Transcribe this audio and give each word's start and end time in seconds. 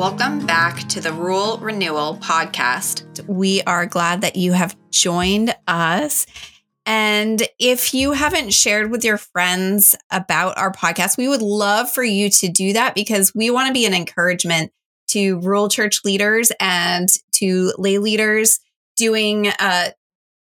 Welcome 0.00 0.46
back 0.46 0.88
to 0.88 1.00
the 1.02 1.12
Rural 1.12 1.58
Renewal 1.58 2.16
Podcast. 2.22 3.22
We 3.28 3.60
are 3.64 3.84
glad 3.84 4.22
that 4.22 4.34
you 4.34 4.52
have 4.52 4.74
joined 4.90 5.54
us. 5.68 6.24
And 6.86 7.42
if 7.58 7.92
you 7.92 8.12
haven't 8.12 8.54
shared 8.54 8.90
with 8.90 9.04
your 9.04 9.18
friends 9.18 9.94
about 10.10 10.56
our 10.56 10.72
podcast, 10.72 11.18
we 11.18 11.28
would 11.28 11.42
love 11.42 11.92
for 11.92 12.02
you 12.02 12.30
to 12.30 12.48
do 12.48 12.72
that 12.72 12.94
because 12.94 13.34
we 13.34 13.50
want 13.50 13.66
to 13.66 13.74
be 13.74 13.84
an 13.84 13.92
encouragement 13.92 14.72
to 15.08 15.38
rural 15.40 15.68
church 15.68 16.02
leaders 16.02 16.50
and 16.58 17.10
to 17.32 17.74
lay 17.76 17.98
leaders 17.98 18.58
doing 18.96 19.48
uh, 19.48 19.90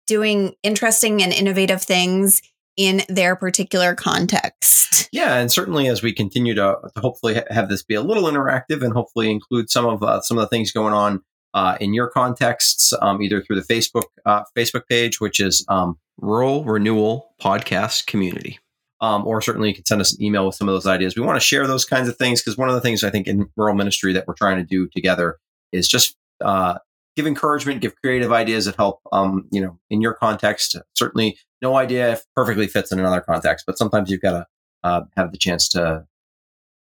doing 0.06 0.54
interesting 0.64 1.24
and 1.24 1.32
innovative 1.32 1.82
things 1.82 2.42
in 2.78 3.04
their 3.08 3.36
particular 3.36 3.96
context. 3.96 5.10
Yeah, 5.12 5.36
and 5.36 5.52
certainly 5.52 5.88
as 5.88 6.02
we 6.02 6.14
continue 6.14 6.54
to, 6.56 6.78
to 6.94 7.00
hopefully 7.00 7.42
have 7.50 7.70
this 7.70 7.84
be 7.84 7.96
a 7.96 8.02
little 8.02 8.24
interactive 8.24 8.84
and 8.84 8.94
hopefully 8.94 9.32
include 9.32 9.70
some 9.70 9.86
of 9.86 10.04
uh, 10.04 10.22
some 10.22 10.38
of 10.38 10.44
the 10.44 10.48
things 10.48 10.72
going 10.72 10.94
on 10.94 11.22
uh, 11.54 11.78
in 11.80 11.94
your 11.94 12.10
contexts, 12.10 12.94
um, 13.02 13.22
either 13.22 13.42
through 13.42 13.62
the 13.62 13.74
Facebook 13.74 14.04
uh, 14.26 14.44
Facebook 14.58 14.88
page, 14.90 15.20
which 15.20 15.40
is 15.40 15.66
um, 15.70 15.98
Rural 16.18 16.64
Renewal 16.64 17.34
Podcast 17.42 18.08
Community, 18.08 18.60
um, 19.02 19.26
or 19.26 19.42
certainly 19.42 19.70
you 19.70 19.76
can 19.76 19.86
send 19.86 20.02
us 20.02 20.14
an 20.14 20.22
email 20.22 20.46
with 20.46 20.56
some 20.56 20.68
of 20.68 20.76
those 20.76 20.88
ideas. 20.88 21.16
We 21.16 21.24
want 21.24 21.38
to 21.38 21.46
share 21.46 21.68
those 21.68 21.86
kinds 21.86 22.10
of 22.10 22.18
things 22.18 22.42
because 22.42 22.58
one 22.58 22.70
of 22.70 22.76
the 22.76 22.82
things 22.82 23.04
I 23.04 23.10
think 23.10 23.28
in 23.28 23.50
rural 23.56 23.76
ministry 23.76 24.14
that 24.14 24.28
we're 24.28 24.36
trying 24.36 24.58
to 24.58 24.64
do 24.64 24.88
together 24.88 25.38
is 25.72 25.88
just 25.88 26.16
uh, 26.44 26.78
give 27.16 27.28
encouragement, 27.28 27.82
give 27.82 27.96
creative 28.02 28.32
ideas 28.32 28.66
that 28.66 28.76
help, 28.76 29.00
um, 29.12 29.48
you 29.52 29.62
know, 29.62 29.80
in 29.90 30.02
your 30.02 30.14
context. 30.14 30.76
Certainly, 30.96 31.38
no 31.62 31.76
idea 31.76 32.14
if 32.14 32.24
perfectly 32.36 32.68
fits 32.68 32.92
in 32.92 33.00
another 33.00 33.22
context, 33.22 33.66
but 33.66 33.78
sometimes 33.78 34.10
you've 34.10 34.22
got 34.22 34.32
to 34.32 34.48
uh, 34.84 35.02
have 35.16 35.32
the 35.32 35.38
chance 35.38 35.70
to 35.70 36.06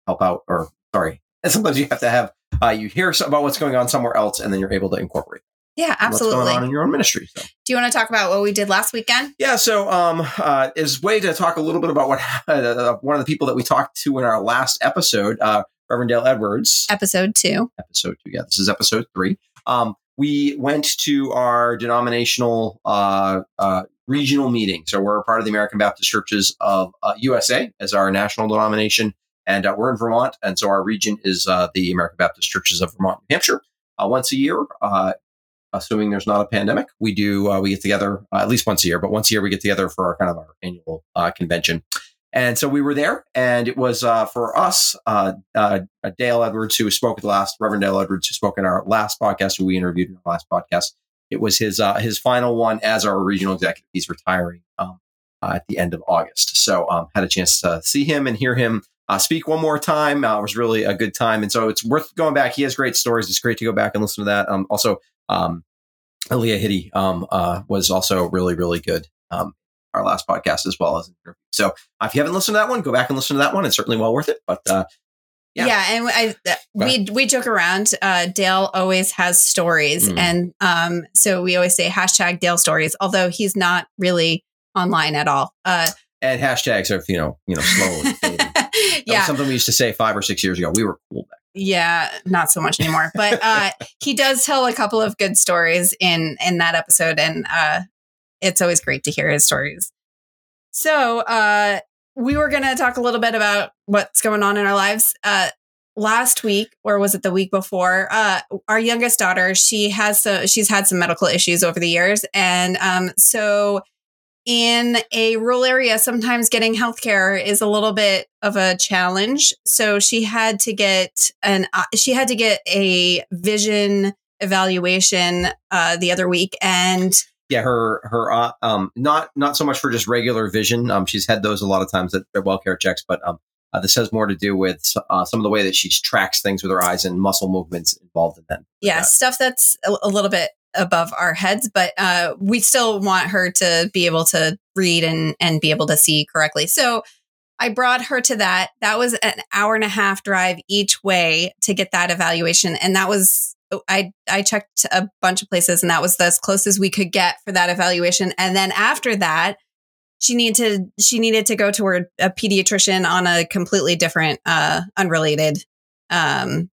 help 0.06 0.22
out, 0.22 0.42
or 0.48 0.68
sorry, 0.94 1.22
and 1.42 1.52
sometimes 1.52 1.78
you 1.78 1.86
have 1.90 2.00
to 2.00 2.10
have 2.10 2.32
uh, 2.62 2.70
you 2.70 2.88
hear 2.88 3.12
about 3.24 3.42
what's 3.42 3.58
going 3.58 3.76
on 3.76 3.88
somewhere 3.88 4.16
else, 4.16 4.40
and 4.40 4.52
then 4.52 4.60
you're 4.60 4.72
able 4.72 4.90
to 4.90 4.96
incorporate. 4.96 5.42
Yeah, 5.76 5.96
absolutely. 5.98 6.36
What's 6.36 6.48
going 6.50 6.56
on 6.58 6.64
in 6.64 6.70
your 6.70 6.84
own 6.84 6.90
ministry? 6.92 7.28
So. 7.34 7.42
Do 7.42 7.72
you 7.72 7.76
want 7.76 7.92
to 7.92 7.98
talk 7.98 8.08
about 8.08 8.30
what 8.30 8.42
we 8.42 8.52
did 8.52 8.68
last 8.68 8.92
weekend? 8.92 9.34
Yeah, 9.38 9.56
so 9.56 9.90
um, 9.90 10.24
uh, 10.38 10.70
is 10.76 11.02
way 11.02 11.18
to 11.18 11.34
talk 11.34 11.56
a 11.56 11.60
little 11.60 11.80
bit 11.80 11.90
about 11.90 12.08
what 12.08 12.20
uh, 12.48 12.96
one 13.00 13.16
of 13.16 13.20
the 13.20 13.30
people 13.30 13.46
that 13.48 13.56
we 13.56 13.62
talked 13.62 13.96
to 14.02 14.18
in 14.18 14.24
our 14.24 14.40
last 14.40 14.78
episode, 14.82 15.38
uh, 15.40 15.64
Reverend 15.90 16.10
Dale 16.10 16.26
Edwards. 16.26 16.86
Episode 16.88 17.34
two. 17.34 17.72
Episode 17.78 18.16
two. 18.24 18.30
Yeah, 18.32 18.42
this 18.42 18.58
is 18.58 18.68
episode 18.68 19.06
three. 19.14 19.36
Um, 19.66 19.96
we 20.16 20.56
went 20.56 20.96
to 20.98 21.32
our 21.32 21.76
denominational 21.76 22.80
uh, 22.84 23.42
uh, 23.58 23.84
regional 24.06 24.50
meeting. 24.50 24.84
So 24.86 25.00
we're 25.00 25.22
part 25.24 25.40
of 25.40 25.44
the 25.44 25.50
American 25.50 25.78
Baptist 25.78 26.08
Churches 26.10 26.56
of 26.60 26.92
uh, 27.02 27.14
USA 27.18 27.72
as 27.80 27.92
our 27.92 28.10
national 28.10 28.48
denomination, 28.48 29.14
and 29.46 29.66
uh, 29.66 29.74
we're 29.76 29.90
in 29.90 29.96
Vermont, 29.96 30.36
and 30.42 30.58
so 30.58 30.68
our 30.68 30.82
region 30.82 31.18
is 31.24 31.46
uh, 31.46 31.68
the 31.74 31.90
American 31.90 32.16
Baptist 32.16 32.48
Churches 32.50 32.80
of 32.80 32.94
Vermont, 32.96 33.20
New 33.28 33.34
Hampshire. 33.34 33.62
Uh, 33.98 34.08
once 34.08 34.32
a 34.32 34.36
year, 34.36 34.64
assuming 35.72 36.10
there's 36.10 36.26
not 36.26 36.40
a 36.40 36.46
pandemic, 36.46 36.88
we 36.98 37.14
do 37.14 37.60
we 37.60 37.70
get 37.70 37.80
together 37.80 38.24
at 38.32 38.48
least 38.48 38.66
once 38.66 38.84
a 38.84 38.88
year, 38.88 38.98
but 38.98 39.10
once 39.10 39.30
a 39.30 39.34
year 39.34 39.42
we 39.42 39.50
get 39.50 39.60
together 39.60 39.88
for 39.88 40.06
our 40.06 40.16
kind 40.16 40.30
of 40.30 40.36
our 40.36 40.48
annual 40.62 41.04
convention. 41.36 41.82
And 42.34 42.58
so 42.58 42.68
we 42.68 42.82
were 42.82 42.94
there, 42.94 43.24
and 43.36 43.68
it 43.68 43.76
was 43.76 44.02
uh, 44.02 44.26
for 44.26 44.58
us, 44.58 44.96
uh, 45.06 45.34
uh, 45.54 45.80
Dale 46.18 46.42
Edwards, 46.42 46.74
who 46.74 46.90
spoke 46.90 47.18
at 47.18 47.22
the 47.22 47.28
last, 47.28 47.56
Reverend 47.60 47.82
Dale 47.82 48.00
Edwards, 48.00 48.26
who 48.26 48.34
spoke 48.34 48.58
in 48.58 48.64
our 48.64 48.82
last 48.86 49.20
podcast, 49.20 49.56
who 49.56 49.64
we 49.64 49.76
interviewed 49.76 50.08
in 50.08 50.16
our 50.16 50.32
last 50.32 50.46
podcast. 50.50 50.94
It 51.30 51.40
was 51.40 51.58
his 51.58 51.78
uh, 51.78 51.94
his 51.94 52.18
final 52.18 52.56
one 52.56 52.80
as 52.82 53.06
our 53.06 53.22
regional 53.22 53.54
executive. 53.54 53.88
He's 53.92 54.08
retiring 54.08 54.62
um, 54.78 54.98
uh, 55.42 55.52
at 55.54 55.64
the 55.68 55.78
end 55.78 55.94
of 55.94 56.02
August, 56.08 56.56
so 56.56 56.90
um, 56.90 57.06
had 57.14 57.22
a 57.22 57.28
chance 57.28 57.60
to 57.60 57.80
see 57.84 58.02
him 58.02 58.26
and 58.26 58.36
hear 58.36 58.56
him 58.56 58.82
uh, 59.08 59.18
speak 59.18 59.46
one 59.46 59.60
more 59.60 59.78
time. 59.78 60.24
it 60.24 60.42
was 60.42 60.56
really 60.56 60.82
a 60.82 60.92
good 60.92 61.14
time, 61.14 61.44
and 61.44 61.52
so 61.52 61.68
it's 61.68 61.84
worth 61.84 62.16
going 62.16 62.34
back. 62.34 62.54
He 62.54 62.62
has 62.62 62.74
great 62.74 62.96
stories. 62.96 63.28
It's 63.28 63.38
great 63.38 63.58
to 63.58 63.64
go 63.64 63.72
back 63.72 63.92
and 63.94 64.02
listen 64.02 64.24
to 64.24 64.30
that. 64.30 64.48
Um, 64.48 64.66
also, 64.70 64.96
um, 65.28 65.62
Aaliyah 66.30 66.58
Hitty 66.58 66.90
um, 66.94 67.28
was 67.68 67.90
also 67.90 68.28
really 68.30 68.56
really 68.56 68.80
good 68.80 69.06
um, 69.30 69.54
our 69.94 70.04
last 70.04 70.26
podcast 70.26 70.66
as 70.66 70.76
well 70.78 70.98
as 70.98 71.08
an 71.08 71.14
interview. 71.24 71.38
So 71.52 71.68
uh, 72.00 72.06
if 72.06 72.14
you 72.14 72.20
haven't 72.20 72.34
listened 72.34 72.54
to 72.54 72.58
that 72.58 72.68
one, 72.68 72.82
go 72.82 72.92
back 72.92 73.08
and 73.08 73.16
listen 73.16 73.36
to 73.36 73.42
that 73.42 73.54
one. 73.54 73.64
It's 73.64 73.76
certainly 73.76 73.96
well 73.96 74.12
worth 74.12 74.28
it. 74.28 74.38
But 74.46 74.60
uh, 74.68 74.84
yeah. 75.54 75.66
yeah, 75.66 75.84
and 75.90 76.08
I 76.08 76.34
we 76.74 77.06
we 77.12 77.26
joke 77.26 77.46
around. 77.46 77.92
Uh, 78.02 78.26
Dale 78.26 78.70
always 78.74 79.12
has 79.12 79.42
stories, 79.42 80.08
mm. 80.08 80.18
and 80.18 80.52
um, 80.60 81.06
so 81.14 81.42
we 81.42 81.54
always 81.54 81.76
say 81.76 81.88
hashtag 81.88 82.40
Dale 82.40 82.58
stories. 82.58 82.96
Although 83.00 83.30
he's 83.30 83.54
not 83.54 83.86
really 83.96 84.44
online 84.74 85.14
at 85.14 85.28
all. 85.28 85.54
Uh, 85.64 85.88
and 86.22 86.40
hashtags 86.40 86.90
are 86.90 87.04
you 87.08 87.16
know 87.16 87.38
you 87.46 87.54
know 87.54 87.62
slowly. 87.62 88.14
yeah, 89.06 89.24
something 89.24 89.46
we 89.46 89.52
used 89.52 89.66
to 89.66 89.72
say 89.72 89.92
five 89.92 90.16
or 90.16 90.22
six 90.22 90.42
years 90.42 90.58
ago. 90.58 90.72
We 90.74 90.82
were 90.82 90.98
cool 91.12 91.22
back. 91.30 91.38
Yeah, 91.54 92.10
not 92.26 92.50
so 92.50 92.60
much 92.60 92.80
anymore. 92.80 93.12
But 93.14 93.38
uh, 93.40 93.70
he 94.00 94.14
does 94.14 94.44
tell 94.44 94.66
a 94.66 94.72
couple 94.72 95.00
of 95.00 95.16
good 95.18 95.36
stories 95.36 95.94
in 96.00 96.36
in 96.44 96.58
that 96.58 96.74
episode, 96.74 97.20
and 97.20 97.46
uh, 97.48 97.82
it's 98.44 98.60
always 98.60 98.80
great 98.80 99.04
to 99.04 99.10
hear 99.10 99.30
his 99.30 99.46
stories. 99.46 99.90
So, 100.70 101.20
uh, 101.20 101.80
we 102.16 102.36
were 102.36 102.48
going 102.48 102.62
to 102.62 102.76
talk 102.76 102.96
a 102.96 103.00
little 103.00 103.20
bit 103.20 103.34
about 103.34 103.70
what's 103.86 104.20
going 104.20 104.42
on 104.42 104.56
in 104.56 104.66
our 104.66 104.74
lives. 104.74 105.14
Uh, 105.24 105.48
last 105.96 106.42
week, 106.42 106.74
or 106.82 106.98
was 106.98 107.14
it 107.14 107.22
the 107.22 107.30
week 107.30 107.50
before? 107.50 108.08
Uh, 108.10 108.40
our 108.68 108.80
youngest 108.80 109.18
daughter, 109.18 109.54
she 109.54 109.90
has 109.90 110.22
so 110.22 110.46
she's 110.46 110.68
had 110.68 110.86
some 110.86 110.98
medical 110.98 111.26
issues 111.26 111.62
over 111.62 111.78
the 111.78 111.88
years, 111.88 112.24
and 112.34 112.76
um, 112.78 113.10
so 113.16 113.82
in 114.46 114.98
a 115.12 115.36
rural 115.38 115.64
area, 115.64 115.98
sometimes 115.98 116.48
getting 116.48 116.74
healthcare 116.74 117.42
is 117.42 117.60
a 117.60 117.66
little 117.66 117.92
bit 117.92 118.26
of 118.42 118.56
a 118.56 118.76
challenge. 118.76 119.54
So 119.64 119.98
she 119.98 120.24
had 120.24 120.60
to 120.60 120.72
get 120.72 121.30
an 121.42 121.66
uh, 121.72 121.84
she 121.94 122.12
had 122.12 122.28
to 122.28 122.36
get 122.36 122.60
a 122.68 123.24
vision 123.32 124.12
evaluation 124.40 125.46
uh, 125.70 125.96
the 125.96 126.12
other 126.12 126.28
week, 126.28 126.56
and 126.60 127.14
yeah, 127.48 127.62
her 127.62 128.00
her 128.04 128.32
uh, 128.32 128.52
um 128.62 128.90
not 128.96 129.30
not 129.36 129.56
so 129.56 129.64
much 129.64 129.78
for 129.78 129.90
just 129.90 130.06
regular 130.06 130.48
vision. 130.50 130.90
Um, 130.90 131.06
she's 131.06 131.26
had 131.26 131.42
those 131.42 131.60
a 131.60 131.66
lot 131.66 131.82
of 131.82 131.90
times 131.90 132.14
at 132.14 132.22
their 132.32 132.42
WellCare 132.42 132.78
checks, 132.78 133.04
but 133.06 133.26
um, 133.26 133.38
uh, 133.72 133.80
this 133.80 133.94
has 133.94 134.12
more 134.12 134.26
to 134.26 134.34
do 134.34 134.56
with 134.56 134.92
uh, 135.10 135.24
some 135.24 135.40
of 135.40 135.44
the 135.44 135.50
way 135.50 135.62
that 135.62 135.74
she 135.74 135.88
tracks 135.88 136.40
things 136.40 136.62
with 136.62 136.70
her 136.70 136.82
eyes 136.82 137.04
and 137.04 137.20
muscle 137.20 137.48
movements 137.48 137.96
involved 137.96 138.38
in 138.38 138.44
them. 138.48 138.66
Yeah, 138.80 139.02
stuff 139.02 139.36
that's 139.38 139.76
a, 139.84 139.94
a, 140.02 140.08
little 140.08 140.30
bit 140.30 140.50
above 140.74 141.12
our 141.18 141.34
heads, 141.34 141.70
but 141.72 141.92
uh, 141.98 142.34
we 142.38 142.60
still 142.60 143.00
want 143.00 143.28
her 143.28 143.50
to 143.50 143.90
be 143.92 144.06
able 144.06 144.24
to 144.26 144.58
read 144.74 145.04
and 145.04 145.34
and 145.38 145.60
be 145.60 145.70
able 145.70 145.86
to 145.86 145.96
see 145.96 146.26
correctly. 146.32 146.66
So. 146.66 147.02
I 147.60 147.68
brought 147.68 148.06
her 148.06 148.20
to 148.20 148.36
that. 148.36 148.70
That 148.80 148.98
was 148.98 149.14
an 149.14 149.34
hour 149.52 149.76
and 149.76 149.84
a 149.84 149.88
half 149.88 150.24
drive 150.24 150.58
each 150.68 151.04
way 151.04 151.54
to 151.62 151.72
get 151.72 151.92
that 151.92 152.10
evaluation. 152.10 152.74
And 152.74 152.96
that 152.96 153.08
was 153.08 153.53
I 153.88 154.12
I 154.30 154.42
checked 154.42 154.86
a 154.90 155.08
bunch 155.20 155.42
of 155.42 155.48
places 155.48 155.82
and 155.82 155.90
that 155.90 156.02
was 156.02 156.16
as 156.16 156.38
close 156.38 156.66
as 156.66 156.78
we 156.78 156.90
could 156.90 157.12
get 157.12 157.36
for 157.44 157.52
that 157.52 157.70
evaluation. 157.70 158.32
And 158.38 158.54
then 158.54 158.72
after 158.72 159.16
that, 159.16 159.56
she 160.20 160.34
needed 160.34 160.56
to 160.56 161.02
she 161.02 161.18
needed 161.18 161.46
to 161.46 161.56
go 161.56 161.70
to 161.70 161.84
her 161.86 162.10
a 162.18 162.30
pediatrician 162.30 163.08
on 163.08 163.26
a 163.26 163.44
completely 163.46 163.96
different 163.96 164.40
uh 164.46 164.82
unrelated 164.96 165.64
um 166.10 166.70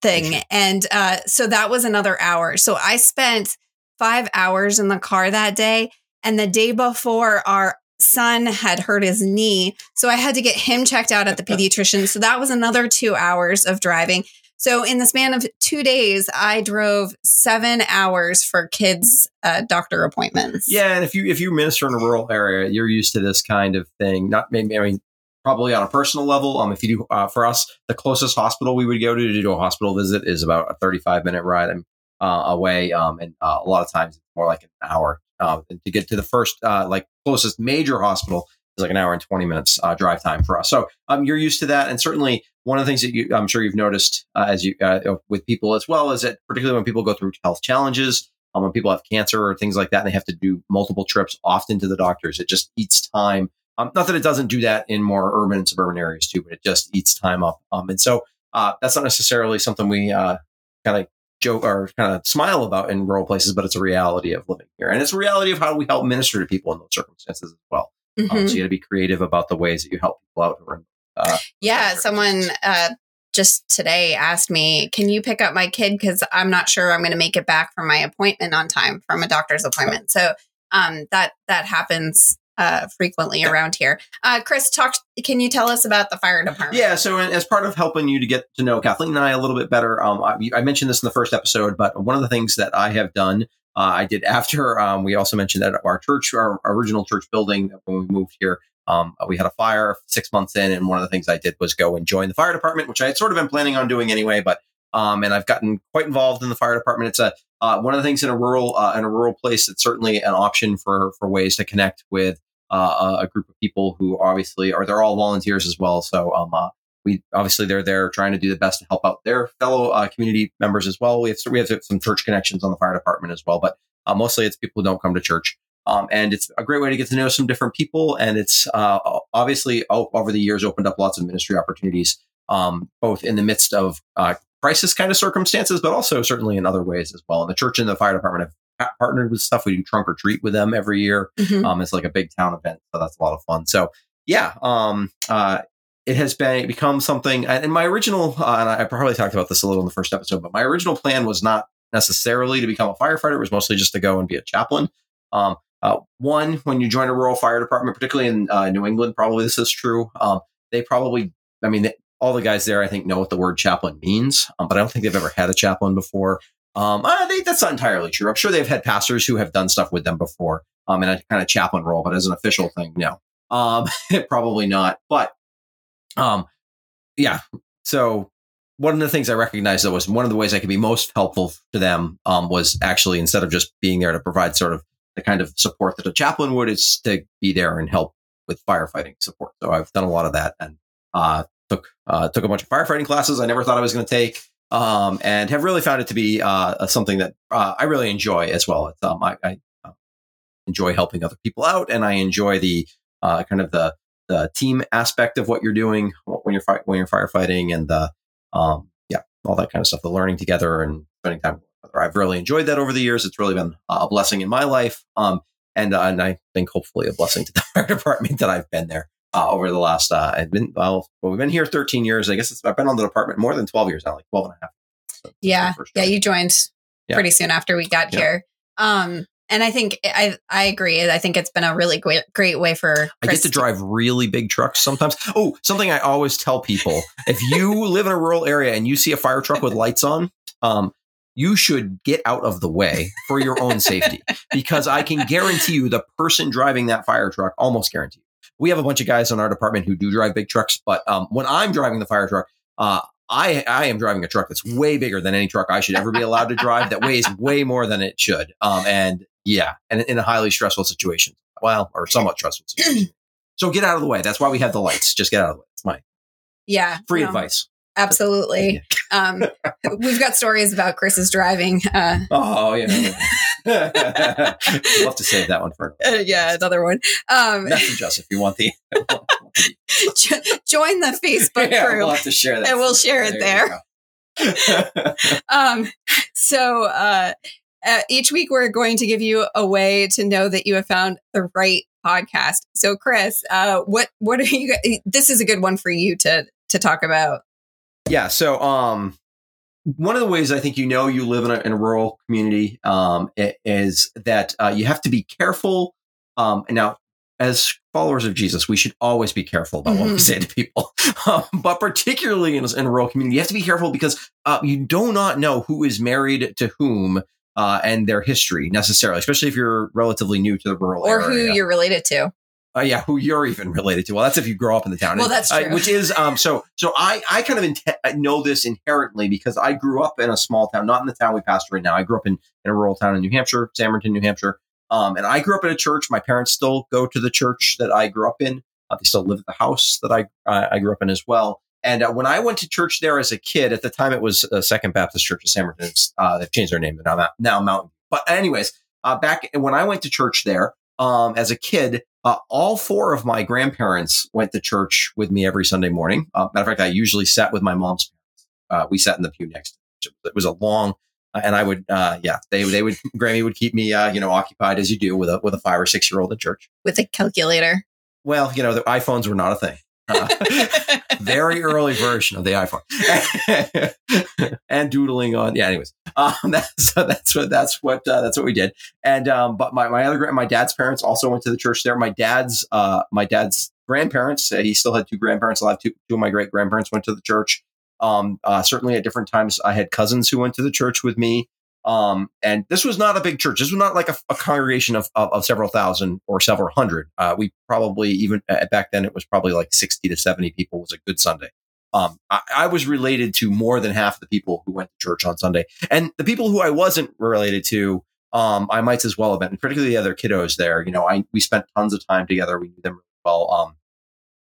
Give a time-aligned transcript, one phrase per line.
[0.00, 0.42] thing.
[0.50, 2.56] And uh so that was another hour.
[2.56, 3.56] So I spent
[3.98, 5.90] 5 hours in the car that day
[6.24, 9.76] and the day before our son had hurt his knee.
[9.94, 12.08] So I had to get him checked out at the pediatrician.
[12.08, 14.24] So that was another 2 hours of driving.
[14.62, 20.04] So in the span of two days, I drove seven hours for kids' uh, doctor
[20.04, 20.66] appointments.
[20.68, 23.42] Yeah, and if you if you minister in a rural area, you're used to this
[23.42, 24.30] kind of thing.
[24.30, 25.00] Not maybe I mean
[25.42, 26.58] probably on a personal level.
[26.58, 29.42] Um, if you do uh, for us, the closest hospital we would go to to
[29.42, 31.84] do a hospital visit is about a 35 minute ride um,
[32.20, 32.92] uh, away.
[32.92, 35.20] Um, and uh, a lot of times more like an hour.
[35.40, 38.46] Um, to get to the first uh, like closest major hospital
[38.76, 40.70] is like an hour and 20 minutes uh, drive time for us.
[40.70, 41.88] So um, you're used to that.
[41.88, 44.74] And certainly one of the things that you, I'm sure you've noticed uh, as you
[44.80, 48.62] uh, with people as well is that particularly when people go through health challenges, um,
[48.62, 51.38] when people have cancer or things like that, and they have to do multiple trips
[51.44, 53.50] often to the doctors, it just eats time.
[53.78, 56.52] Um, not that it doesn't do that in more urban and suburban areas too, but
[56.52, 57.60] it just eats time up.
[57.72, 58.22] Um, and so
[58.52, 60.36] uh, that's not necessarily something we uh,
[60.84, 61.08] kind of
[61.40, 64.68] joke or kind of smile about in rural places, but it's a reality of living
[64.78, 67.52] here, and it's a reality of how we help minister to people in those circumstances
[67.52, 67.91] as well.
[68.18, 68.36] Mm-hmm.
[68.36, 70.84] Um, so you got to be creative about the ways that you help people out.
[71.16, 72.90] Uh, yeah, someone uh,
[73.34, 77.00] just today asked me, "Can you pick up my kid because I'm not sure I'm
[77.00, 80.34] going to make it back from my appointment on time from a doctor's appointment." So
[80.72, 84.00] um, that that happens uh, frequently around here.
[84.22, 84.94] Uh, Chris, talk.
[85.24, 86.74] Can you tell us about the fire department?
[86.74, 86.94] Yeah.
[86.94, 89.56] So, as part of helping you to get to know Kathleen and I a little
[89.56, 92.28] bit better, um, I, I, mentioned this in the first episode, but one of the
[92.28, 95.98] things that I have done, uh, I did after um, we also mentioned that our
[95.98, 100.32] church, our original church building, when we moved here, um, we had a fire six
[100.32, 102.52] months in, and one of the things I did was go and join the fire
[102.52, 104.40] department, which I had sort of been planning on doing anyway.
[104.40, 104.60] But
[104.92, 107.08] um, and I've gotten quite involved in the fire department.
[107.08, 109.68] It's a uh, one of the things in a rural uh, in a rural place.
[109.68, 112.40] It's certainly an option for for ways to connect with
[112.70, 116.02] uh, a group of people who obviously are they're all volunteers as well.
[116.02, 116.70] So um, uh,
[117.04, 120.08] we obviously they're there trying to do the best to help out their fellow uh,
[120.08, 121.20] community members as well.
[121.20, 123.76] We have we have some church connections on the fire department as well, but
[124.06, 125.58] uh, mostly it's people who don't come to church.
[125.86, 128.14] Um, and it's a great way to get to know some different people.
[128.14, 129.00] And it's uh,
[129.32, 132.18] obviously over the years opened up lots of ministry opportunities,
[132.48, 136.66] um, both in the midst of uh, crisis kind of circumstances, but also certainly in
[136.66, 137.42] other ways as well.
[137.42, 139.66] And the church and the fire department have partnered with stuff.
[139.66, 141.30] We do trunk or treat with them every year.
[141.38, 141.64] Mm-hmm.
[141.64, 143.66] Um, it's like a big town event, so that's a lot of fun.
[143.66, 143.90] So
[144.26, 145.62] yeah, um, uh,
[146.06, 147.46] it has been become something.
[147.46, 150.12] And my original, uh, and I probably talked about this a little in the first
[150.12, 153.34] episode, but my original plan was not necessarily to become a firefighter.
[153.34, 154.88] It was mostly just to go and be a chaplain.
[155.32, 159.16] Um, uh, one, when you join a rural fire department, particularly in uh, New England,
[159.16, 160.10] probably this is true.
[160.20, 160.40] Um,
[160.70, 161.32] they probably,
[161.62, 164.48] I mean, they, all the guys there, I think, know what the word chaplain means,
[164.58, 166.40] um, but I don't think they've ever had a chaplain before.
[166.74, 168.28] Um, uh, they, that's not entirely true.
[168.28, 171.20] I'm sure they've had pastors who have done stuff with them before um, in a
[171.28, 173.20] kind of chaplain role, but as an official thing, no,
[173.50, 173.86] um,
[174.28, 175.00] probably not.
[175.08, 175.32] But
[176.16, 176.46] um,
[177.16, 177.40] yeah,
[177.84, 178.30] so
[178.78, 180.76] one of the things I recognized that was one of the ways I could be
[180.76, 184.72] most helpful to them um, was actually instead of just being there to provide sort
[184.72, 184.82] of
[185.14, 188.14] the kind of support that a chaplain would is to be there and help
[188.48, 189.52] with firefighting support.
[189.62, 190.78] So I've done a lot of that and
[191.14, 194.06] uh, took uh, took a bunch of firefighting classes I never thought I was going
[194.06, 197.84] to take, um, and have really found it to be uh, something that uh, I
[197.84, 198.88] really enjoy as well.
[198.88, 199.92] It's, um, I, I uh,
[200.66, 202.88] enjoy helping other people out, and I enjoy the
[203.20, 203.94] uh, kind of the
[204.28, 208.10] the team aspect of what you're doing when you're fi- when you're firefighting, and the
[208.52, 210.02] um, yeah, all that kind of stuff.
[210.02, 211.62] The learning together and spending time
[211.94, 213.24] I've really enjoyed that over the years.
[213.24, 215.04] It's really been a blessing in my life.
[215.16, 215.40] Um,
[215.74, 218.88] and, uh, and I think hopefully a blessing to the fire department that I've been
[218.88, 222.28] there uh, over the last, uh, I've been, well, well, we've been here 13 years.
[222.28, 224.54] I guess I've been on the department more than 12 years now, like 12 and
[224.54, 224.70] a half.
[225.08, 225.74] So yeah.
[225.94, 226.04] Yeah.
[226.04, 226.54] You joined
[227.08, 227.16] yeah.
[227.16, 228.18] pretty soon after we got yeah.
[228.18, 228.44] here.
[228.78, 231.08] Um, and I think I I agree.
[231.08, 233.10] I think it's been a really great great way for.
[233.22, 235.14] I get to drive really big trucks sometimes.
[235.36, 238.96] Oh, something I always tell people: if you live in a rural area and you
[238.96, 240.30] see a fire truck with lights on,
[240.62, 240.92] um,
[241.34, 244.20] you should get out of the way for your own safety
[244.52, 248.22] because I can guarantee you the person driving that fire truck, almost guarantee.
[248.58, 251.06] We have a bunch of guys in our department who do drive big trucks, but
[251.06, 252.46] um, when I'm driving the fire truck,
[252.78, 253.00] uh,
[253.32, 256.12] I, I am driving a truck that's way bigger than any truck I should ever
[256.12, 258.52] be allowed to drive that weighs way more than it should.
[258.60, 261.34] Um, and yeah, and in a highly stressful situation.
[261.62, 263.14] Well, or somewhat stressful situation.
[263.56, 264.20] so get out of the way.
[264.20, 265.14] That's why we have the lights.
[265.14, 265.66] Just get out of the way.
[265.72, 266.00] It's my
[266.66, 267.28] yeah free no.
[267.28, 267.68] advice.
[267.96, 268.82] Absolutely.
[269.12, 269.44] Um,
[269.98, 271.82] we've got stories about Chris's driving.
[271.92, 272.86] Uh, oh, yeah.
[273.66, 276.98] we'll have to save that one for uh, yeah, another one.
[277.28, 278.72] Um, Message us if you want the.
[280.66, 281.98] join the Facebook yeah, group.
[281.98, 282.70] We'll have to share that.
[282.70, 283.80] And we'll share it there.
[285.48, 285.92] um,
[286.34, 287.34] so uh,
[287.86, 290.86] uh, each week we're going to give you a way to know that you have
[290.86, 292.62] found the right podcast.
[292.74, 294.74] So, Chris, uh, what what are you?
[295.04, 297.42] This is a good one for you to to talk about.
[298.08, 298.28] Yeah.
[298.28, 299.16] So, um,
[299.84, 302.18] one of the ways I think you know you live in a, in a rural
[302.26, 305.94] community um, is that uh, you have to be careful.
[306.36, 306.98] Um, now,
[307.40, 310.00] as followers of Jesus, we should always be careful about mm-hmm.
[310.00, 310.18] what we mm-hmm.
[310.18, 310.92] say to people,
[311.26, 314.60] um, but particularly in, in, a rural community, you have to be careful because uh,
[314.62, 317.22] you do not know who is married to whom
[317.56, 321.26] uh, and their history necessarily, especially if you're relatively new to the rural area.
[321.26, 321.48] or area.
[321.48, 322.32] who you're related to
[322.76, 324.14] uh, yeah, who you're even related to.
[324.14, 325.18] Well, that's if you grow up in the town.
[325.18, 325.66] Well, that's true.
[325.66, 326.36] Uh, which is um.
[326.36, 330.30] So so I I kind of in- know this inherently because I grew up in
[330.30, 331.94] a small town, not in the town we pastor right now.
[331.94, 334.58] I grew up in, in a rural town in New Hampshire, Samerton, New Hampshire.
[334.90, 336.08] Um, and I grew up in a church.
[336.10, 338.62] My parents still go to the church that I grew up in.
[338.90, 341.60] Uh, they still live at the house that I I grew up in as well.
[341.82, 344.22] And uh, when I went to church there as a kid, at the time it
[344.22, 346.12] was uh, Second Baptist Church of Samerton.
[346.16, 347.90] Uh, they've changed their name now now Mountain.
[348.10, 348.72] But anyways,
[349.04, 353.12] uh, back when I went to church there um, as a kid, uh, all four
[353.12, 356.26] of my grandparents went to church with me every Sunday morning.
[356.34, 358.18] Uh, matter of fact, I usually sat with my mom's parents.
[358.70, 359.72] Uh, we sat in the pew next.
[359.72, 360.30] To each other.
[360.30, 360.94] It was a long,
[361.34, 364.20] uh, and I would, uh, yeah, they they would Grammy would keep me, uh, you
[364.20, 366.38] know, occupied as you do with a with a five or six year old in
[366.38, 367.84] church with a calculator.
[368.24, 369.78] Well, you know, the iPhones were not a thing.
[371.22, 372.82] very early version of the iPhone,
[374.68, 375.54] and doodling on.
[375.54, 378.72] Yeah, anyways, um, that's that's what that's what uh, that's what we did.
[379.04, 381.96] And um, but my my other my dad's parents also went to the church there.
[381.96, 384.50] My dad's uh, my dad's grandparents.
[384.52, 385.78] Uh, he still had two grandparents alive.
[385.78, 387.62] Two, two of my great grandparents went to the church.
[388.00, 391.16] Um, uh, certainly at different times, I had cousins who went to the church with
[391.16, 391.48] me.
[391.84, 393.58] Um, and this was not a big church.
[393.58, 397.08] This was not like a, a congregation of, of, of, several thousand or several hundred.
[397.18, 400.80] Uh, we probably even uh, back then it was probably like 60 to 70 people
[400.80, 401.50] was a good Sunday.
[401.92, 405.26] Um, I, I, was related to more than half the people who went to church
[405.26, 409.32] on Sunday and the people who I wasn't related to, um, I might as well
[409.32, 410.82] have been, particularly the other kiddos there.
[410.82, 412.58] You know, I, we spent tons of time together.
[412.58, 413.52] We knew them well.
[413.52, 413.74] Um,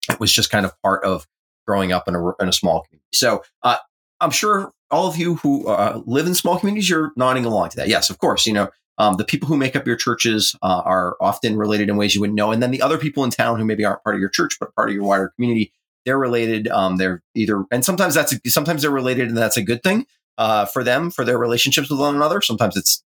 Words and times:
it 0.09 0.20
was 0.20 0.32
just 0.32 0.50
kind 0.50 0.64
of 0.64 0.80
part 0.82 1.04
of 1.04 1.26
growing 1.66 1.90
up 1.90 2.06
in 2.06 2.14
a, 2.14 2.28
in 2.40 2.49
a 2.49 2.52
small 2.52 2.82
community. 2.82 3.09
So, 3.14 3.42
uh, 3.62 3.76
I'm 4.21 4.31
sure 4.31 4.73
all 4.91 5.07
of 5.07 5.17
you 5.17 5.37
who 5.37 5.67
uh, 5.69 6.03
live 6.07 6.27
in 6.27 6.35
small 6.35 6.59
communities, 6.59 6.91
you're 6.91 7.12
nodding 7.17 7.45
along 7.45 7.71
to 7.71 7.77
that. 7.77 7.89
Yes, 7.89 8.11
of 8.11 8.19
course. 8.19 8.47
You 8.47 8.53
know, 8.53 8.71
um, 8.99 9.17
the 9.17 9.25
people 9.25 9.49
who 9.49 9.57
make 9.57 9.77
up 9.77 9.87
your 9.87 9.97
churches 9.97 10.55
uh, 10.62 10.83
are 10.85 11.17
often 11.21 11.57
related 11.57 11.89
in 11.89 11.97
ways 11.97 12.15
you 12.15 12.21
wouldn't 12.21 12.37
know. 12.37 12.53
And 12.53 12.62
then 12.62 12.71
the 12.71 12.83
other 12.83 12.99
people 12.99 13.25
in 13.25 13.31
town 13.31 13.59
who 13.59 13.65
maybe 13.65 13.85
aren't 13.85 14.03
part 14.03 14.15
of 14.15 14.21
your 14.21 14.29
church, 14.29 14.59
but 14.61 14.75
part 14.75 14.91
of 14.91 14.95
your 14.95 15.05
wider 15.05 15.33
community, 15.37 15.73
they're 16.05 16.19
related. 16.19 16.69
Um, 16.69 16.97
they're 16.97 17.23
either, 17.35 17.65
and 17.71 17.85
sometimes 17.85 18.15
that's, 18.15 18.35
sometimes 18.53 18.83
they're 18.83 18.91
related 18.91 19.29
and 19.29 19.37
that's 19.37 19.57
a 19.57 19.62
good 19.62 19.83
thing 19.83 20.07
uh, 20.39 20.67
for 20.67 20.85
them, 20.85 21.11
for 21.11 21.25
their 21.25 21.39
relationships 21.39 21.89
with 21.89 22.00
one 22.00 22.15
another. 22.15 22.41
Sometimes 22.41 22.77
it's 22.77 23.03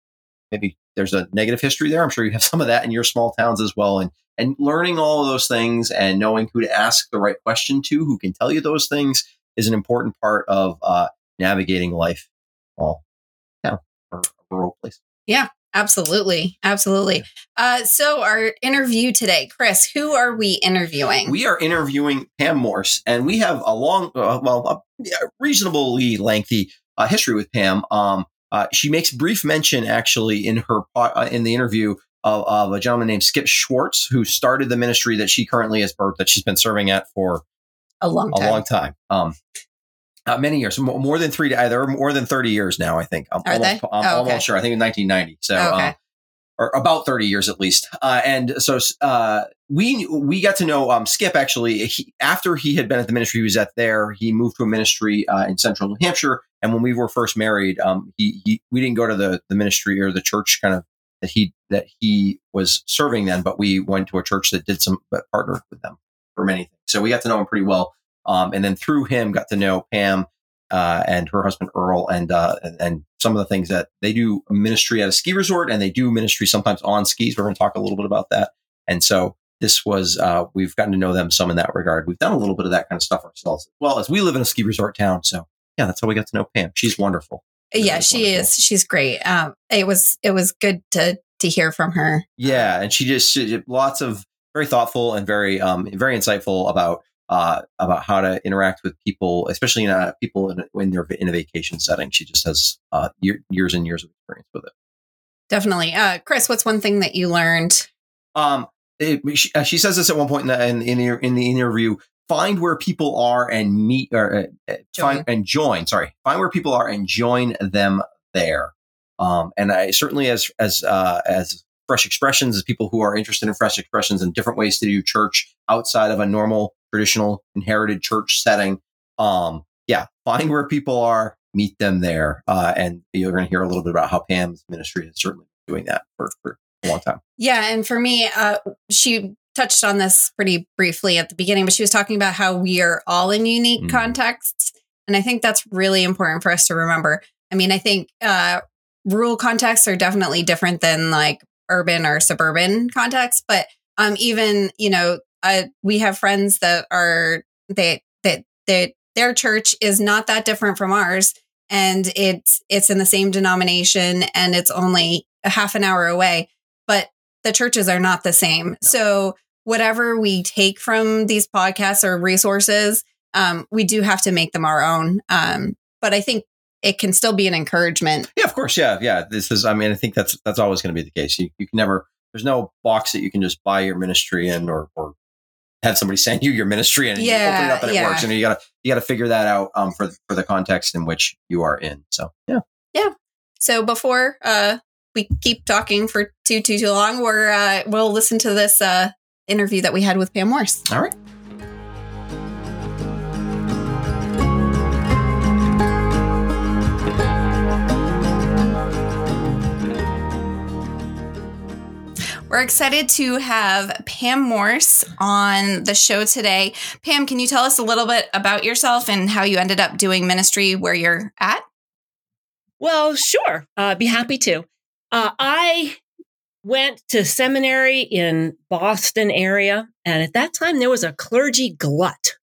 maybe 0.51 0.77
there's 0.97 1.15
a 1.15 1.29
negative 1.33 1.61
history 1.61 1.91
there. 1.91 2.03
I'm 2.03 2.11
sure 2.11 2.25
you 2.25 2.33
have 2.33 2.43
some 2.53 2.61
of 2.61 2.67
that 2.67 2.85
in 2.85 2.91
your 2.91 3.05
small 3.05 3.33
towns 3.33 3.61
as 3.61 3.77
well. 3.77 4.01
And, 4.01 4.11
and 4.37 4.57
learning 4.59 4.99
all 4.99 5.23
of 5.23 5.29
those 5.29 5.47
things 5.47 5.93
and 5.93 6.19
knowing 6.19 6.51
who 6.53 6.61
to 6.61 6.77
ask 6.77 7.09
the 7.11 7.21
right 7.21 7.37
question 7.45 7.83
to, 7.83 8.05
who 8.05 8.19
can 8.19 8.33
tell 8.33 8.51
you 8.51 8.61
those 8.61 8.89
things 8.89 9.25
is 9.57 9.69
an 9.69 9.75
important 9.75 10.15
part 10.21 10.45
of 10.49 10.79
uh, 10.83 11.09
navigating 11.39 11.93
life 11.93 12.29
all 12.77 13.05
town 13.65 13.79
or 14.11 14.21
a 14.21 14.23
rural 14.51 14.77
place. 14.83 15.01
Yeah, 15.27 15.49
absolutely. 15.73 16.59
Absolutely. 16.63 17.25
Uh, 17.57 17.85
so, 17.85 18.23
our 18.23 18.55
interview 18.63 19.13
today, 19.13 19.49
Chris, 19.57 19.91
who 19.91 20.13
are 20.13 20.37
we 20.37 20.61
interviewing? 20.63 21.31
We 21.31 21.47
are 21.47 21.59
interviewing 21.59 22.27
Pam 22.39 22.59
Morse, 22.59 23.03
and 23.07 23.27
we 23.27 23.39
have 23.39 23.63
a 23.65 23.75
long, 23.75 24.11
uh, 24.15 24.41
well, 24.43 24.85
a 25.01 25.15
reasonably 25.41 26.17
lengthy 26.17 26.71
uh, 26.97 27.07
history 27.07 27.35
with 27.35 27.51
Pam. 27.53 27.85
Um, 27.91 28.27
uh, 28.53 28.67
she 28.73 28.89
makes 28.89 29.11
brief 29.11 29.45
mention, 29.45 29.85
actually, 29.85 30.47
in 30.47 30.59
her 30.69 30.83
uh, 30.95 31.29
in 31.31 31.43
the 31.43 31.55
interview 31.55 31.97
of, 32.23 32.45
of, 32.47 32.73
a 32.73 32.81
gentleman 32.81 33.09
named 33.09 33.23
Skip 33.23 33.47
Schwartz, 33.47 34.07
who 34.07 34.25
started 34.25 34.69
the 34.69 34.77
ministry 34.77 35.17
that 35.17 35.29
she 35.29 35.45
currently 35.45 35.81
has 35.81 35.93
birthed, 35.93 36.17
that 36.19 36.29
she's 36.29 36.45
been 36.45 36.57
serving 36.57 36.91
at 36.91 37.07
for 37.15 37.43
a 38.01 38.09
long 38.09 38.33
time. 38.33 38.49
A 38.49 38.51
long 38.51 38.65
time. 38.65 38.95
Um, 39.11 39.35
uh, 40.27 40.39
many 40.39 40.59
years, 40.59 40.79
more 40.79 41.19
than 41.19 41.31
three, 41.31 41.55
either 41.55 41.87
more 41.87 42.13
than 42.13 42.25
30 42.25 42.51
years 42.51 42.79
now, 42.79 42.99
I 42.99 43.05
think. 43.05 43.29
I'm 43.31 43.43
Are 43.45 43.53
almost, 43.55 43.83
they? 43.83 43.89
I'm 43.93 44.05
oh, 44.07 44.19
almost 44.19 44.47
sure. 44.47 44.57
I 44.57 44.61
think 44.61 44.73
in 44.73 44.79
1990. 44.79 45.39
So, 45.43 45.57
okay. 45.57 45.89
um, 45.89 45.95
or 46.57 46.71
about 46.75 47.05
30 47.05 47.27
years 47.27 47.49
at 47.49 47.61
least. 47.61 47.89
Uh, 48.01 48.23
and 48.25 48.55
so, 48.59 48.79
uh, 49.01 49.45
we, 49.69 50.07
we 50.07 50.41
got 50.41 50.57
to 50.57 50.65
know, 50.65 50.91
um, 50.91 51.05
Skip 51.05 51.35
actually, 51.35 51.79
he, 51.87 52.15
after 52.21 52.57
he 52.57 52.77
had 52.77 52.89
been 52.89 53.01
at 53.01 53.07
the 53.07 53.13
ministry 53.13 53.41
he 53.41 53.43
was 53.43 53.57
at 53.57 53.73
there, 53.77 54.13
he 54.13 54.33
moved 54.33 54.57
to 54.57 54.63
a 54.63 54.67
ministry, 54.67 55.29
uh, 55.29 55.47
in 55.47 55.59
central 55.59 55.89
New 55.89 55.97
Hampshire. 56.01 56.41
And 56.63 56.73
when 56.73 56.83
we 56.83 56.95
were 56.95 57.09
first 57.09 57.37
married, 57.37 57.79
um, 57.81 58.13
he, 58.17 58.41
he, 58.45 58.63
we 58.71 58.81
didn't 58.81 58.97
go 58.97 59.07
to 59.07 59.17
the, 59.17 59.41
the 59.49 59.57
ministry 59.57 60.01
or 60.01 60.11
the 60.11 60.23
church 60.23 60.61
kind 60.63 60.75
of 60.75 60.85
that 61.21 61.31
he, 61.31 61.53
that 61.71 61.87
he 62.01 62.41
was 62.53 62.83
serving 62.87 63.27
then, 63.27 63.43
but 63.43 63.59
we 63.59 63.81
went 63.81 64.09
to 64.09 64.19
a 64.19 64.23
church 64.23 64.51
that 64.53 64.65
did 64.65 64.81
some, 64.81 64.99
that 65.11 65.25
partnered 65.33 65.61
with 65.71 65.83
them 65.83 65.99
for 66.35 66.45
many 66.45 66.65
things. 66.65 66.81
So 66.87 67.03
we 67.03 67.11
got 67.11 67.23
to 67.23 67.29
know 67.29 67.41
him 67.41 67.47
pretty 67.47 67.65
well. 67.65 67.95
Um, 68.27 68.53
and 68.53 68.65
then 68.65 68.77
through 68.77 69.05
him 69.05 69.33
got 69.33 69.49
to 69.49 69.57
know 69.57 69.87
Pam 69.93 70.27
uh, 70.71 71.05
and 71.07 71.29
her 71.29 71.43
husband 71.43 71.71
Earle, 71.75 72.09
and, 72.09 72.33
uh, 72.33 72.57
and 72.81 73.05
some 73.21 73.33
of 73.33 73.39
the 73.39 73.45
things 73.45 73.69
that 73.69 73.89
they 74.03 74.13
do 74.13 74.43
ministry 74.51 75.03
at 75.03 75.09
a 75.09 75.13
ski 75.13 75.33
resort, 75.33 75.71
and 75.71 75.81
they 75.81 75.91
do 75.91 76.11
ministry 76.11 76.47
sometimes 76.47 76.83
on 76.83 77.05
skis. 77.05 77.37
We're 77.37 77.45
going 77.45 77.55
to 77.55 77.59
talk 77.59 77.77
a 77.77 77.81
little 77.81 77.97
bit 77.97 78.07
about 78.07 78.31
that. 78.31 78.53
And 78.89 79.03
so 79.03 79.37
this 79.61 79.85
was 79.85 80.19
uh, 80.19 80.45
we've 80.55 80.75
gotten 80.77 80.93
to 80.93 80.99
know 80.99 81.13
them 81.13 81.31
some 81.31 81.51
in 81.51 81.57
that 81.57 81.75
regard. 81.75 82.07
We've 82.07 82.19
done 82.19 82.33
a 82.33 82.39
little 82.39 82.57
bit 82.57 82.67
of 82.67 82.73
that 82.73 82.89
kind 82.89 82.99
of 82.99 83.03
stuff 83.03 83.25
ourselves, 83.25 83.67
as 83.67 83.73
well 83.81 83.99
as 83.99 84.11
we 84.11 84.21
live 84.21 84.37
in 84.37 84.43
a 84.43 84.45
ski 84.45 84.63
resort 84.63 84.97
town. 84.97 85.23
So 85.25 85.47
yeah, 85.79 85.87
that's 85.87 86.01
how 86.01 86.09
we 86.09 86.15
got 86.15 86.27
to 86.29 86.37
know 86.37 86.47
Pam. 86.55 86.73
She's 86.75 86.99
wonderful. 86.99 87.45
yeah, 87.73 88.01
she 88.01 88.25
wonderful. 88.25 88.41
is. 88.41 88.55
She's 88.55 88.85
great. 88.85 89.21
Um, 89.21 89.55
it 89.71 89.87
was 89.87 90.19
it 90.23 90.33
was 90.33 90.53
good 90.53 90.83
to 90.93 91.19
to 91.41 91.49
hear 91.49 91.73
from 91.73 91.93
her. 91.93 92.25
Yeah, 92.37 92.81
and 92.81 92.93
she 92.93 93.05
just 93.05 93.33
she, 93.33 93.63
lots 93.67 94.01
of 94.01 94.25
very 94.55 94.67
thoughtful 94.67 95.15
and 95.15 95.27
very 95.27 95.61
um 95.61 95.89
very 95.93 96.17
insightful 96.17 96.71
about 96.71 97.03
uh, 97.29 97.63
about 97.79 98.03
how 98.03 98.21
to 98.21 98.41
interact 98.45 98.83
with 98.85 98.95
people, 99.05 99.49
especially 99.49 99.85
in 99.85 99.91
uh, 99.91 100.13
people 100.21 100.51
in, 100.51 100.65
when 100.73 100.91
they're 100.91 101.07
in 101.19 101.29
a 101.29 101.33
vacation 101.33 101.81
setting. 101.81 102.11
She 102.11 102.25
just 102.25 102.47
has 102.47 102.79
uh, 102.93 103.09
year, 103.21 103.41
years 103.51 103.75
and 103.75 103.87
years 103.87 104.05
of 104.05 104.11
experience 104.11 104.49
with 104.53 104.65
it. 104.65 104.73
Definitely, 105.49 105.95
uh, 105.95 106.19
Chris. 106.19 106.49
What's 106.49 106.65
one 106.65 106.81
thing 106.81 107.01
that 107.01 107.15
you 107.15 107.29
learned? 107.29 107.89
Um, 108.35 108.67
it, 108.99 109.21
she, 109.37 109.51
uh, 109.55 109.63
she, 109.63 109.79
says 109.79 109.97
this 109.97 110.11
at 110.11 110.17
one 110.17 110.29
point 110.29 110.43
in 110.43 110.49
the, 110.49 110.67
in, 110.67 110.83
in, 110.83 110.99
the, 110.99 111.19
in 111.25 111.35
the 111.35 111.51
interview. 111.51 111.97
Find 112.29 112.61
where 112.61 112.77
people 112.77 113.19
are 113.21 113.51
and 113.51 113.87
meet, 113.87 114.09
or 114.13 114.49
uh, 114.69 114.75
find 114.97 115.25
and 115.27 115.45
join. 115.45 115.87
Sorry, 115.87 116.15
find 116.25 116.41
where 116.41 116.49
people 116.49 116.73
are 116.73 116.89
and 116.89 117.07
join 117.07 117.55
them 117.61 118.03
there. 118.33 118.73
Um, 119.19 119.53
and 119.57 119.71
I 119.71 119.91
certainly, 119.91 120.31
as 120.31 120.51
as 120.59 120.83
as 120.83 121.64
fresh 121.87 122.07
expressions, 122.07 122.57
as 122.57 122.63
people 122.63 122.89
who 122.89 123.01
are 123.01 123.17
interested 123.17 123.49
in 123.49 123.55
fresh 123.55 123.79
expressions 123.79 124.23
and 124.23 124.35
different 124.35 124.59
ways 124.59 124.79
to 124.79 124.87
do 124.87 125.03
church 125.03 125.55
outside 125.69 126.11
of 126.11 126.21
a 126.21 126.27
normal 126.27 126.75
traditional 126.93 127.43
inherited 127.55 128.03
church 128.03 128.41
setting. 128.41 128.81
Um, 129.19 129.65
yeah, 129.87 130.07
find 130.25 130.51
where 130.51 130.67
people 130.67 131.01
are, 131.01 131.37
meet 131.53 131.79
them 131.79 132.01
there. 132.01 132.43
Uh, 132.47 132.73
and 132.77 133.03
you're 133.13 133.33
going 133.33 133.45
to 133.45 133.51
hear 133.51 133.63
a 133.63 133.69
little 133.69 133.83
bit 133.83 133.91
about 133.91 134.11
how 134.11 134.25
Pam's 134.29 134.65
ministry 134.69 135.07
is 135.07 135.15
certainly 135.17 135.47
doing 135.67 135.85
that 135.85 136.03
for, 136.17 136.31
for 136.43 136.59
a 136.85 136.89
long 136.89 137.01
time. 137.01 137.21
Yeah. 137.39 137.73
And 137.73 137.87
for 137.87 137.99
me, 137.99 138.29
uh, 138.37 138.59
she 138.91 139.35
touched 139.55 139.85
on 139.85 139.99
this 139.99 140.33
pretty 140.37 140.69
briefly 140.77 141.19
at 141.19 141.29
the 141.29 141.35
beginning, 141.35 141.65
but 141.65 141.73
she 141.73 141.83
was 141.83 141.91
talking 141.91 142.17
about 142.17 142.35
how 142.35 142.57
we 142.57 142.81
are 142.81 143.03
all 143.07 143.31
in 143.31 143.47
unique 143.47 143.85
mm. 143.85 143.91
contexts. 143.91 144.73
And 145.07 145.17
I 145.17 145.21
think 145.21 145.43
that's 145.43 145.65
really 145.71 146.03
important 146.03 146.43
for 146.43 146.51
us 146.51 146.67
to 146.67 146.75
remember. 146.75 147.23
I 147.53 147.57
mean, 147.57 147.71
I 147.71 147.79
think 147.79 148.09
uh, 148.21 148.63
rural 149.05 149.37
contexts 149.37 149.87
are 149.87 149.97
definitely 149.97 150.43
different 150.43 150.81
than 150.81 151.11
like 151.11 151.41
urban 151.69 152.07
or 152.07 152.21
suburban 152.21 152.91
contexts, 152.91 153.43
but 153.47 153.67
um, 153.97 154.15
even, 154.19 154.71
you 154.79 154.91
know, 154.91 155.21
uh, 155.43 155.65
we 155.83 155.99
have 155.99 156.19
friends 156.19 156.59
that 156.59 156.87
are 156.91 157.45
they 157.69 158.03
that 158.23 158.45
that 158.67 158.93
their 159.15 159.35
church 159.35 159.77
is 159.81 160.01
not 160.01 160.27
that 160.27 160.45
different 160.45 160.79
from 160.79 160.93
ours 160.93 161.35
and 161.71 162.11
it's 162.17 162.63
it's 162.69 162.91
in 162.91 162.99
the 162.99 163.07
same 163.07 163.31
denomination 163.31 164.25
and 164.35 164.55
it's 164.55 164.71
only 164.71 165.27
a 165.45 165.51
half 165.51 165.75
an 165.75 165.85
hour 165.85 166.07
away 166.07 166.49
but 166.87 167.09
the 167.43 167.53
churches 167.53 167.89
are 167.89 168.01
not 168.01 168.23
the 168.23 168.33
same 168.33 168.71
no. 168.71 168.77
so 168.83 169.35
whatever 169.65 170.19
we 170.19 170.43
take 170.43 170.79
from 170.79 171.27
these 171.27 171.47
podcasts 171.47 172.05
or 172.05 172.19
resources 172.19 173.05
um, 173.35 173.67
we 173.71 173.85
do 173.85 174.03
have 174.03 174.23
to 174.23 174.33
make 174.33 174.53
them 174.53 174.65
our 174.65 174.83
own 174.83 175.21
um, 175.29 175.75
but 176.01 176.13
i 176.13 176.21
think 176.21 176.45
it 176.85 176.99
can 176.99 177.13
still 177.13 177.33
be 177.33 177.49
an 177.49 177.55
encouragement 177.55 178.31
yeah 178.37 178.45
of 178.45 178.55
course 178.55 178.77
yeah 178.77 178.99
yeah 179.01 179.25
this 179.31 179.51
is 179.51 179.65
i 179.65 179.75
mean 179.75 179.91
i 179.91 179.95
think 179.95 180.15
that's 180.15 180.39
that's 180.45 180.59
always 180.59 180.81
going 180.83 180.95
to 180.95 181.01
be 181.01 181.05
the 181.05 181.21
case 181.21 181.39
you, 181.39 181.49
you 181.59 181.67
can 181.67 181.77
never 181.77 182.07
there's 182.35 182.45
no 182.45 182.73
box 182.83 183.13
that 183.13 183.23
you 183.23 183.31
can 183.31 183.41
just 183.41 183.63
buy 183.63 183.81
your 183.81 183.97
ministry 183.97 184.49
in 184.49 184.69
or, 184.69 184.89
or 184.97 185.15
have 185.85 185.97
somebody 185.97 186.17
send 186.19 186.43
you 186.43 186.51
your 186.51 186.67
ministry 186.67 187.09
and 187.09 187.23
yeah, 187.23 187.49
you 187.49 187.55
open 187.55 187.65
it 187.65 187.73
up 187.73 187.83
and 187.85 187.95
yeah. 187.95 188.03
it 188.03 188.11
works. 188.11 188.23
And 188.25 188.33
you 188.33 188.41
gotta 188.41 188.61
you 188.83 188.91
gotta 188.91 189.01
figure 189.01 189.29
that 189.29 189.47
out 189.47 189.71
um, 189.75 189.93
for 189.93 190.11
for 190.29 190.35
the 190.35 190.43
context 190.43 190.95
in 190.95 191.07
which 191.07 191.37
you 191.49 191.63
are 191.63 191.79
in. 191.79 192.05
So 192.11 192.33
yeah, 192.49 192.61
yeah. 192.93 193.11
So 193.61 193.85
before 193.85 194.37
uh, 194.43 194.79
we 195.15 195.29
keep 195.41 195.65
talking 195.65 196.09
for 196.09 196.33
too 196.45 196.61
too 196.61 196.79
too 196.79 196.91
long, 196.91 197.23
we're 197.23 197.51
uh, 197.51 197.83
we'll 197.87 198.13
listen 198.13 198.39
to 198.41 198.53
this 198.53 198.83
uh, 198.83 199.11
interview 199.47 199.81
that 199.83 199.93
we 199.93 200.03
had 200.03 200.19
with 200.19 200.35
Pam 200.35 200.49
Morse. 200.49 200.83
All 200.93 201.01
right. 201.01 201.15
We're 212.55 212.63
excited 212.63 213.09
to 213.09 213.39
have 213.39 214.03
Pam 214.07 214.41
Morse 214.41 215.05
on 215.19 215.83
the 215.83 215.95
show 215.97 216.25
today. 216.25 216.73
Pam, 217.05 217.27
can 217.27 217.41
you 217.41 217.49
tell 217.49 217.65
us 217.65 217.81
a 217.81 217.83
little 217.83 218.07
bit 218.07 218.29
about 218.33 218.63
yourself 218.63 219.09
and 219.09 219.29
how 219.29 219.43
you 219.43 219.59
ended 219.59 219.81
up 219.81 219.99
doing 219.99 220.29
ministry 220.29 220.77
where 220.77 220.95
you're 220.95 221.33
at? 221.41 221.63
Well, 222.79 223.17
sure. 223.17 223.67
Uh, 223.77 223.97
be 223.97 224.07
happy 224.07 224.39
to. 224.39 224.67
Uh, 225.11 225.31
I 225.37 225.97
went 226.63 227.03
to 227.09 227.25
seminary 227.25 228.03
in 228.03 228.57
Boston 228.71 229.33
area, 229.33 229.89
and 230.05 230.23
at 230.23 230.35
that 230.35 230.55
time 230.55 230.79
there 230.79 230.91
was 230.91 231.03
a 231.03 231.13
clergy 231.13 231.71
glut. 231.71 232.37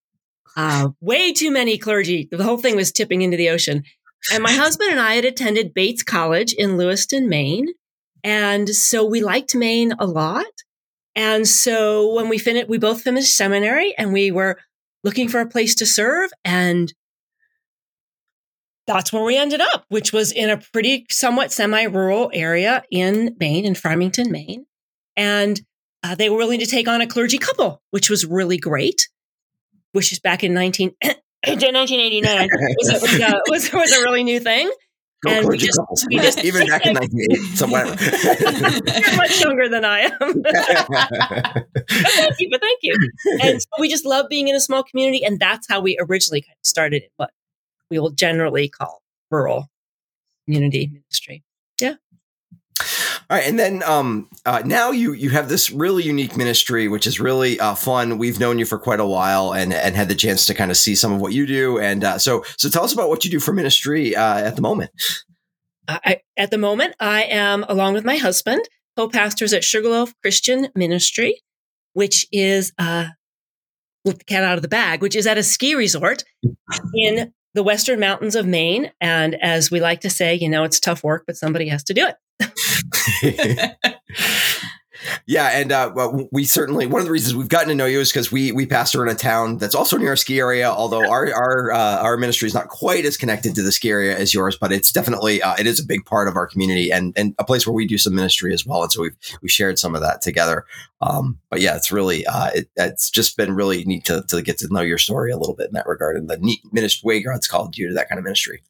uh, 0.58 0.90
way 1.00 1.32
too 1.32 1.50
many 1.50 1.78
clergy. 1.78 2.28
The 2.30 2.44
whole 2.44 2.58
thing 2.58 2.76
was 2.76 2.92
tipping 2.92 3.22
into 3.22 3.38
the 3.38 3.48
ocean. 3.48 3.82
And 4.30 4.42
my 4.42 4.52
husband 4.52 4.90
and 4.90 5.00
I 5.00 5.14
had 5.14 5.24
attended 5.24 5.72
Bates 5.72 6.02
College 6.02 6.52
in 6.52 6.76
Lewiston, 6.76 7.30
Maine. 7.30 7.68
And 8.24 8.68
so 8.68 9.04
we 9.04 9.20
liked 9.20 9.54
Maine 9.54 9.92
a 9.98 10.06
lot. 10.06 10.46
And 11.14 11.46
so 11.46 12.14
when 12.14 12.28
we 12.28 12.38
finished, 12.38 12.68
we 12.68 12.78
both 12.78 13.02
finished 13.02 13.36
seminary 13.36 13.94
and 13.98 14.12
we 14.12 14.30
were 14.30 14.58
looking 15.04 15.28
for 15.28 15.40
a 15.40 15.48
place 15.48 15.74
to 15.76 15.86
serve. 15.86 16.30
And 16.44 16.92
that's 18.86 19.12
where 19.12 19.22
we 19.22 19.36
ended 19.36 19.60
up, 19.60 19.84
which 19.88 20.12
was 20.12 20.32
in 20.32 20.50
a 20.50 20.56
pretty 20.72 21.06
somewhat 21.10 21.52
semi 21.52 21.84
rural 21.84 22.30
area 22.32 22.82
in 22.90 23.36
Maine, 23.38 23.64
in 23.64 23.74
Farmington, 23.74 24.30
Maine. 24.30 24.66
And 25.16 25.60
uh, 26.02 26.14
they 26.14 26.30
were 26.30 26.38
willing 26.38 26.60
to 26.60 26.66
take 26.66 26.88
on 26.88 27.00
a 27.00 27.06
clergy 27.06 27.38
couple, 27.38 27.82
which 27.90 28.10
was 28.10 28.26
really 28.26 28.56
great, 28.56 29.08
which 29.92 30.12
is 30.12 30.18
back 30.18 30.42
in 30.42 30.54
19, 30.54 30.92
1989 31.02 32.48
was, 32.78 33.02
was, 33.02 33.20
a, 33.20 33.40
was, 33.48 33.72
was 33.72 33.92
a 33.92 34.02
really 34.02 34.24
new 34.24 34.40
thing. 34.40 34.70
And 35.28 35.46
we 35.48 35.56
just- 35.58 35.80
we 36.08 36.16
just- 36.18 36.44
Even 36.44 36.66
back 36.66 36.84
in 36.86 36.94
1980, 36.96 37.56
somewhere. 37.56 37.86
You're 39.08 39.16
much 39.16 39.40
younger 39.40 39.68
than 39.68 39.84
I 39.84 40.00
am. 40.00 40.42
But 40.42 40.52
thank 41.88 42.34
you, 42.40 42.48
but 42.50 42.60
thank 42.60 42.78
you. 42.82 42.96
And 43.42 43.62
so 43.62 43.68
we 43.78 43.88
just 43.88 44.04
love 44.04 44.26
being 44.28 44.48
in 44.48 44.54
a 44.56 44.60
small 44.60 44.82
community. 44.82 45.24
And 45.24 45.38
that's 45.38 45.68
how 45.68 45.80
we 45.80 45.96
originally 46.00 46.40
kind 46.42 46.56
of 46.60 46.66
started 46.66 47.02
it, 47.04 47.12
what 47.16 47.30
we 47.90 47.98
will 47.98 48.10
generally 48.10 48.68
call 48.68 49.02
rural 49.30 49.68
community 50.44 50.88
ministry. 50.92 51.42
All 53.30 53.38
right, 53.38 53.46
and 53.46 53.58
then 53.58 53.82
um, 53.84 54.28
uh, 54.44 54.62
now 54.64 54.90
you 54.90 55.12
you 55.12 55.30
have 55.30 55.48
this 55.48 55.70
really 55.70 56.02
unique 56.02 56.36
ministry, 56.36 56.88
which 56.88 57.06
is 57.06 57.20
really 57.20 57.58
uh, 57.58 57.74
fun. 57.74 58.18
We've 58.18 58.38
known 58.38 58.58
you 58.58 58.64
for 58.64 58.78
quite 58.78 59.00
a 59.00 59.06
while, 59.06 59.52
and 59.52 59.72
and 59.72 59.96
had 59.96 60.08
the 60.08 60.14
chance 60.14 60.46
to 60.46 60.54
kind 60.54 60.70
of 60.70 60.76
see 60.76 60.94
some 60.94 61.12
of 61.12 61.20
what 61.20 61.32
you 61.32 61.46
do. 61.46 61.78
And 61.78 62.04
uh, 62.04 62.18
so 62.18 62.44
so 62.58 62.68
tell 62.68 62.84
us 62.84 62.92
about 62.92 63.08
what 63.08 63.24
you 63.24 63.30
do 63.30 63.40
for 63.40 63.52
ministry 63.52 64.14
uh, 64.14 64.38
at 64.38 64.56
the 64.56 64.62
moment. 64.62 64.90
I, 65.88 66.20
at 66.36 66.50
the 66.50 66.58
moment, 66.58 66.94
I 67.00 67.24
am, 67.24 67.64
along 67.68 67.94
with 67.94 68.04
my 68.04 68.16
husband, 68.16 68.68
co 68.96 69.08
pastors 69.08 69.52
at 69.52 69.64
Sugarloaf 69.64 70.14
Christian 70.22 70.68
Ministry, 70.74 71.40
which 71.92 72.26
is, 72.32 72.72
uh, 72.78 73.08
let 74.04 74.18
the 74.18 74.24
cat 74.24 74.44
out 74.44 74.56
of 74.56 74.62
the 74.62 74.68
bag, 74.68 75.02
which 75.02 75.16
is 75.16 75.26
at 75.26 75.38
a 75.38 75.42
ski 75.42 75.74
resort 75.74 76.24
in 76.94 77.32
the 77.54 77.62
Western 77.62 78.00
Mountains 78.00 78.34
of 78.34 78.46
Maine. 78.46 78.90
And 79.00 79.36
as 79.40 79.70
we 79.70 79.80
like 79.80 80.00
to 80.00 80.10
say, 80.10 80.34
you 80.34 80.48
know, 80.48 80.64
it's 80.64 80.80
tough 80.80 81.04
work, 81.04 81.24
but 81.26 81.36
somebody 81.36 81.68
has 81.68 81.84
to 81.84 81.94
do 81.94 82.08
it. 82.08 82.16
yeah, 85.26 85.58
and 85.58 85.72
uh, 85.72 85.92
we 86.30 86.44
certainly 86.44 86.86
one 86.86 87.00
of 87.00 87.06
the 87.06 87.12
reasons 87.12 87.34
we've 87.34 87.48
gotten 87.48 87.68
to 87.68 87.74
know 87.74 87.86
you 87.86 88.00
is 88.00 88.10
because 88.10 88.30
we 88.30 88.52
we 88.52 88.66
pastor 88.66 89.02
in 89.02 89.08
a 89.08 89.14
town 89.14 89.58
that's 89.58 89.74
also 89.74 89.96
near 89.96 90.12
a 90.12 90.16
ski 90.16 90.38
area. 90.38 90.70
Although 90.70 91.08
our 91.08 91.32
our 91.32 91.72
uh, 91.72 92.02
our 92.02 92.16
ministry 92.16 92.46
is 92.46 92.54
not 92.54 92.68
quite 92.68 93.04
as 93.04 93.16
connected 93.16 93.54
to 93.54 93.62
the 93.62 93.72
ski 93.72 93.90
area 93.90 94.16
as 94.16 94.32
yours, 94.32 94.56
but 94.60 94.72
it's 94.72 94.92
definitely 94.92 95.42
uh, 95.42 95.54
it 95.58 95.66
is 95.66 95.80
a 95.80 95.86
big 95.86 96.04
part 96.04 96.28
of 96.28 96.36
our 96.36 96.46
community 96.46 96.92
and 96.92 97.12
and 97.16 97.34
a 97.38 97.44
place 97.44 97.66
where 97.66 97.74
we 97.74 97.86
do 97.86 97.98
some 97.98 98.14
ministry 98.14 98.52
as 98.52 98.66
well. 98.66 98.82
And 98.82 98.92
so 98.92 99.02
we've 99.02 99.16
we 99.42 99.48
shared 99.48 99.78
some 99.78 99.94
of 99.94 100.02
that 100.02 100.22
together. 100.22 100.64
Um, 101.00 101.38
but 101.50 101.60
yeah, 101.60 101.76
it's 101.76 101.90
really 101.90 102.26
uh, 102.26 102.50
it, 102.54 102.68
it's 102.76 103.10
just 103.10 103.36
been 103.36 103.54
really 103.54 103.84
neat 103.84 104.04
to 104.04 104.24
to 104.28 104.42
get 104.42 104.58
to 104.58 104.72
know 104.72 104.82
your 104.82 104.98
story 104.98 105.32
a 105.32 105.38
little 105.38 105.54
bit 105.54 105.68
in 105.68 105.74
that 105.74 105.86
regard 105.86 106.16
and 106.16 106.28
the 106.28 106.38
neat 106.38 106.60
ministry 106.72 107.06
way 107.06 107.22
God's 107.22 107.48
called 107.48 107.76
you 107.76 107.88
to 107.88 107.94
that 107.94 108.08
kind 108.08 108.18
of 108.18 108.24
ministry. 108.24 108.62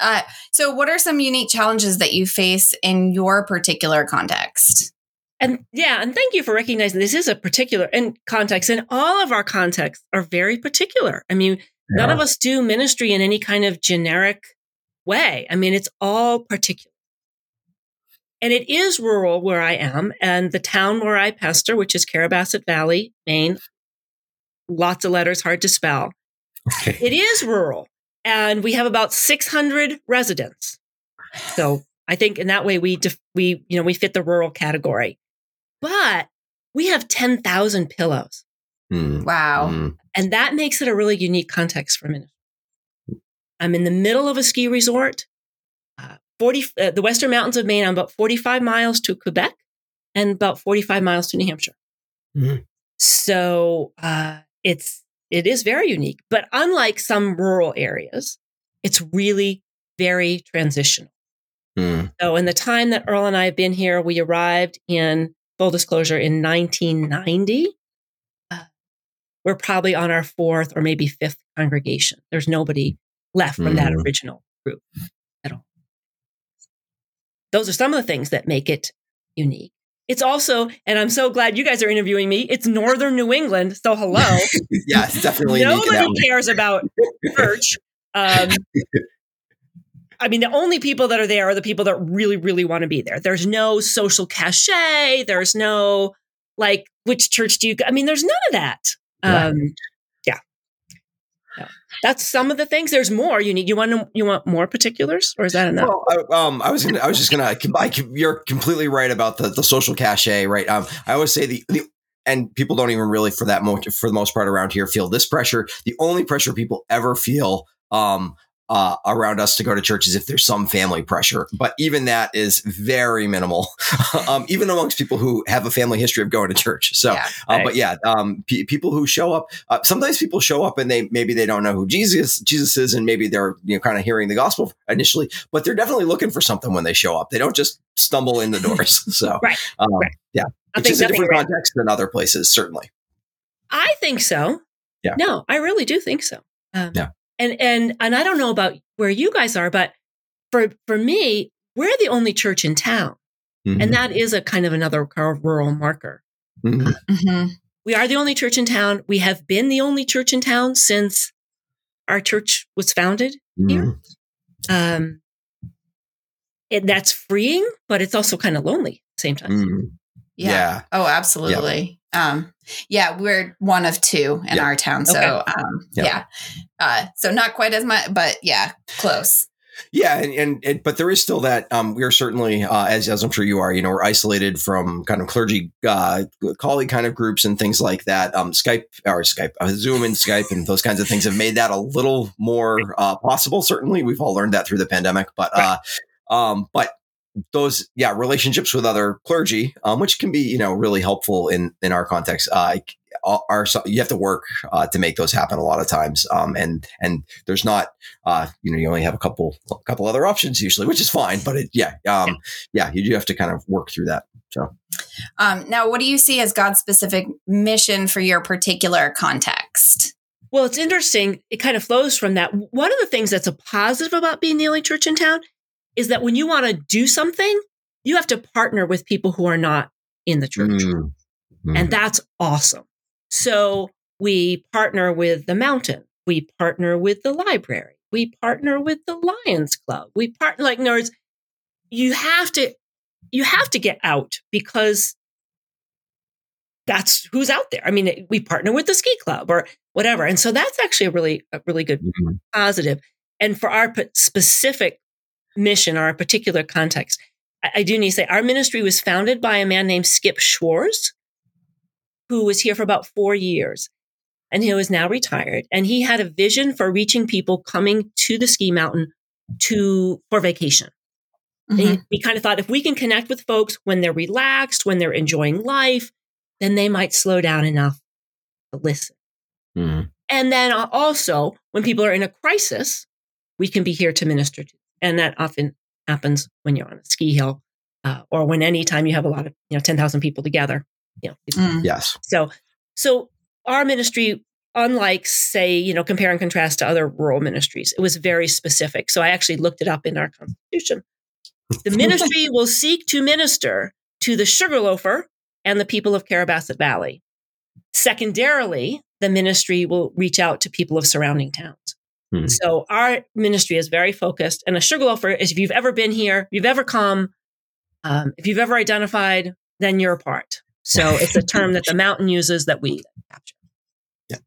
Uh, 0.00 0.22
so, 0.52 0.72
what 0.72 0.88
are 0.88 0.98
some 0.98 1.20
unique 1.20 1.48
challenges 1.48 1.98
that 1.98 2.12
you 2.12 2.26
face 2.26 2.74
in 2.82 3.12
your 3.12 3.44
particular 3.46 4.04
context? 4.04 4.92
And 5.40 5.64
yeah, 5.72 6.00
and 6.02 6.14
thank 6.14 6.34
you 6.34 6.42
for 6.42 6.54
recognizing 6.54 6.98
this 6.98 7.14
is 7.14 7.28
a 7.28 7.36
particular 7.36 7.88
and 7.92 8.18
context, 8.28 8.70
and 8.70 8.86
all 8.90 9.22
of 9.22 9.32
our 9.32 9.44
contexts 9.44 10.04
are 10.12 10.22
very 10.22 10.58
particular. 10.58 11.22
I 11.30 11.34
mean, 11.34 11.58
none 11.90 12.10
of 12.10 12.18
us 12.18 12.36
do 12.36 12.62
ministry 12.62 13.12
in 13.12 13.20
any 13.20 13.38
kind 13.38 13.64
of 13.64 13.80
generic 13.80 14.42
way. 15.06 15.46
I 15.48 15.56
mean, 15.56 15.74
it's 15.74 15.88
all 16.00 16.40
particular. 16.40 16.92
And 18.40 18.52
it 18.52 18.70
is 18.70 19.00
rural 19.00 19.40
where 19.42 19.60
I 19.60 19.72
am, 19.72 20.12
and 20.20 20.52
the 20.52 20.60
town 20.60 21.00
where 21.00 21.16
I 21.16 21.32
pastor, 21.32 21.76
which 21.76 21.94
is 21.94 22.06
Carrabassett 22.06 22.64
Valley, 22.66 23.12
Maine. 23.26 23.58
Lots 24.68 25.04
of 25.04 25.10
letters, 25.10 25.42
hard 25.42 25.62
to 25.62 25.68
spell. 25.68 26.12
It 26.86 27.12
is 27.12 27.42
rural, 27.42 27.88
and 28.24 28.62
we 28.62 28.72
have 28.74 28.86
about 28.86 29.12
600 29.12 30.00
residents. 30.06 30.78
So 31.54 31.82
I 32.06 32.16
think 32.16 32.38
in 32.38 32.46
that 32.48 32.64
way 32.64 32.78
we 32.78 32.96
def- 32.96 33.18
we 33.34 33.64
you 33.68 33.76
know 33.78 33.82
we 33.84 33.94
fit 33.94 34.12
the 34.14 34.22
rural 34.22 34.50
category, 34.50 35.18
but 35.80 36.28
we 36.74 36.86
have 36.88 37.08
10,000 37.08 37.88
pillows, 37.90 38.44
Hmm. 38.90 39.22
Wow. 39.24 39.68
Hmm. 39.68 39.88
and 40.16 40.32
that 40.32 40.54
makes 40.54 40.80
it 40.82 40.88
a 40.88 40.94
really 40.94 41.16
unique 41.16 41.48
context 41.48 41.98
for 41.98 42.08
ministry. 42.08 42.32
I'm 43.60 43.74
in 43.74 43.84
the 43.84 43.90
middle 43.90 44.28
of 44.28 44.36
a 44.38 44.42
ski 44.42 44.68
resort, 44.68 45.26
uh, 45.98 46.16
40 46.38 46.64
uh, 46.80 46.90
the 46.92 47.02
Western 47.02 47.30
Mountains 47.30 47.56
of 47.56 47.66
Maine. 47.66 47.84
I'm 47.84 47.92
about 47.94 48.12
45 48.12 48.62
miles 48.62 49.00
to 49.00 49.14
Quebec, 49.16 49.54
and 50.14 50.30
about 50.30 50.58
45 50.58 51.02
miles 51.02 51.26
to 51.28 51.36
New 51.36 51.46
Hampshire. 51.46 51.74
Mhm. 52.36 52.64
So 52.98 53.92
uh, 54.02 54.38
it's 54.64 55.02
it 55.30 55.46
is 55.46 55.62
very 55.62 55.90
unique, 55.90 56.20
but 56.30 56.48
unlike 56.52 56.98
some 56.98 57.36
rural 57.36 57.74
areas, 57.76 58.38
it's 58.82 59.02
really 59.12 59.62
very 59.98 60.40
transitional. 60.52 61.10
Hmm. 61.76 62.06
So, 62.20 62.36
in 62.36 62.44
the 62.44 62.52
time 62.52 62.90
that 62.90 63.04
Earle 63.08 63.26
and 63.26 63.36
I 63.36 63.44
have 63.46 63.56
been 63.56 63.72
here, 63.72 64.00
we 64.00 64.20
arrived 64.20 64.78
in 64.88 65.34
full 65.58 65.70
disclosure 65.70 66.18
in 66.18 66.40
1990. 66.42 67.68
Uh, 68.50 68.64
we're 69.44 69.56
probably 69.56 69.94
on 69.94 70.10
our 70.10 70.22
fourth 70.24 70.76
or 70.76 70.82
maybe 70.82 71.06
fifth 71.06 71.38
congregation. 71.56 72.20
There's 72.30 72.48
nobody 72.48 72.96
left 73.34 73.56
from 73.56 73.74
that 73.76 73.92
Mm. 73.92 74.04
original 74.04 74.42
group 74.64 74.80
at 75.44 75.52
all. 75.52 75.64
Those 77.52 77.68
are 77.68 77.72
some 77.72 77.92
of 77.94 78.00
the 78.00 78.06
things 78.06 78.30
that 78.30 78.46
make 78.48 78.68
it 78.68 78.92
unique. 79.36 79.72
It's 80.08 80.22
also, 80.22 80.70
and 80.86 80.98
I'm 80.98 81.10
so 81.10 81.28
glad 81.28 81.58
you 81.58 81.64
guys 81.64 81.82
are 81.82 81.88
interviewing 81.88 82.30
me. 82.30 82.40
It's 82.42 82.66
Northern 82.66 83.14
New 83.14 83.30
England, 83.32 83.76
so 83.76 83.94
hello. 83.94 84.38
yes, 84.86 85.22
definitely 85.22 85.62
Nobody 85.62 86.08
cares 86.24 86.48
about 86.48 86.88
church. 87.36 87.76
Um, 88.14 88.48
I 90.18 90.28
mean, 90.28 90.40
the 90.40 90.50
only 90.50 90.80
people 90.80 91.08
that 91.08 91.20
are 91.20 91.26
there 91.26 91.48
are 91.48 91.54
the 91.54 91.62
people 91.62 91.84
that 91.84 91.96
really, 91.96 92.38
really 92.38 92.64
want 92.64 92.82
to 92.82 92.88
be 92.88 93.02
there. 93.02 93.20
There's 93.20 93.46
no 93.46 93.80
social 93.80 94.26
cachet. 94.26 95.24
There's 95.24 95.54
no 95.54 96.14
like, 96.56 96.86
which 97.04 97.30
church 97.30 97.58
do 97.58 97.68
you? 97.68 97.76
Go? 97.76 97.84
I 97.86 97.90
mean, 97.90 98.06
there's 98.06 98.24
none 98.24 98.36
of 98.48 98.52
that. 98.52 98.80
Um. 99.22 99.74
That's 102.02 102.24
some 102.24 102.50
of 102.50 102.56
the 102.56 102.66
things. 102.66 102.90
There's 102.90 103.10
more. 103.10 103.40
You 103.40 103.54
need. 103.54 103.68
You 103.68 103.76
want 103.76 103.92
to, 103.92 104.08
You 104.14 104.24
want 104.24 104.46
more 104.46 104.66
particulars, 104.66 105.34
or 105.38 105.44
is 105.46 105.52
that 105.52 105.68
enough? 105.68 105.88
Well, 105.88 106.04
I, 106.32 106.46
um, 106.46 106.62
I 106.62 106.70
was 106.70 106.84
gonna, 106.84 107.00
I 107.00 107.08
was 107.08 107.18
just 107.18 107.30
gonna. 107.30 107.44
I, 107.44 107.90
you're 108.12 108.42
completely 108.46 108.88
right 108.88 109.10
about 109.10 109.38
the, 109.38 109.48
the 109.48 109.62
social 109.62 109.94
cachet, 109.94 110.46
right? 110.46 110.68
Um, 110.68 110.86
I 111.06 111.14
always 111.14 111.32
say 111.32 111.46
the, 111.46 111.64
the 111.68 111.82
and 112.26 112.54
people 112.54 112.76
don't 112.76 112.90
even 112.90 113.08
really, 113.08 113.30
for 113.30 113.46
that 113.46 113.64
most, 113.64 113.90
for 113.92 114.08
the 114.08 114.12
most 114.12 114.34
part 114.34 114.48
around 114.48 114.72
here, 114.72 114.86
feel 114.86 115.08
this 115.08 115.26
pressure. 115.26 115.66
The 115.86 115.94
only 115.98 116.24
pressure 116.24 116.52
people 116.52 116.84
ever 116.90 117.14
feel, 117.14 117.64
um, 117.90 118.34
uh, 118.68 118.96
around 119.06 119.40
us 119.40 119.56
to 119.56 119.62
go 119.64 119.74
to 119.74 119.80
church 119.80 120.06
is 120.06 120.14
if 120.14 120.26
there's 120.26 120.44
some 120.44 120.66
family 120.66 121.02
pressure, 121.02 121.48
but 121.52 121.74
even 121.78 122.04
that 122.04 122.30
is 122.34 122.60
very 122.60 123.26
minimal, 123.26 123.68
um, 124.28 124.44
even 124.48 124.68
amongst 124.70 124.98
people 124.98 125.16
who 125.18 125.42
have 125.46 125.64
a 125.66 125.70
family 125.70 125.98
history 125.98 126.22
of 126.22 126.30
going 126.30 126.48
to 126.48 126.54
church. 126.54 126.94
So, 126.96 127.12
Yeah. 127.12 127.26
uh, 127.48 127.62
but 127.64 127.74
yeah, 127.76 127.96
um, 128.04 128.44
pe 128.46 128.64
people 128.64 128.90
who 128.90 129.06
show 129.06 129.32
up, 129.32 129.50
uh, 129.70 129.78
sometimes 129.84 130.18
people 130.18 130.40
show 130.40 130.64
up 130.64 130.78
and 130.78 130.90
they 130.90 131.08
maybe 131.10 131.32
they 131.34 131.46
don't 131.46 131.62
know 131.62 131.72
who 131.74 131.86
Jesus 131.86 132.40
Jesus 132.40 132.76
is, 132.76 132.94
and 132.94 133.06
maybe 133.06 133.26
they're 133.28 133.56
you 133.64 133.76
know 133.76 133.80
kind 133.80 133.98
of 133.98 134.04
hearing 134.04 134.28
the 134.28 134.34
gospel 134.34 134.72
initially, 134.88 135.30
but 135.50 135.64
they're 135.64 135.74
definitely 135.74 136.04
looking 136.04 136.30
for 136.30 136.40
something 136.40 136.72
when 136.74 136.84
they 136.84 136.92
show 136.92 137.16
up. 137.16 137.30
They 137.30 137.38
don't 137.38 137.56
just 137.56 137.80
stumble 137.96 138.40
in 138.40 138.50
the 138.50 138.60
doors. 138.60 139.02
So, 139.18 139.38
Right, 139.42 139.56
um, 139.78 139.92
right. 139.94 140.12
yeah, 140.32 140.44
I 140.74 140.78
it's 140.80 140.88
think 140.88 140.98
just 140.98 141.02
a 141.02 141.08
different 141.08 141.32
context 141.32 141.72
than 141.74 141.88
other 141.88 142.06
places, 142.06 142.52
certainly. 142.52 142.90
I 143.70 143.94
think 144.00 144.20
so. 144.20 144.60
Yeah. 145.02 145.14
No, 145.18 145.44
I 145.48 145.56
really 145.56 145.84
do 145.84 145.98
think 146.00 146.22
so. 146.22 146.40
Um, 146.74 146.92
Yeah. 146.94 147.08
And 147.38 147.60
and 147.60 147.96
and 148.00 148.14
I 148.14 148.22
don't 148.24 148.38
know 148.38 148.50
about 148.50 148.74
where 148.96 149.10
you 149.10 149.30
guys 149.32 149.56
are, 149.56 149.70
but 149.70 149.92
for 150.50 150.72
for 150.86 150.98
me, 150.98 151.52
we're 151.76 151.96
the 152.00 152.08
only 152.08 152.32
church 152.32 152.64
in 152.64 152.74
town, 152.74 153.16
Mhm. 153.66 153.82
and 153.82 153.94
that 153.94 154.12
is 154.12 154.32
a 154.32 154.40
kind 154.42 154.66
of 154.66 154.72
another 154.72 155.06
kind 155.06 155.36
of 155.36 155.44
rural 155.44 155.72
marker. 155.74 156.22
Mhm. 156.64 156.94
hmm 157.08 157.46
We 157.84 157.94
are 157.94 158.08
the 158.08 158.16
only 158.16 158.34
church 158.34 158.58
in 158.58 158.64
town. 158.66 159.02
We 159.06 159.18
have 159.18 159.46
been 159.46 159.68
the 159.68 159.80
only 159.80 160.04
church 160.04 160.32
in 160.32 160.40
town 160.40 160.74
since 160.74 161.32
our 162.08 162.20
church 162.20 162.66
was 162.76 162.92
founded. 162.92 163.36
Mhm. 163.58 164.00
Um, 164.68 165.20
and 166.70 166.88
that's 166.88 167.12
freeing, 167.12 167.66
but 167.88 168.02
it's 168.02 168.14
also 168.14 168.36
kind 168.36 168.56
of 168.56 168.64
lonely 168.64 168.92
at 168.92 169.16
the 169.16 169.20
same 169.20 169.36
time. 169.36 169.50
Mhm. 169.50 169.90
Yeah. 170.36 170.50
yeah. 170.50 170.82
Oh, 170.92 171.06
absolutely. 171.06 172.00
Um, 172.12 172.52
yeah, 172.88 173.18
we're 173.18 173.56
one 173.58 173.84
of 173.84 174.00
two 174.00 174.42
in 174.48 174.56
Yeah. 174.56 174.64
our 174.64 174.76
town. 174.76 175.06
So, 175.06 175.18
Okay. 175.18 175.52
um, 175.58 175.86
Yeah. 175.92 176.04
yeah. 176.04 176.24
Uh, 176.78 177.06
so 177.16 177.30
not 177.30 177.54
quite 177.54 177.74
as 177.74 177.84
much, 177.84 178.12
but 178.12 178.38
yeah, 178.42 178.72
close. 178.98 179.46
Yeah, 179.92 180.18
and, 180.18 180.34
and, 180.34 180.64
and, 180.66 180.82
but 180.82 180.96
there 180.96 181.08
is 181.08 181.22
still 181.22 181.38
that. 181.40 181.72
Um, 181.72 181.94
we 181.94 182.02
are 182.02 182.10
certainly, 182.10 182.64
uh, 182.64 182.86
as 182.86 183.08
as 183.08 183.22
I'm 183.22 183.30
sure 183.30 183.44
you 183.44 183.58
are, 183.60 183.72
you 183.72 183.80
know, 183.80 183.90
we're 183.90 184.02
isolated 184.02 184.60
from 184.60 185.04
kind 185.04 185.20
of 185.22 185.28
clergy 185.28 185.70
uh, 185.86 186.24
colleague 186.58 186.88
kind 186.88 187.06
of 187.06 187.14
groups 187.14 187.44
and 187.44 187.56
things 187.56 187.80
like 187.80 188.02
that. 188.04 188.34
Um, 188.34 188.50
Skype 188.50 188.82
or 189.06 189.22
Skype, 189.22 189.52
uh, 189.60 189.68
Zoom 189.68 190.02
and 190.02 190.14
Skype 190.16 190.50
and 190.50 190.66
those 190.66 190.82
kinds 190.82 190.98
of 190.98 191.06
things 191.06 191.22
have 191.24 191.36
made 191.36 191.54
that 191.54 191.70
a 191.70 191.76
little 191.76 192.32
more 192.38 192.80
uh, 192.98 193.16
possible. 193.18 193.62
Certainly, 193.62 194.02
we've 194.02 194.20
all 194.20 194.34
learned 194.34 194.52
that 194.54 194.66
through 194.66 194.78
the 194.78 194.86
pandemic. 194.86 195.28
But 195.36 195.52
uh, 195.56 195.78
um, 196.28 196.66
but 196.72 196.90
those 197.52 197.88
yeah 197.94 198.12
relationships 198.16 198.74
with 198.74 198.84
other 198.84 199.18
clergy, 199.26 199.74
um, 199.84 200.00
which 200.00 200.18
can 200.18 200.32
be 200.32 200.40
you 200.40 200.58
know 200.58 200.72
really 200.72 201.00
helpful 201.00 201.48
in 201.48 201.72
in 201.82 201.92
our 201.92 202.04
context, 202.04 202.48
uh, 202.52 202.78
are 203.24 203.66
you 203.84 203.98
have 203.98 204.08
to 204.08 204.16
work 204.16 204.44
uh, 204.72 204.86
to 204.86 204.98
make 204.98 205.16
those 205.16 205.32
happen 205.32 205.58
a 205.58 205.62
lot 205.62 205.80
of 205.80 205.86
times 205.86 206.26
um, 206.30 206.56
and 206.56 206.86
and 207.00 207.22
there's 207.46 207.64
not 207.64 207.88
uh, 208.26 208.46
you 208.62 208.72
know 208.72 208.78
you 208.78 208.88
only 208.88 209.02
have 209.02 209.14
a 209.14 209.18
couple 209.18 209.56
a 209.70 209.76
couple 209.86 210.06
other 210.06 210.26
options 210.26 210.60
usually 210.60 210.86
which 210.86 211.00
is 211.00 211.10
fine 211.10 211.38
but 211.44 211.56
it, 211.56 211.70
yeah 211.72 211.94
um, 212.08 212.36
yeah 212.72 212.90
you 212.92 213.04
do 213.04 213.14
have 213.14 213.24
to 213.24 213.34
kind 213.34 213.50
of 213.50 213.64
work 213.68 213.90
through 213.90 214.06
that 214.06 214.24
so. 214.50 214.74
Um, 215.38 215.68
now 215.68 215.88
what 215.88 216.00
do 216.00 216.06
you 216.06 216.18
see 216.18 216.40
as 216.40 216.52
god's 216.52 216.80
specific 216.80 217.26
mission 217.46 218.06
for 218.06 218.20
your 218.20 218.40
particular 218.40 219.12
context? 219.16 220.14
Well 220.50 220.64
it's 220.64 220.78
interesting 220.78 221.42
it 221.50 221.58
kind 221.58 221.76
of 221.76 221.84
flows 221.84 222.16
from 222.16 222.34
that. 222.34 222.52
One 222.52 222.92
of 222.92 222.98
the 222.98 223.06
things 223.06 223.30
that's 223.30 223.46
a 223.46 223.52
positive 223.52 224.12
about 224.12 224.40
being 224.40 224.56
the 224.56 224.68
only 224.68 224.82
church 224.82 225.06
in 225.06 225.14
town 225.14 225.40
is 225.98 226.08
that 226.08 226.22
when 226.22 226.36
you 226.36 226.46
want 226.46 226.66
to 226.66 226.72
do 226.72 227.06
something 227.06 227.60
you 228.04 228.16
have 228.16 228.26
to 228.26 228.38
partner 228.38 228.86
with 228.86 229.04
people 229.04 229.32
who 229.32 229.44
are 229.44 229.58
not 229.58 229.90
in 230.24 230.40
the 230.40 230.48
church 230.48 230.70
mm. 230.70 231.12
Mm. 231.66 231.78
And 231.78 231.90
that's 231.90 232.20
awesome. 232.38 232.84
So 233.30 233.90
we 234.18 234.64
partner 234.72 235.12
with 235.12 235.46
the 235.46 235.54
mountain. 235.54 236.04
We 236.26 236.48
partner 236.58 236.98
with 236.98 237.22
the 237.22 237.32
library. 237.32 237.94
We 238.10 238.32
partner 238.40 238.80
with 238.80 238.98
the 239.06 239.16
Lions 239.46 239.76
Club. 239.76 240.10
We 240.14 240.32
partner 240.32 240.64
like 240.64 240.78
nerds. 240.78 241.10
You 241.90 242.12
have 242.12 242.52
to, 242.52 242.74
you 243.30 243.44
have 243.44 243.70
to 243.70 243.78
get 243.78 243.98
out 244.02 244.40
because 244.50 245.14
that's 246.86 247.28
who's 247.32 247.50
out 247.50 247.70
there. 247.70 247.82
I 247.84 247.90
mean, 247.90 248.26
we 248.30 248.40
partner 248.40 248.72
with 248.72 248.86
the 248.86 248.94
ski 248.94 249.14
club 249.22 249.50
or 249.50 249.66
whatever. 249.92 250.24
And 250.24 250.38
so 250.38 250.52
that's 250.52 250.78
actually 250.78 251.08
a 251.08 251.10
really, 251.10 251.42
a 251.52 251.60
really 251.66 251.84
good 251.84 252.00
mm-hmm. 252.00 252.36
positive. 252.54 253.00
And 253.40 253.58
for 253.58 253.70
our 253.70 253.94
specific 254.14 255.00
mission, 255.58 255.98
or 255.98 256.08
a 256.08 256.14
particular 256.14 256.62
context, 256.62 257.20
I, 257.62 257.70
I 257.76 257.82
do 257.82 257.98
need 257.98 258.10
to 258.10 258.16
say 258.16 258.26
our 258.26 258.42
ministry 258.42 258.82
was 258.82 259.00
founded 259.00 259.40
by 259.40 259.58
a 259.58 259.66
man 259.66 259.86
named 259.86 260.06
Skip 260.06 260.38
Schwartz, 260.38 261.12
who 262.28 262.44
was 262.44 262.60
here 262.60 262.74
for 262.74 262.82
about 262.82 263.06
four 263.06 263.34
years 263.34 263.90
and 264.50 264.62
he 264.62 264.74
was 264.74 264.90
now 264.90 265.08
retired. 265.08 265.66
And 265.72 265.86
he 265.86 266.02
had 266.02 266.20
a 266.20 266.28
vision 266.28 266.74
for 266.74 266.90
reaching 266.90 267.26
people 267.26 267.58
coming 267.58 268.10
to 268.16 268.38
the 268.38 268.46
ski 268.46 268.70
mountain 268.70 269.12
to 269.60 270.22
for 270.30 270.40
vacation. 270.40 270.88
Mm-hmm. 271.70 271.80
He, 271.80 271.98
he 272.10 272.20
kind 272.20 272.36
of 272.36 272.42
thought 272.42 272.58
if 272.58 272.68
we 272.68 272.82
can 272.82 272.94
connect 272.94 273.28
with 273.28 273.42
folks 273.42 273.78
when 273.84 274.00
they're 274.00 274.12
relaxed, 274.12 274.86
when 274.86 274.98
they're 274.98 275.12
enjoying 275.12 275.62
life, 275.62 276.10
then 276.60 276.74
they 276.74 276.88
might 276.88 277.12
slow 277.12 277.40
down 277.40 277.64
enough 277.64 278.00
to 278.72 278.80
listen. 278.82 279.16
Mm-hmm. 279.76 280.06
And 280.30 280.52
then 280.52 280.72
also, 280.72 281.56
when 281.72 281.82
people 281.82 282.04
are 282.04 282.12
in 282.12 282.22
a 282.22 282.28
crisis, 282.28 283.06
we 283.58 283.68
can 283.68 283.84
be 283.84 283.92
here 283.92 284.12
to 284.12 284.26
minister 284.26 284.62
to. 284.64 284.77
And 285.00 285.18
that 285.18 285.34
often 285.38 285.74
happens 286.06 286.48
when 286.62 286.76
you're 286.76 286.90
on 286.90 286.98
a 286.98 287.04
ski 287.04 287.34
hill 287.34 287.62
uh, 288.04 288.22
or 288.30 288.46
when 288.46 288.62
anytime 288.62 289.06
you 289.06 289.14
have 289.14 289.24
a 289.24 289.28
lot 289.28 289.46
of, 289.46 289.54
you 289.70 289.76
know, 289.76 289.80
10,000 289.80 290.20
people 290.20 290.42
together 290.42 290.84
you 291.22 291.30
know, 291.30 291.36
mm. 291.50 291.84
yes. 291.84 292.16
So, 292.22 292.50
so 292.94 293.30
our 293.66 293.84
ministry, 293.84 294.44
unlike 294.74 295.26
say, 295.26 295.76
you 295.76 295.94
know, 295.94 296.04
compare 296.04 296.30
and 296.30 296.40
contrast 296.40 296.78
to 296.80 296.88
other 296.88 297.08
rural 297.08 297.40
ministries, 297.40 297.94
it 297.96 298.00
was 298.00 298.16
very 298.16 298.48
specific. 298.48 299.10
So 299.10 299.22
I 299.22 299.28
actually 299.28 299.56
looked 299.56 299.80
it 299.80 299.88
up 299.88 300.06
in 300.06 300.16
our 300.16 300.30
constitution. 300.30 301.02
The 301.84 301.96
ministry 301.96 302.48
will 302.50 302.66
seek 302.66 303.06
to 303.06 303.22
minister 303.22 303.92
to 304.20 304.36
the 304.36 304.44
sugarloafer 304.44 305.24
and 305.64 305.78
the 305.78 305.84
people 305.84 306.14
of 306.14 306.24
Carrabassett 306.24 306.78
Valley. 306.78 307.22
Secondarily, 307.92 309.00
the 309.20 309.28
ministry 309.28 309.86
will 309.86 310.12
reach 310.16 310.38
out 310.38 310.60
to 310.62 310.70
people 310.70 310.96
of 310.96 311.06
surrounding 311.06 311.52
towns. 311.52 311.87
Hmm. 312.32 312.46
So 312.46 312.84
our 312.90 313.24
ministry 313.34 313.76
is 313.76 313.88
very 313.88 314.12
focused. 314.12 314.62
And 314.66 314.76
a 314.76 314.80
sugarloafer 314.80 315.38
is 315.38 315.52
if 315.52 315.58
you've 315.58 315.70
ever 315.70 315.92
been 315.92 316.12
here, 316.12 316.40
if 316.40 316.48
you've 316.50 316.66
ever 316.66 316.84
come, 316.84 317.30
um, 318.04 318.32
if 318.36 318.46
you've 318.46 318.58
ever 318.58 318.76
identified, 318.76 319.54
then 319.80 320.00
you're 320.00 320.14
a 320.14 320.18
part. 320.18 320.62
So 320.82 321.02
it's 321.20 321.36
a 321.36 321.42
term 321.42 321.72
that 321.74 321.84
the 321.86 321.94
mountain 321.94 322.28
uses 322.28 322.66
that 322.66 322.82
we 322.82 323.02
capture. 323.30 323.54
Yeah. 324.28 324.38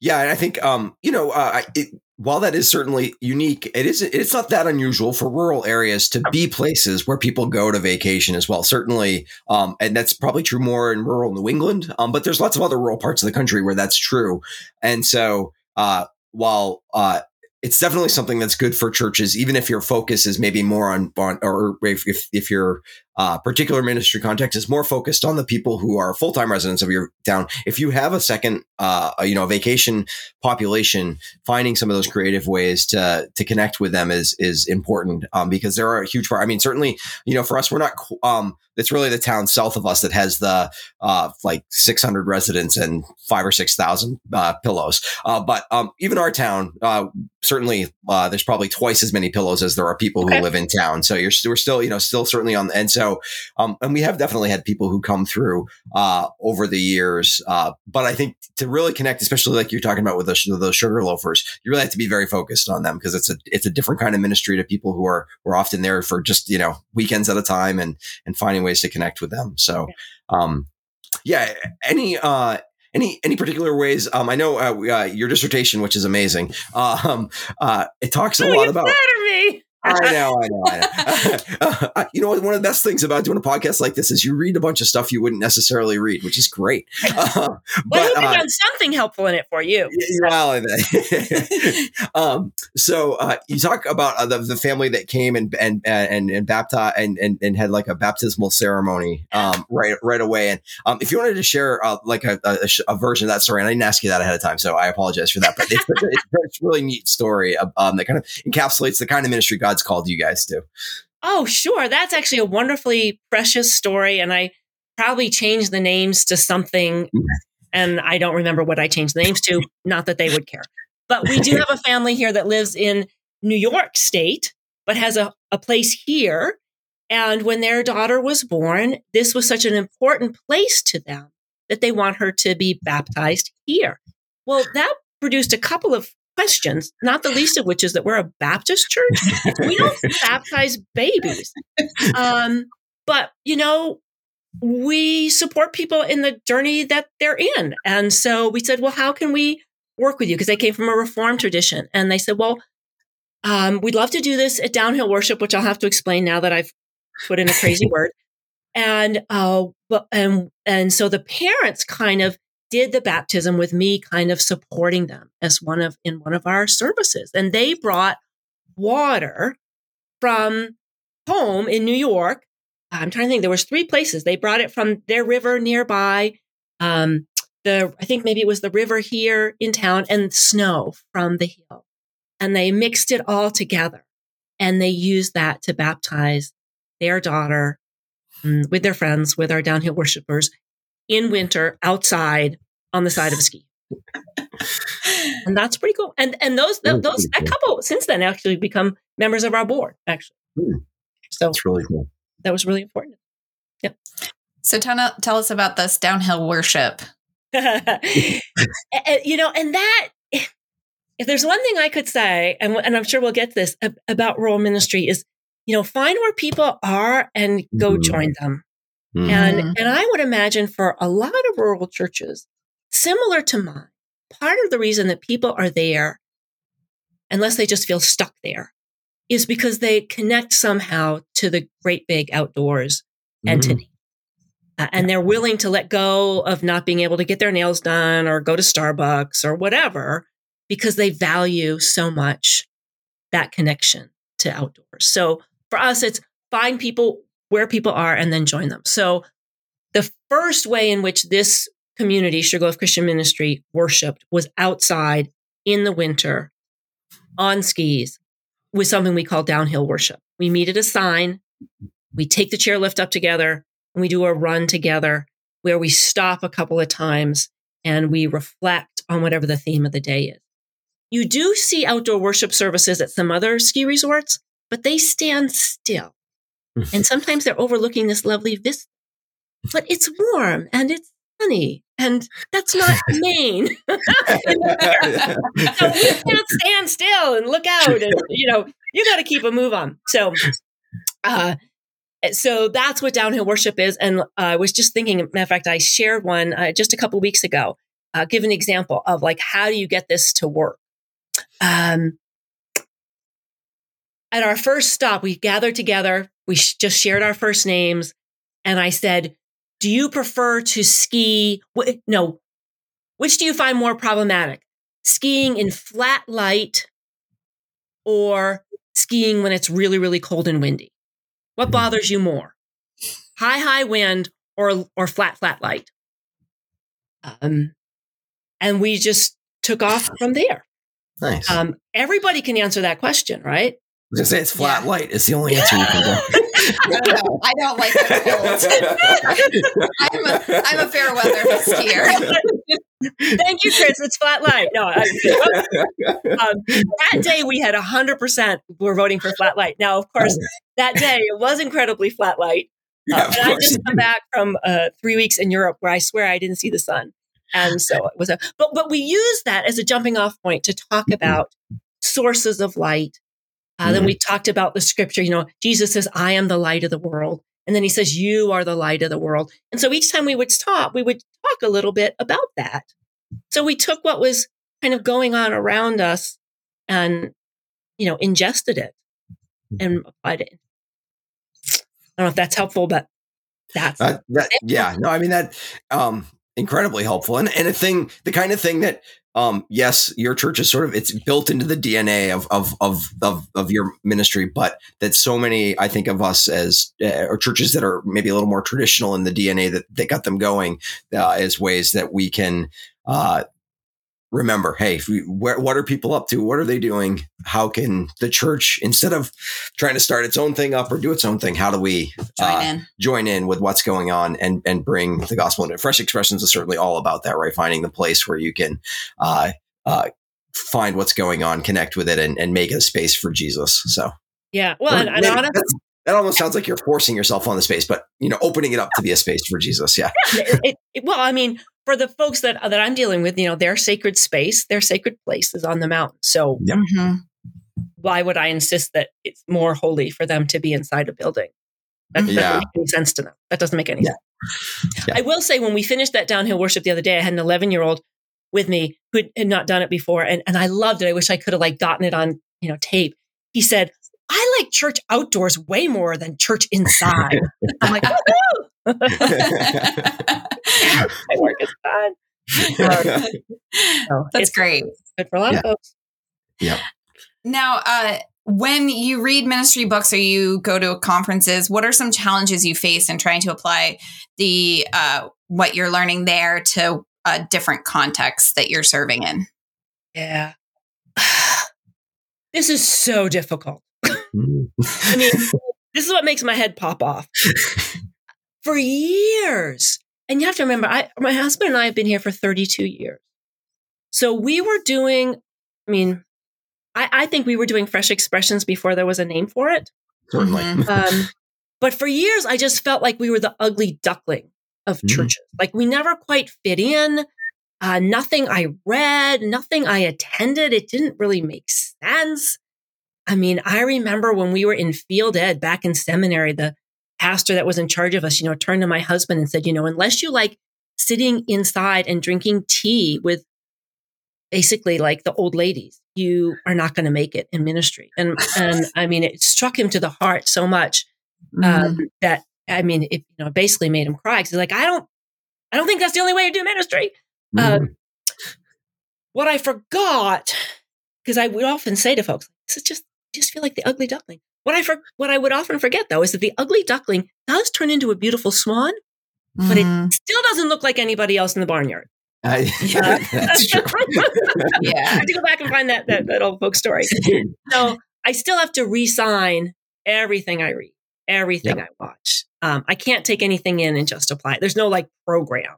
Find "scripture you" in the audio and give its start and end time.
364.80-365.30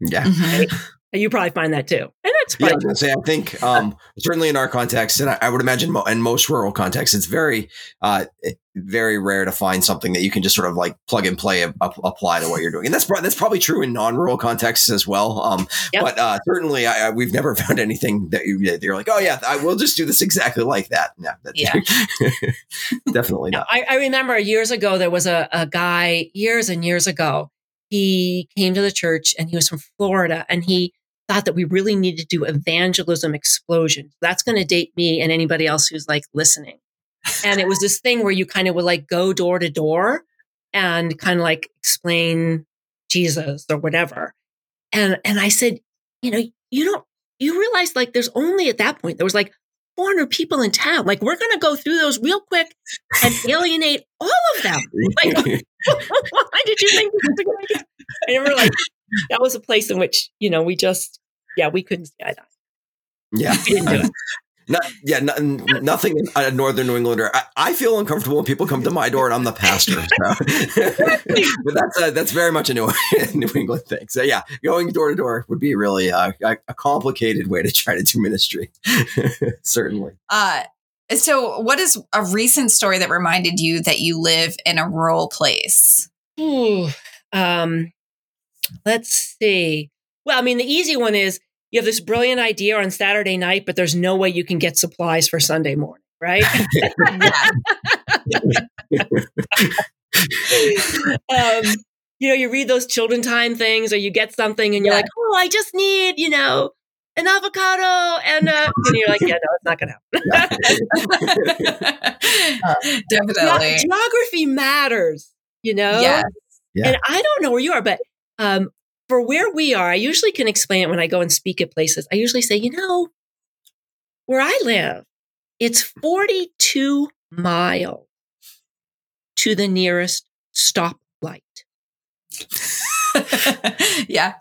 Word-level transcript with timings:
yeah. 0.00 0.24
Mhm. 0.24 0.74
You 1.14 1.28
probably 1.28 1.50
find 1.50 1.74
that 1.74 1.86
too, 1.88 2.08
and 2.24 2.32
that's 2.40 2.56
Yeah, 2.58 2.68
I 2.68 2.86
was 2.86 3.00
say. 3.00 3.10
I 3.12 3.20
think 3.26 3.62
um, 3.62 3.94
certainly 4.18 4.48
in 4.48 4.56
our 4.56 4.66
context, 4.68 5.20
and 5.20 5.28
I, 5.28 5.38
I 5.42 5.50
would 5.50 5.60
imagine 5.60 5.90
mo- 5.92 6.04
in 6.04 6.22
most 6.22 6.48
rural 6.48 6.72
contexts, 6.72 7.14
it's 7.14 7.26
very, 7.26 7.68
uh, 8.00 8.24
very 8.76 9.18
rare 9.18 9.44
to 9.44 9.52
find 9.52 9.84
something 9.84 10.14
that 10.14 10.22
you 10.22 10.30
can 10.30 10.42
just 10.42 10.56
sort 10.56 10.70
of 10.70 10.74
like 10.74 10.96
plug 11.08 11.26
and 11.26 11.36
play, 11.36 11.64
a, 11.64 11.74
a- 11.82 11.90
apply 12.04 12.40
to 12.40 12.48
what 12.48 12.62
you're 12.62 12.70
doing, 12.70 12.86
and 12.86 12.94
that's 12.94 13.04
pro- 13.04 13.20
that's 13.20 13.34
probably 13.34 13.58
true 13.58 13.82
in 13.82 13.92
non-rural 13.92 14.38
contexts 14.38 14.90
as 14.90 15.06
well. 15.06 15.42
Um, 15.42 15.68
Yep. 15.92 16.02
But 16.02 16.18
uh, 16.18 16.38
certainly, 16.46 16.86
I, 16.86 17.08
I, 17.08 17.10
we've 17.10 17.32
never 17.34 17.54
found 17.56 17.78
anything 17.78 18.30
that, 18.30 18.46
you, 18.46 18.58
you're 18.80 18.94
like, 18.96 19.08
oh 19.10 19.18
yeah, 19.18 19.38
I 19.46 19.56
will 19.62 19.76
just 19.76 19.96
do 19.96 20.06
this 20.06 20.22
exactly 20.22 20.64
like 20.64 20.88
that. 20.88 21.10
Yeah, 21.18 21.34
that's, 21.44 21.60
Yeah. 21.60 21.74
definitely 23.12 23.50
not. 23.50 23.66
I, 23.70 23.84
I 23.88 23.96
remember 23.96 24.38
years 24.38 24.70
ago 24.70 24.98
there 24.98 25.10
was 25.10 25.26
a, 25.26 25.48
a 25.52 25.66
guy 25.66 26.30
years 26.32 26.68
and 26.68 26.84
years 26.84 27.06
ago. 27.06 27.50
He 27.90 28.48
came 28.56 28.72
to 28.72 28.80
the 28.80 28.90
church 28.90 29.34
and 29.38 29.50
he 29.50 29.56
was 29.56 29.68
from 29.68 29.80
Florida 29.98 30.46
and 30.48 30.64
he 30.64 30.94
thought 31.32 31.46
that 31.46 31.54
we 31.54 31.64
really 31.64 31.96
needed 31.96 32.28
to 32.28 32.36
do 32.36 32.44
evangelism 32.44 33.34
explosion. 33.34 34.10
That's 34.20 34.42
going 34.42 34.58
to 34.58 34.64
date 34.64 34.92
me 34.96 35.20
and 35.20 35.32
anybody 35.32 35.66
else 35.66 35.86
who's 35.86 36.06
like 36.08 36.24
listening. 36.34 36.78
And 37.44 37.60
it 37.60 37.68
was 37.68 37.80
this 37.80 38.00
thing 38.00 38.22
where 38.22 38.32
you 38.32 38.44
kind 38.44 38.68
of 38.68 38.74
would 38.74 38.84
like 38.84 39.06
go 39.06 39.32
door 39.32 39.58
to 39.58 39.70
door 39.70 40.24
and 40.72 41.16
kind 41.18 41.38
of 41.38 41.44
like 41.44 41.68
explain 41.78 42.66
Jesus 43.10 43.64
or 43.70 43.78
whatever. 43.78 44.34
And 44.92 45.18
and 45.24 45.40
I 45.40 45.48
said, 45.48 45.78
you 46.20 46.30
know, 46.30 46.42
you 46.70 46.84
don't 46.84 47.04
you 47.38 47.58
realize 47.58 47.96
like 47.96 48.12
there's 48.12 48.30
only 48.34 48.68
at 48.68 48.78
that 48.78 49.00
point 49.00 49.18
there 49.18 49.24
was 49.24 49.34
like 49.34 49.52
400 49.96 50.30
people 50.30 50.62
in 50.62 50.70
town. 50.70 51.06
Like 51.06 51.22
we're 51.22 51.36
going 51.36 51.52
to 51.52 51.58
go 51.58 51.76
through 51.76 51.98
those 51.98 52.20
real 52.20 52.40
quick 52.40 52.74
and 53.24 53.34
alienate 53.48 54.02
all 54.20 54.30
of 54.56 54.62
them. 54.62 54.80
Like, 55.24 55.36
why 56.30 56.60
did 56.64 56.80
you 56.80 56.88
think 56.90 57.12
this 57.12 57.28
was 57.28 57.38
a 57.40 57.44
good 57.44 57.56
idea? 57.64 57.84
I 58.28 58.32
remember 58.32 58.56
like 58.56 58.70
that 59.30 59.40
was 59.40 59.56
a 59.56 59.60
place 59.60 59.90
in 59.90 59.98
which 59.98 60.30
you 60.38 60.48
know 60.48 60.62
we 60.62 60.76
just 60.76 61.18
yeah 61.56 61.68
we 61.68 61.82
couldn't 61.82 62.06
see 62.06 62.14
eye 62.24 62.32
to 62.32 62.40
eye. 62.40 62.44
yeah, 63.32 63.56
We 63.66 63.74
didn't 63.74 63.88
do 63.88 64.06
it. 64.06 64.10
Not, 64.68 64.82
yeah, 65.04 65.18
no, 65.18 65.34
nothing 65.82 66.16
in 66.16 66.24
uh, 66.36 66.50
northern 66.50 66.86
New 66.86 66.96
England. 66.96 67.20
I, 67.34 67.42
I 67.56 67.74
feel 67.74 67.98
uncomfortable 67.98 68.36
when 68.36 68.44
people 68.44 68.66
come 68.66 68.82
to 68.84 68.90
my 68.90 69.08
door 69.08 69.26
and 69.26 69.34
I'm 69.34 69.44
the 69.44 69.52
pastor. 69.52 70.00
So. 70.22 70.34
but 71.64 71.74
that's 71.74 72.00
uh, 72.00 72.10
that's 72.12 72.32
very 72.32 72.52
much 72.52 72.70
a 72.70 72.74
New, 72.74 72.90
New 73.34 73.48
England 73.56 73.82
thing. 73.82 74.06
So 74.08 74.22
yeah, 74.22 74.42
going 74.62 74.88
door 74.90 75.10
to 75.10 75.16
door 75.16 75.44
would 75.48 75.58
be 75.58 75.74
really 75.74 76.12
uh, 76.12 76.32
a, 76.42 76.56
a 76.68 76.74
complicated 76.74 77.48
way 77.48 77.62
to 77.62 77.72
try 77.72 77.96
to 77.96 78.02
do 78.02 78.20
ministry. 78.20 78.70
Certainly. 79.62 80.12
Uh, 80.28 80.62
so, 81.10 81.58
what 81.60 81.78
is 81.78 82.00
a 82.12 82.24
recent 82.24 82.70
story 82.70 82.98
that 82.98 83.10
reminded 83.10 83.60
you 83.60 83.82
that 83.82 84.00
you 84.00 84.20
live 84.20 84.56
in 84.64 84.78
a 84.78 84.88
rural 84.88 85.28
place? 85.28 86.08
Ooh, 86.40 86.88
um, 87.32 87.92
let's 88.86 89.36
see. 89.38 89.90
Well, 90.24 90.38
I 90.38 90.42
mean, 90.42 90.58
the 90.58 90.64
easy 90.64 90.96
one 90.96 91.14
is 91.14 91.40
you 91.70 91.78
have 91.80 91.84
this 91.86 92.00
brilliant 92.00 92.40
idea 92.40 92.78
on 92.78 92.90
Saturday 92.90 93.36
night, 93.36 93.64
but 93.66 93.76
there's 93.76 93.94
no 93.94 94.16
way 94.16 94.28
you 94.28 94.44
can 94.44 94.58
get 94.58 94.76
supplies 94.76 95.28
for 95.28 95.40
Sunday 95.40 95.74
morning, 95.74 96.02
right? 96.20 96.44
um, 101.32 101.62
you 102.18 102.28
know, 102.28 102.34
you 102.34 102.50
read 102.50 102.68
those 102.68 102.86
children 102.86 103.22
time 103.22 103.54
things, 103.56 103.92
or 103.92 103.96
you 103.96 104.10
get 104.10 104.34
something, 104.34 104.74
and 104.74 104.84
you're 104.84 104.92
Yeah. 104.94 105.00
like, 105.00 105.06
"Oh, 105.18 105.34
I 105.36 105.48
just 105.48 105.74
need, 105.74 106.18
you 106.18 106.28
know, 106.30 106.70
an 107.16 107.26
avocado," 107.26 108.20
and 108.24 108.48
uh, 108.48 108.70
and 108.86 108.96
you're 108.96 109.08
like, 109.08 109.20
"Yeah, 109.22 109.34
no, 109.34 109.48
it's 109.54 109.64
not 109.64 109.78
going 109.78 109.88
to 109.88 109.96
happen." 110.20 110.58
Definitely. 113.10 113.76
Ge- 113.78 113.82
Geography 113.82 114.46
matters, 114.46 115.30
you 115.62 115.74
know. 115.74 116.00
Yes. 116.00 116.22
Yeah. 116.74 116.88
And 116.88 116.96
I 117.08 117.20
don't 117.22 117.42
know 117.42 117.50
where 117.50 117.60
you 117.60 117.72
are, 117.72 117.82
but 117.82 117.98
um, 118.38 118.70
for 119.12 119.20
where 119.20 119.50
we 119.52 119.74
are, 119.74 119.90
I 119.90 119.96
usually 119.96 120.32
can 120.32 120.48
explain 120.48 120.84
it 120.84 120.88
when 120.88 120.98
I 120.98 121.06
go 121.06 121.20
and 121.20 121.30
speak 121.30 121.60
at 121.60 121.70
places. 121.70 122.08
I 122.10 122.14
usually 122.14 122.40
say, 122.40 122.56
you 122.56 122.70
know, 122.70 123.08
where 124.24 124.40
I 124.40 124.58
live, 124.64 125.04
it's 125.60 125.82
42 125.82 127.10
miles 127.30 128.06
to 129.36 129.54
the 129.54 129.68
nearest 129.68 130.24
stoplight. 130.54 131.42
yeah. 134.08 134.36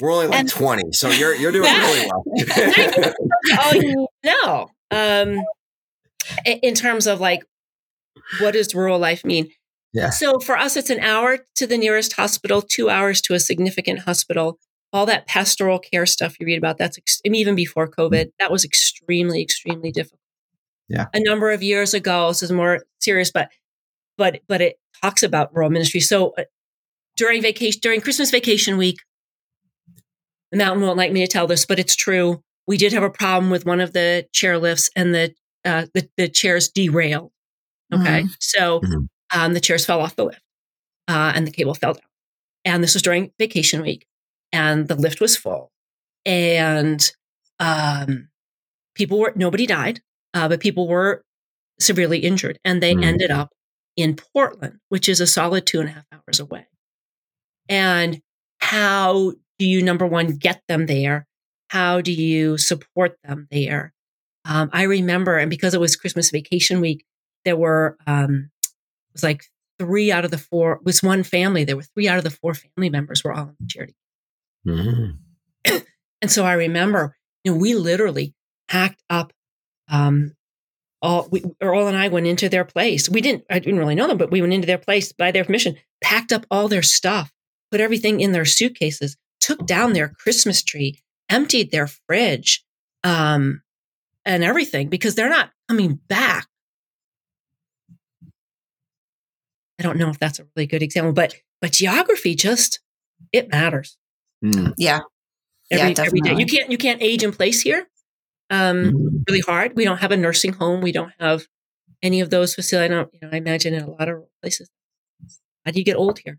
We're 0.00 0.10
only 0.10 0.26
like 0.26 0.40
And- 0.40 0.48
20, 0.48 0.90
so 0.90 1.08
you're 1.10 1.36
you're 1.36 1.52
doing 1.52 1.72
really 1.72 2.06
well. 2.10 2.24
oh, 3.60 3.74
you 3.74 4.08
know, 4.24 4.70
um, 4.90 5.40
in 6.64 6.74
terms 6.74 7.06
of 7.06 7.20
like, 7.20 7.44
what 8.40 8.54
does 8.54 8.74
rural 8.74 8.98
life 8.98 9.24
mean? 9.24 9.52
Yeah. 9.92 10.10
So 10.10 10.38
for 10.40 10.56
us, 10.56 10.76
it's 10.76 10.90
an 10.90 11.00
hour 11.00 11.38
to 11.56 11.66
the 11.66 11.76
nearest 11.76 12.14
hospital, 12.14 12.62
two 12.62 12.88
hours 12.88 13.20
to 13.22 13.34
a 13.34 13.40
significant 13.40 14.00
hospital. 14.00 14.58
All 14.92 15.06
that 15.06 15.26
pastoral 15.26 15.78
care 15.78 16.06
stuff 16.06 16.38
you 16.38 16.46
read 16.46 16.58
about, 16.58 16.78
that's 16.78 16.98
ex- 16.98 17.20
even 17.24 17.54
before 17.54 17.88
COVID, 17.88 18.30
that 18.38 18.50
was 18.50 18.64
extremely, 18.64 19.42
extremely 19.42 19.90
difficult. 19.90 20.20
Yeah. 20.88 21.06
A 21.14 21.20
number 21.20 21.50
of 21.50 21.62
years 21.62 21.94
ago, 21.94 22.28
this 22.28 22.42
is 22.42 22.52
more 22.52 22.84
serious, 23.00 23.30
but 23.30 23.48
but 24.18 24.40
but 24.48 24.60
it 24.60 24.76
talks 25.02 25.22
about 25.22 25.54
rural 25.54 25.70
ministry. 25.70 26.00
So 26.00 26.34
uh, 26.36 26.44
during 27.16 27.40
vacation, 27.42 27.80
during 27.82 28.00
Christmas 28.02 28.30
vacation 28.30 28.76
week, 28.76 28.96
the 30.50 30.58
mountain 30.58 30.82
won't 30.84 30.98
like 30.98 31.12
me 31.12 31.20
to 31.20 31.26
tell 31.26 31.46
this, 31.46 31.64
but 31.66 31.78
it's 31.78 31.96
true. 31.96 32.42
We 32.66 32.76
did 32.76 32.92
have 32.92 33.02
a 33.02 33.10
problem 33.10 33.50
with 33.50 33.64
one 33.66 33.80
of 33.80 33.92
the 33.92 34.26
chairlifts, 34.34 34.90
and 34.94 35.14
the 35.14 35.34
uh, 35.64 35.86
the, 35.94 36.08
the 36.16 36.28
chairs 36.28 36.68
derailed. 36.68 37.32
Okay, 37.94 38.24
so 38.40 38.80
Mhm. 38.80 39.08
Um, 39.34 39.54
the 39.54 39.60
chairs 39.60 39.84
fell 39.86 40.00
off 40.00 40.16
the 40.16 40.24
lift, 40.26 40.42
uh, 41.08 41.32
and 41.34 41.46
the 41.46 41.52
cable 41.52 41.74
fell 41.74 41.94
down. 41.94 42.02
And 42.64 42.82
this 42.84 42.94
was 42.94 43.02
during 43.02 43.32
vacation 43.38 43.82
week, 43.82 44.06
and 44.52 44.88
the 44.88 44.96
lift 44.96 45.20
was 45.20 45.36
full. 45.36 45.70
and 46.26 47.12
um, 47.60 48.28
people 48.94 49.18
were 49.20 49.32
nobody 49.36 49.66
died, 49.66 50.00
uh, 50.34 50.48
but 50.48 50.60
people 50.60 50.88
were 50.88 51.22
severely 51.80 52.18
injured, 52.20 52.58
and 52.64 52.82
they 52.82 52.94
Mm. 52.94 53.04
ended 53.04 53.30
up 53.30 53.52
in 53.96 54.16
Portland, 54.16 54.80
which 54.90 55.08
is 55.08 55.20
a 55.20 55.26
solid 55.26 55.66
two 55.66 55.80
and 55.80 55.88
a 55.90 55.92
half 55.92 56.04
hours 56.12 56.40
away. 56.40 56.66
And 57.68 58.20
how 58.58 59.32
do 59.58 59.66
you 59.66 59.82
number 59.82 60.06
one 60.06 60.36
get 60.36 60.62
them 60.68 60.86
there? 60.86 61.26
How 61.70 62.00
do 62.00 62.12
you 62.12 62.58
support 62.58 63.16
them 63.24 63.46
there? 63.50 63.92
Um, 64.44 64.70
I 64.72 64.84
remember, 64.84 65.38
and 65.38 65.50
because 65.50 65.74
it 65.74 65.80
was 65.80 65.96
Christmas 65.96 66.30
vacation 66.30 66.80
week, 66.80 67.04
there 67.44 67.56
were 67.56 67.96
um, 68.06 68.50
was 69.12 69.22
like 69.22 69.44
three 69.78 70.12
out 70.12 70.24
of 70.24 70.30
the 70.30 70.38
four 70.38 70.74
it 70.74 70.84
was 70.84 71.02
one 71.02 71.22
family. 71.22 71.64
There 71.64 71.76
were 71.76 71.82
three 71.82 72.08
out 72.08 72.18
of 72.18 72.24
the 72.24 72.30
four 72.30 72.54
family 72.54 72.90
members 72.90 73.24
were 73.24 73.32
all 73.32 73.48
in 73.48 73.56
the 73.60 73.66
charity. 73.66 73.94
Mhm. 74.66 75.18
And 76.22 76.30
so 76.30 76.44
I 76.44 76.52
remember, 76.52 77.16
you 77.42 77.50
know, 77.50 77.58
we 77.58 77.74
literally 77.74 78.34
packed 78.68 79.02
up 79.10 79.32
um 79.88 80.34
all 81.02 81.28
we 81.32 81.42
Earle 81.60 81.88
and 81.88 81.96
I 81.96 82.06
went 82.08 82.28
into 82.28 82.48
their 82.48 82.64
place. 82.64 83.08
We 83.08 83.20
didn't 83.20 83.44
I 83.50 83.58
didn't 83.58 83.80
really 83.80 83.96
know 83.96 84.06
them, 84.06 84.18
but 84.18 84.30
we 84.30 84.40
went 84.40 84.52
into 84.52 84.66
their 84.68 84.78
place 84.78 85.12
by 85.12 85.32
their 85.32 85.44
permission, 85.44 85.76
packed 86.00 86.32
up 86.32 86.46
all 86.50 86.68
their 86.68 86.82
stuff, 86.82 87.32
put 87.72 87.80
everything 87.80 88.20
in 88.20 88.30
their 88.30 88.44
suitcases, 88.44 89.16
took 89.40 89.66
down 89.66 89.92
their 89.92 90.10
Christmas 90.10 90.62
tree, 90.62 91.00
emptied 91.28 91.72
their 91.72 91.88
fridge, 91.88 92.64
um, 93.02 93.62
and 94.24 94.44
everything 94.44 94.88
because 94.88 95.16
they're 95.16 95.28
not 95.28 95.50
coming 95.68 95.98
back. 96.08 96.46
I 99.82 99.84
don't 99.88 99.98
know 99.98 100.10
if 100.10 100.18
that's 100.20 100.38
a 100.38 100.46
really 100.54 100.66
good 100.66 100.82
example, 100.82 101.12
but 101.12 101.34
but 101.60 101.72
geography 101.72 102.34
just 102.36 102.78
it 103.32 103.50
matters 103.50 103.96
Mm. 104.44 104.74
Yeah. 104.76 105.00
every, 105.70 105.92
Yeah, 105.94 106.04
every 106.04 106.20
day. 106.20 106.34
You 106.36 106.46
can't 106.46 106.70
you 106.70 106.78
can't 106.78 107.02
age 107.02 107.24
in 107.24 107.32
place 107.32 107.60
here. 107.62 107.88
Um, 108.50 108.92
Mhm. 108.92 109.24
really 109.28 109.40
hard. 109.40 109.74
We 109.76 109.84
don't 109.84 109.98
have 109.98 110.12
a 110.12 110.16
nursing 110.16 110.52
home. 110.52 110.80
We 110.82 110.92
don't 110.92 111.12
have 111.18 111.46
any 112.02 112.20
of 112.20 112.30
those 112.30 112.54
facilities. 112.54 112.90
I 112.92 112.94
don't. 112.94 113.10
You 113.14 113.20
know, 113.22 113.30
I 113.32 113.36
imagine 113.38 113.74
in 113.74 113.82
a 113.82 113.90
lot 113.90 114.08
of 114.08 114.24
places. 114.40 114.68
How 115.64 115.72
do 115.72 115.78
you 115.80 115.84
get 115.84 115.96
old 115.96 116.18
here? 116.20 116.38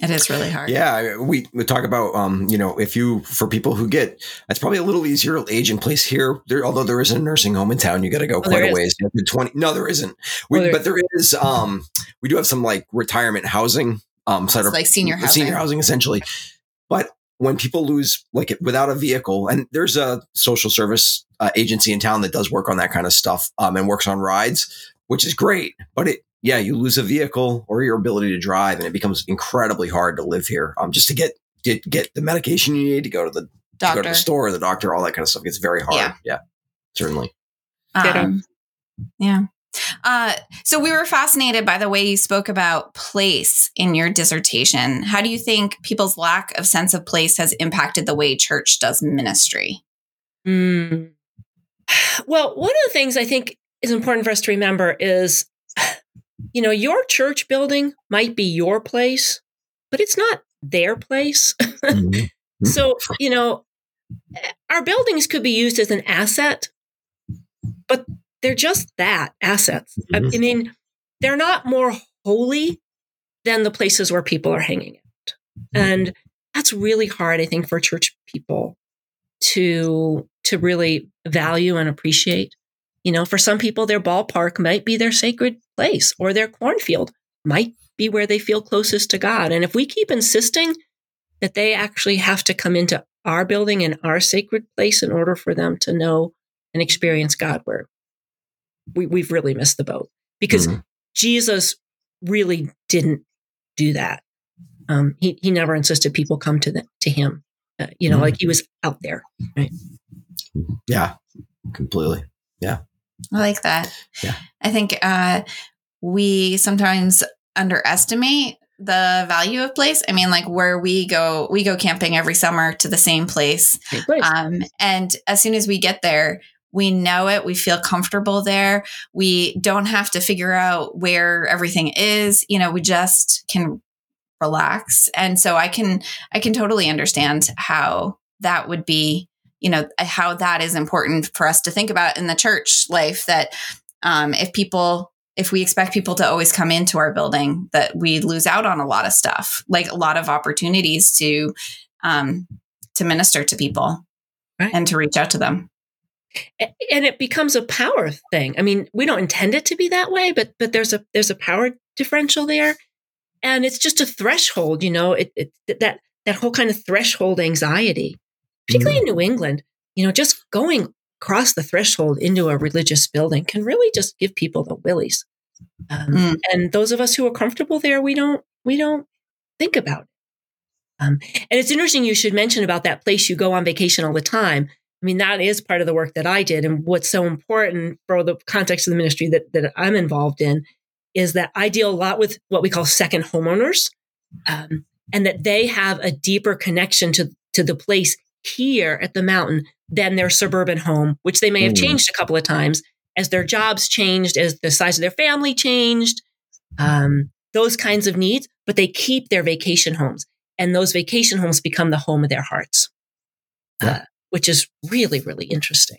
It 0.00 0.08
is 0.08 0.30
really 0.30 0.50
hard. 0.50 0.70
Yeah, 0.70 1.18
we, 1.18 1.46
we 1.52 1.64
talk 1.64 1.84
about 1.84 2.14
um, 2.14 2.46
you 2.48 2.56
know, 2.56 2.78
if 2.78 2.96
you 2.96 3.20
for 3.20 3.46
people 3.46 3.74
who 3.74 3.86
get 3.86 4.24
it's 4.48 4.58
probably 4.58 4.78
a 4.78 4.82
little 4.82 5.06
easier 5.06 5.44
age 5.50 5.70
in 5.70 5.76
place 5.78 6.02
here. 6.04 6.40
There, 6.46 6.64
although 6.64 6.84
there 6.84 7.00
isn't 7.00 7.16
a 7.20 7.22
nursing 7.22 7.54
home 7.54 7.70
in 7.70 7.78
town, 7.78 8.02
you 8.02 8.10
got 8.10 8.18
to 8.18 8.26
go 8.26 8.36
Oh, 8.38 8.40
quite 8.42 8.70
a 8.70 8.72
ways. 8.72 8.94
You 8.98 9.06
have 9.06 9.12
to 9.12 9.24
Twenty? 9.24 9.50
No, 9.54 9.74
there 9.74 9.86
isn't. 9.86 10.16
We, 10.48 10.58
Oh, 10.58 10.62
there 10.62 10.72
but 10.72 10.84
there 10.84 10.96
is. 11.12 11.34
Um, 11.34 11.84
we 12.22 12.30
do 12.30 12.36
have 12.36 12.46
some 12.46 12.62
like 12.62 12.86
retirement 12.92 13.44
housing. 13.44 14.00
Um, 14.26 14.48
sort 14.48 14.66
of 14.66 14.72
like 14.72 14.86
senior 14.86 15.16
housing. 15.16 15.42
senior 15.42 15.54
housing 15.54 15.78
essentially. 15.78 16.22
But 16.88 17.10
when 17.38 17.56
people 17.56 17.84
lose 17.84 18.24
like 18.32 18.56
without 18.60 18.88
a 18.88 18.94
vehicle, 18.94 19.48
and 19.48 19.66
there's 19.72 19.96
a 19.96 20.22
social 20.32 20.70
service 20.70 21.26
uh, 21.40 21.50
agency 21.54 21.92
in 21.92 22.00
town 22.00 22.22
that 22.22 22.32
does 22.32 22.50
work 22.50 22.68
on 22.68 22.76
that 22.78 22.92
kind 22.92 23.04
of 23.04 23.12
stuff 23.12 23.50
um, 23.58 23.76
and 23.76 23.88
works 23.88 24.06
on 24.06 24.20
rides, 24.20 24.92
which 25.08 25.26
is 25.26 25.34
great. 25.34 25.74
But 25.94 26.08
it, 26.08 26.24
yeah, 26.42 26.58
you 26.58 26.76
lose 26.76 26.98
a 26.98 27.02
vehicle 27.02 27.64
or 27.68 27.82
your 27.82 27.96
ability 27.96 28.30
to 28.30 28.38
drive, 28.38 28.78
and 28.78 28.86
it 28.86 28.92
becomes 28.92 29.24
incredibly 29.28 29.88
hard 29.88 30.16
to 30.16 30.22
live 30.22 30.46
here. 30.46 30.74
Um, 30.78 30.92
just 30.92 31.08
to 31.08 31.14
get 31.14 31.32
get 31.62 31.88
get 31.88 32.12
the 32.14 32.20
medication 32.22 32.74
you 32.74 32.84
need 32.84 33.04
to 33.04 33.10
go 33.10 33.24
to 33.24 33.30
the 33.30 33.42
to 33.42 33.48
go 33.48 33.88
to 33.88 33.94
Doctor. 33.94 34.02
the 34.02 34.14
store, 34.14 34.52
the 34.52 34.58
doctor, 34.58 34.94
all 34.94 35.02
that 35.04 35.14
kind 35.14 35.22
of 35.22 35.28
stuff. 35.28 35.42
It's 35.44 35.58
very 35.58 35.82
hard. 35.82 35.96
Yeah. 35.96 36.14
Yeah, 36.24 36.38
certainly. 36.94 37.32
Ditto. 38.00 38.18
Um, 38.20 38.42
yeah. 39.18 39.42
Uh, 40.04 40.34
so 40.64 40.78
we 40.78 40.92
were 40.92 41.06
fascinated 41.06 41.64
by 41.64 41.78
the 41.78 41.88
way 41.88 42.06
you 42.06 42.16
spoke 42.16 42.48
about 42.48 42.94
place 42.94 43.70
in 43.76 43.94
your 43.94 44.10
dissertation. 44.10 45.02
How 45.02 45.22
do 45.22 45.30
you 45.30 45.38
think 45.38 45.80
people's 45.82 46.18
lack 46.18 46.56
of 46.58 46.66
sense 46.66 46.92
of 46.92 47.06
place 47.06 47.38
has 47.38 47.52
impacted 47.54 48.06
the 48.06 48.14
way 48.14 48.36
church 48.36 48.78
does 48.78 49.02
ministry? 49.02 49.82
Hmm. 50.44 51.04
Well, 52.26 52.54
one 52.56 52.70
of 52.70 52.76
the 52.86 52.92
things 52.92 53.16
I 53.16 53.24
think 53.24 53.58
is 53.82 53.90
important 53.90 54.24
for 54.24 54.30
us 54.30 54.40
to 54.42 54.50
remember 54.50 54.92
is, 54.92 55.46
you 56.52 56.62
know, 56.62 56.70
your 56.70 57.04
church 57.04 57.48
building 57.48 57.92
might 58.10 58.34
be 58.36 58.44
your 58.44 58.80
place, 58.80 59.40
but 59.90 60.00
it's 60.00 60.16
not 60.16 60.42
their 60.62 60.96
place. 60.96 61.54
Mhm. 61.84 62.30
So, 62.64 62.92
mm-hmm. 62.92 63.14
you 63.18 63.30
know, 63.30 63.64
our 64.70 64.84
buildings 64.84 65.26
could 65.26 65.42
be 65.42 65.50
used 65.50 65.80
as 65.80 65.90
an 65.90 66.02
asset, 66.06 66.68
but 67.88 68.06
they're 68.40 68.54
just 68.54 68.92
that 68.98 69.34
assets. 69.42 69.98
I- 70.14 70.18
I 70.18 70.38
mean, 70.38 70.72
they're 71.20 71.36
not 71.36 71.66
more 71.66 71.92
holy 72.24 72.80
than 73.44 73.64
the 73.64 73.70
places 73.72 74.12
where 74.12 74.22
people 74.22 74.52
are 74.52 74.60
hanging 74.60 74.98
out. 74.98 75.34
Mm-hmm. 75.58 75.76
And 75.76 76.12
that's 76.54 76.72
really 76.72 77.06
hard, 77.08 77.40
I 77.40 77.46
think, 77.46 77.68
for 77.68 77.80
church 77.80 78.16
people 78.26 78.76
to 79.40 80.28
to 80.44 80.58
really 80.58 81.08
value 81.26 81.76
and 81.76 81.88
appreciate. 81.88 82.54
You 83.04 83.12
know, 83.12 83.24
for 83.24 83.38
some 83.38 83.58
people, 83.58 83.86
their 83.86 84.00
ballpark 84.00 84.58
might 84.58 84.84
be 84.84 84.96
their 84.96 85.12
sacred 85.12 85.56
place, 85.76 86.14
or 86.18 86.32
their 86.32 86.48
cornfield 86.48 87.10
might 87.44 87.74
be 87.98 88.08
where 88.08 88.26
they 88.26 88.38
feel 88.38 88.62
closest 88.62 89.10
to 89.10 89.18
God. 89.18 89.50
And 89.52 89.64
if 89.64 89.74
we 89.74 89.86
keep 89.86 90.10
insisting 90.10 90.74
that 91.40 91.54
they 91.54 91.74
actually 91.74 92.16
have 92.16 92.44
to 92.44 92.54
come 92.54 92.76
into 92.76 93.04
our 93.24 93.44
building 93.44 93.82
and 93.84 93.98
our 94.04 94.20
sacred 94.20 94.64
place 94.76 95.02
in 95.02 95.10
order 95.12 95.34
for 95.36 95.54
them 95.54 95.76
to 95.78 95.92
know 95.92 96.32
and 96.72 96.82
experience 96.82 97.34
God, 97.34 97.60
where 97.64 97.88
we, 98.94 99.06
we've 99.06 99.32
really 99.32 99.54
missed 99.54 99.76
the 99.76 99.84
boat 99.84 100.08
because 100.40 100.66
Mhm. 100.68 100.82
Jesus 101.14 101.76
really 102.22 102.70
didn't 102.88 103.24
do 103.76 103.92
that. 103.94 104.22
Um, 104.88 105.16
he 105.20 105.38
he 105.42 105.50
never 105.50 105.74
insisted 105.74 106.14
people 106.14 106.36
come 106.38 106.60
to 106.60 106.70
the, 106.72 106.84
to 107.00 107.10
him. 107.10 107.42
Uh, 107.78 107.88
you 107.98 108.08
know, 108.10 108.18
Mhm. 108.18 108.22
like 108.22 108.36
he 108.38 108.46
was 108.46 108.62
out 108.82 108.98
there. 109.02 109.22
Yeah, 110.86 111.16
completely. 111.72 112.24
I 113.32 113.38
like 113.38 113.62
that. 113.62 113.92
Yeah. 114.22 114.34
I 114.60 114.70
think 114.70 114.98
uh, 115.02 115.42
we 116.00 116.56
sometimes 116.56 117.22
underestimate 117.56 118.56
the 118.78 119.26
value 119.28 119.62
of 119.62 119.74
place. 119.74 120.02
I 120.08 120.12
mean, 120.12 120.30
like 120.30 120.48
where 120.48 120.78
we 120.78 121.06
go, 121.06 121.46
we 121.50 121.62
go 121.62 121.76
camping 121.76 122.16
every 122.16 122.34
summer 122.34 122.72
to 122.74 122.88
the 122.88 122.96
same 122.96 123.26
place. 123.26 123.78
Place. 124.06 124.24
Um, 124.24 124.62
and 124.80 125.14
as 125.26 125.40
soon 125.40 125.54
as 125.54 125.68
we 125.68 125.78
get 125.78 126.00
there, 126.02 126.40
we 126.72 126.90
know 126.90 127.28
it. 127.28 127.44
We 127.44 127.54
feel 127.54 127.78
comfortable 127.78 128.42
there. 128.42 128.84
We 129.12 129.56
don't 129.58 129.86
have 129.86 130.10
to 130.12 130.20
figure 130.20 130.52
out 130.52 130.98
where 130.98 131.46
everything 131.46 131.88
is. 131.88 132.46
You 132.48 132.58
know, 132.58 132.70
we 132.70 132.80
just 132.80 133.44
can 133.48 133.82
relax. 134.40 135.08
And 135.14 135.38
so 135.38 135.54
I 135.54 135.68
can, 135.68 136.02
I 136.32 136.40
can 136.40 136.52
totally 136.52 136.88
understand 136.88 137.50
how 137.56 138.18
that 138.40 138.68
would 138.68 138.84
be, 138.84 139.28
you 139.62 139.70
know, 139.70 139.88
how 139.98 140.34
that 140.34 140.60
is 140.62 140.74
important 140.74 141.30
for 141.34 141.46
us 141.46 141.60
to 141.62 141.70
think 141.70 141.90
about 141.90 142.18
in 142.18 142.26
the 142.26 142.34
church 142.34 142.86
life 142.90 143.26
that, 143.26 143.54
um, 144.02 144.34
if 144.34 144.52
people, 144.52 145.12
if 145.36 145.52
we 145.52 145.62
expect 145.62 145.94
people 145.94 146.14
to 146.16 146.26
always 146.28 146.52
come 146.52 146.70
into 146.70 146.98
our 146.98 147.12
building, 147.14 147.70
that 147.72 147.96
we 147.96 148.20
lose 148.20 148.46
out 148.46 148.66
on 148.66 148.80
a 148.80 148.86
lot 148.86 149.06
of 149.06 149.12
stuff, 149.12 149.64
like 149.68 149.90
a 149.90 149.96
lot 149.96 150.16
of 150.16 150.28
opportunities 150.28 151.16
to, 151.16 151.54
um, 152.04 152.46
to 152.96 153.04
minister 153.04 153.44
to 153.44 153.56
people 153.56 154.04
Right. 154.60 154.74
and 154.74 154.86
to 154.88 154.96
reach 154.96 155.16
out 155.16 155.30
to 155.30 155.38
them. 155.38 155.70
And 156.60 157.04
it 157.04 157.18
becomes 157.18 157.56
a 157.56 157.62
power 157.62 158.10
thing. 158.30 158.54
I 158.58 158.62
mean, 158.62 158.88
we 158.92 159.06
don't 159.06 159.18
intend 159.18 159.54
it 159.54 159.64
to 159.66 159.76
be 159.76 159.88
that 159.88 160.10
way, 160.10 160.32
but 160.32 160.52
but 160.58 160.72
there's 160.72 160.92
a 160.92 161.04
there's 161.12 161.30
a 161.30 161.34
power 161.34 161.70
differential 161.96 162.46
there, 162.46 162.76
and 163.42 163.64
it's 163.64 163.78
just 163.78 164.00
a 164.00 164.06
threshold. 164.06 164.82
You 164.82 164.90
know, 164.90 165.12
it, 165.12 165.32
it 165.36 165.52
that 165.68 166.00
that 166.24 166.34
whole 166.36 166.50
kind 166.50 166.70
of 166.70 166.84
threshold 166.86 167.38
anxiety, 167.40 168.18
particularly 168.66 168.98
in 168.98 169.04
New 169.04 169.20
England. 169.20 169.62
You 169.94 170.06
know, 170.06 170.12
just 170.12 170.44
going 170.50 170.92
across 171.20 171.54
the 171.54 171.62
threshold 171.62 172.18
into 172.18 172.48
a 172.48 172.56
religious 172.56 173.06
building 173.06 173.44
can 173.44 173.64
really 173.64 173.90
just 173.94 174.18
give 174.18 174.34
people 174.34 174.64
the 174.64 174.74
willies. 174.74 175.24
Um, 175.90 176.08
Mm. 176.08 176.36
And 176.52 176.72
those 176.72 176.92
of 176.92 177.00
us 177.00 177.14
who 177.14 177.26
are 177.26 177.32
comfortable 177.32 177.78
there, 177.78 178.02
we 178.02 178.14
don't 178.14 178.42
we 178.64 178.76
don't 178.76 179.06
think 179.58 179.76
about 179.76 180.02
it. 180.02 180.08
Um, 181.00 181.18
and 181.50 181.58
it's 181.58 181.70
interesting 181.70 182.04
you 182.04 182.14
should 182.14 182.34
mention 182.34 182.64
about 182.64 182.84
that 182.84 183.04
place 183.04 183.28
you 183.28 183.36
go 183.36 183.52
on 183.52 183.64
vacation 183.64 184.04
all 184.04 184.12
the 184.12 184.20
time. 184.20 184.68
I 185.02 185.06
mean, 185.06 185.18
that 185.18 185.40
is 185.40 185.60
part 185.60 185.80
of 185.80 185.86
the 185.88 185.94
work 185.94 186.14
that 186.14 186.26
I 186.26 186.44
did. 186.44 186.64
And 186.64 186.84
what's 186.84 187.08
so 187.08 187.24
important 187.24 187.98
for 188.06 188.22
the 188.22 188.36
context 188.46 188.86
of 188.86 188.92
the 188.92 188.96
ministry 188.96 189.28
that, 189.30 189.52
that 189.52 189.72
I'm 189.76 189.96
involved 189.96 190.40
in 190.40 190.64
is 191.14 191.32
that 191.32 191.50
I 191.56 191.68
deal 191.68 191.90
a 191.90 191.92
lot 191.92 192.20
with 192.20 192.38
what 192.48 192.62
we 192.62 192.70
call 192.70 192.86
second 192.86 193.24
homeowners, 193.24 193.90
um, 194.48 194.84
and 195.12 195.26
that 195.26 195.42
they 195.42 195.66
have 195.66 195.98
a 196.00 196.12
deeper 196.12 196.54
connection 196.54 197.12
to, 197.12 197.30
to 197.54 197.64
the 197.64 197.74
place 197.74 198.16
here 198.44 198.98
at 199.02 199.14
the 199.14 199.22
mountain 199.22 199.64
than 199.88 200.16
their 200.16 200.30
suburban 200.30 200.78
home, 200.78 201.18
which 201.22 201.40
they 201.40 201.50
may 201.50 201.62
have 201.62 201.72
Mm. 201.72 201.80
changed 201.80 202.08
a 202.08 202.12
couple 202.12 202.36
of 202.36 202.42
times 202.42 202.82
as 203.16 203.28
their 203.28 203.44
jobs 203.44 203.88
changed, 203.88 204.36
as 204.36 204.58
the 204.60 204.70
size 204.70 204.96
of 204.98 205.02
their 205.02 205.10
family 205.10 205.54
changed, 205.54 206.22
um, 206.78 207.30
those 207.52 207.76
kinds 207.76 208.06
of 208.06 208.16
needs, 208.16 208.48
but 208.66 208.76
they 208.76 208.86
keep 208.88 209.28
their 209.28 209.42
vacation 209.42 209.94
homes. 209.94 210.24
And 210.58 210.74
those 210.74 210.92
vacation 210.92 211.38
homes 211.38 211.60
become 211.60 211.90
the 211.90 211.98
home 211.98 212.24
of 212.24 212.30
their 212.30 212.42
hearts, 212.42 212.88
Yeah. 213.82 213.90
uh, 213.90 214.04
which 214.30 214.48
is 214.48 214.68
really, 214.88 215.20
really 215.20 215.46
interesting. 215.46 215.98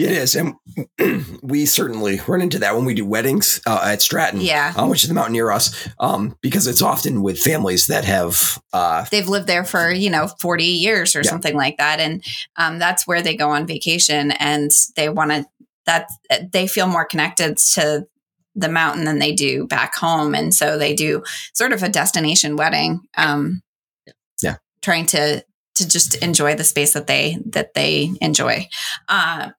It 0.00 0.12
is, 0.12 0.34
and 0.36 0.54
we 1.42 1.66
certainly 1.66 2.20
run 2.26 2.40
into 2.40 2.58
that 2.60 2.74
when 2.74 2.84
we 2.84 2.94
do 2.94 3.04
weddings 3.04 3.60
uh, 3.66 3.80
at 3.84 4.00
Stratton, 4.02 4.40
Yeah. 4.40 4.72
uh, 4.76 4.86
which 4.86 5.02
is 5.02 5.08
the 5.08 5.14
mountain 5.14 5.32
near 5.34 5.50
us, 5.50 5.88
um, 5.98 6.36
because 6.40 6.66
it's 6.66 6.80
often 6.82 7.22
with 7.22 7.38
families 7.38 7.86
that 7.88 8.04
have 8.04 8.58
uh, 8.72 9.04
They've 9.10 9.28
lived 9.28 9.46
there 9.46 9.64
for, 9.64 9.92
you 9.92 10.08
know, 10.10 10.28
40 10.40 10.64
years 10.64 11.14
or 11.14 11.20
Yeah. 11.22 11.30
something 11.30 11.54
like 11.56 11.76
that. 11.78 12.00
And 12.00 12.24
um, 12.56 12.78
that's 12.78 13.06
where 13.06 13.20
they 13.22 13.36
go 13.36 13.50
on 13.50 13.66
vacation 13.66 14.30
and 14.32 14.70
they 14.96 15.08
want 15.08 15.32
to, 15.32 15.46
that 15.86 16.08
they 16.52 16.66
feel 16.66 16.86
more 16.86 17.04
connected 17.04 17.56
to 17.74 18.06
the 18.54 18.68
mountain 18.68 19.04
than 19.04 19.18
they 19.18 19.32
do 19.32 19.66
back 19.66 19.94
home. 19.94 20.34
And 20.34 20.54
so 20.54 20.78
they 20.78 20.94
do 20.94 21.22
sort 21.54 21.72
of 21.72 21.82
a 21.82 21.88
destination 21.88 22.56
wedding. 22.56 23.00
Um, 23.16 23.62
Yeah. 24.42 24.56
Trying 24.82 25.06
to, 25.06 25.44
to 25.76 25.88
just 25.88 26.16
enjoy 26.16 26.54
the 26.56 26.64
space 26.64 26.92
that 26.94 27.06
they, 27.06 27.38
that 27.46 27.74
they 27.74 28.10
enjoy. 28.20 28.68
Uh, 29.08 29.50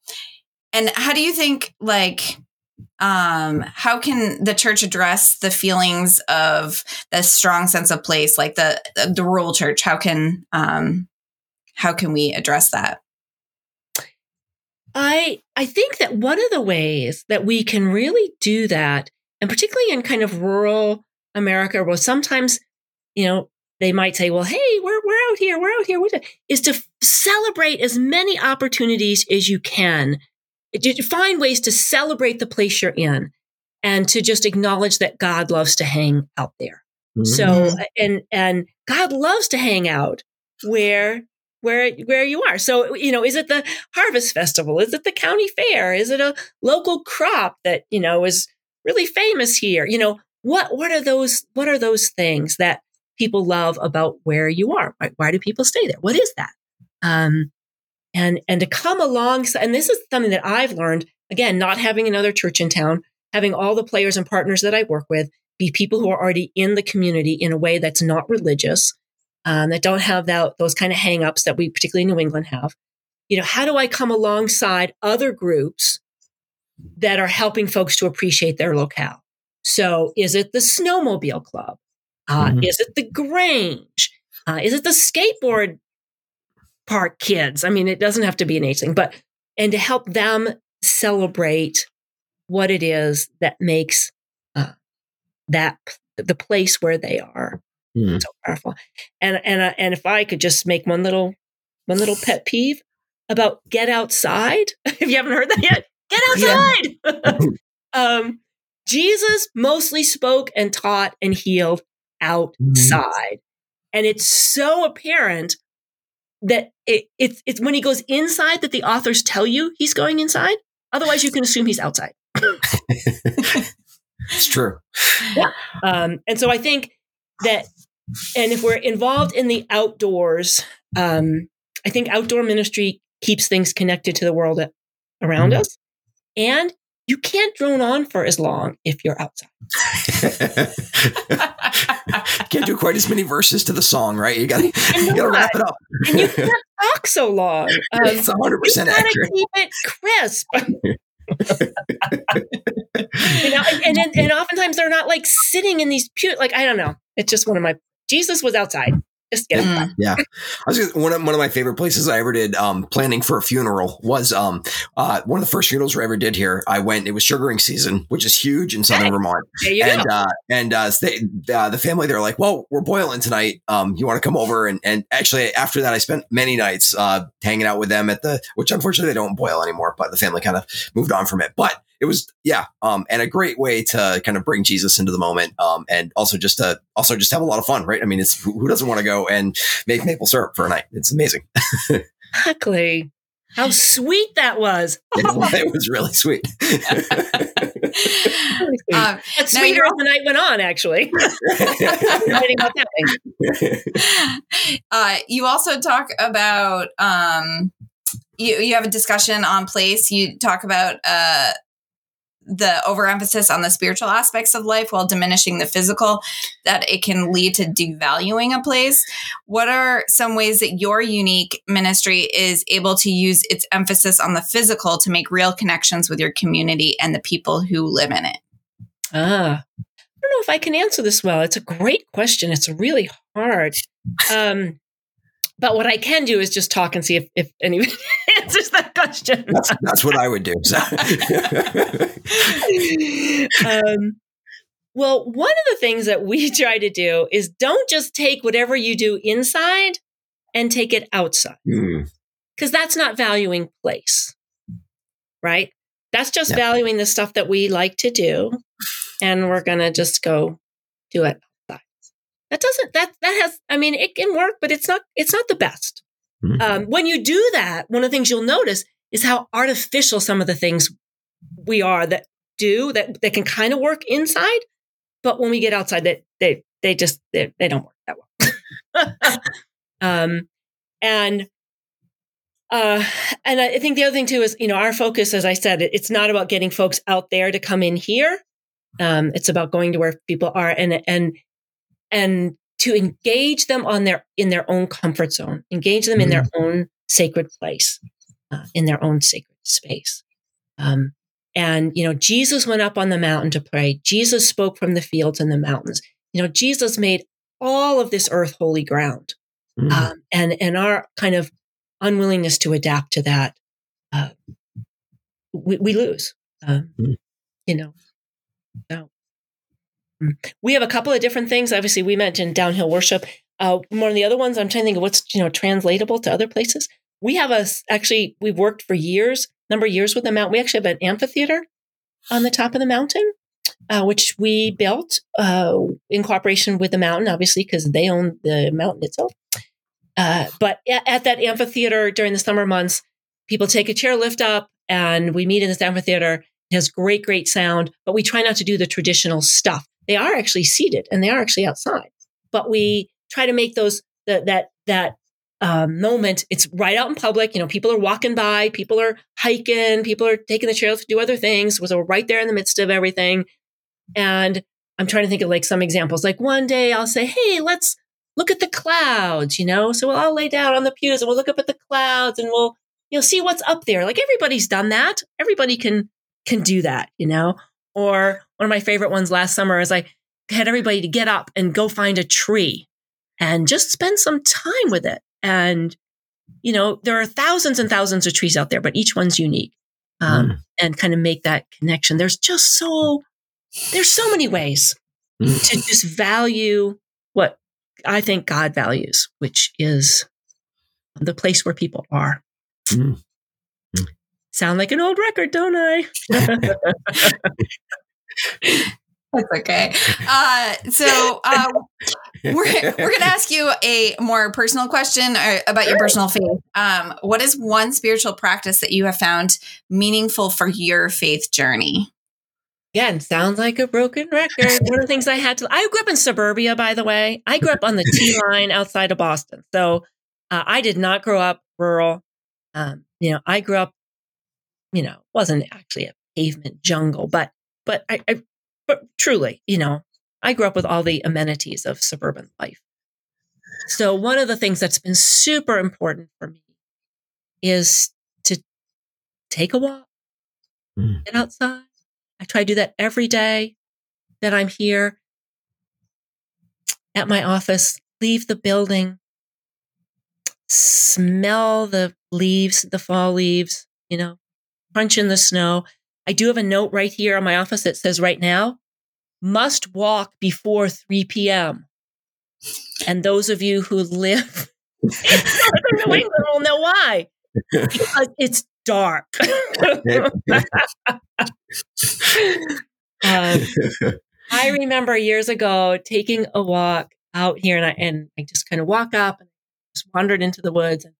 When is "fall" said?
463.00-463.34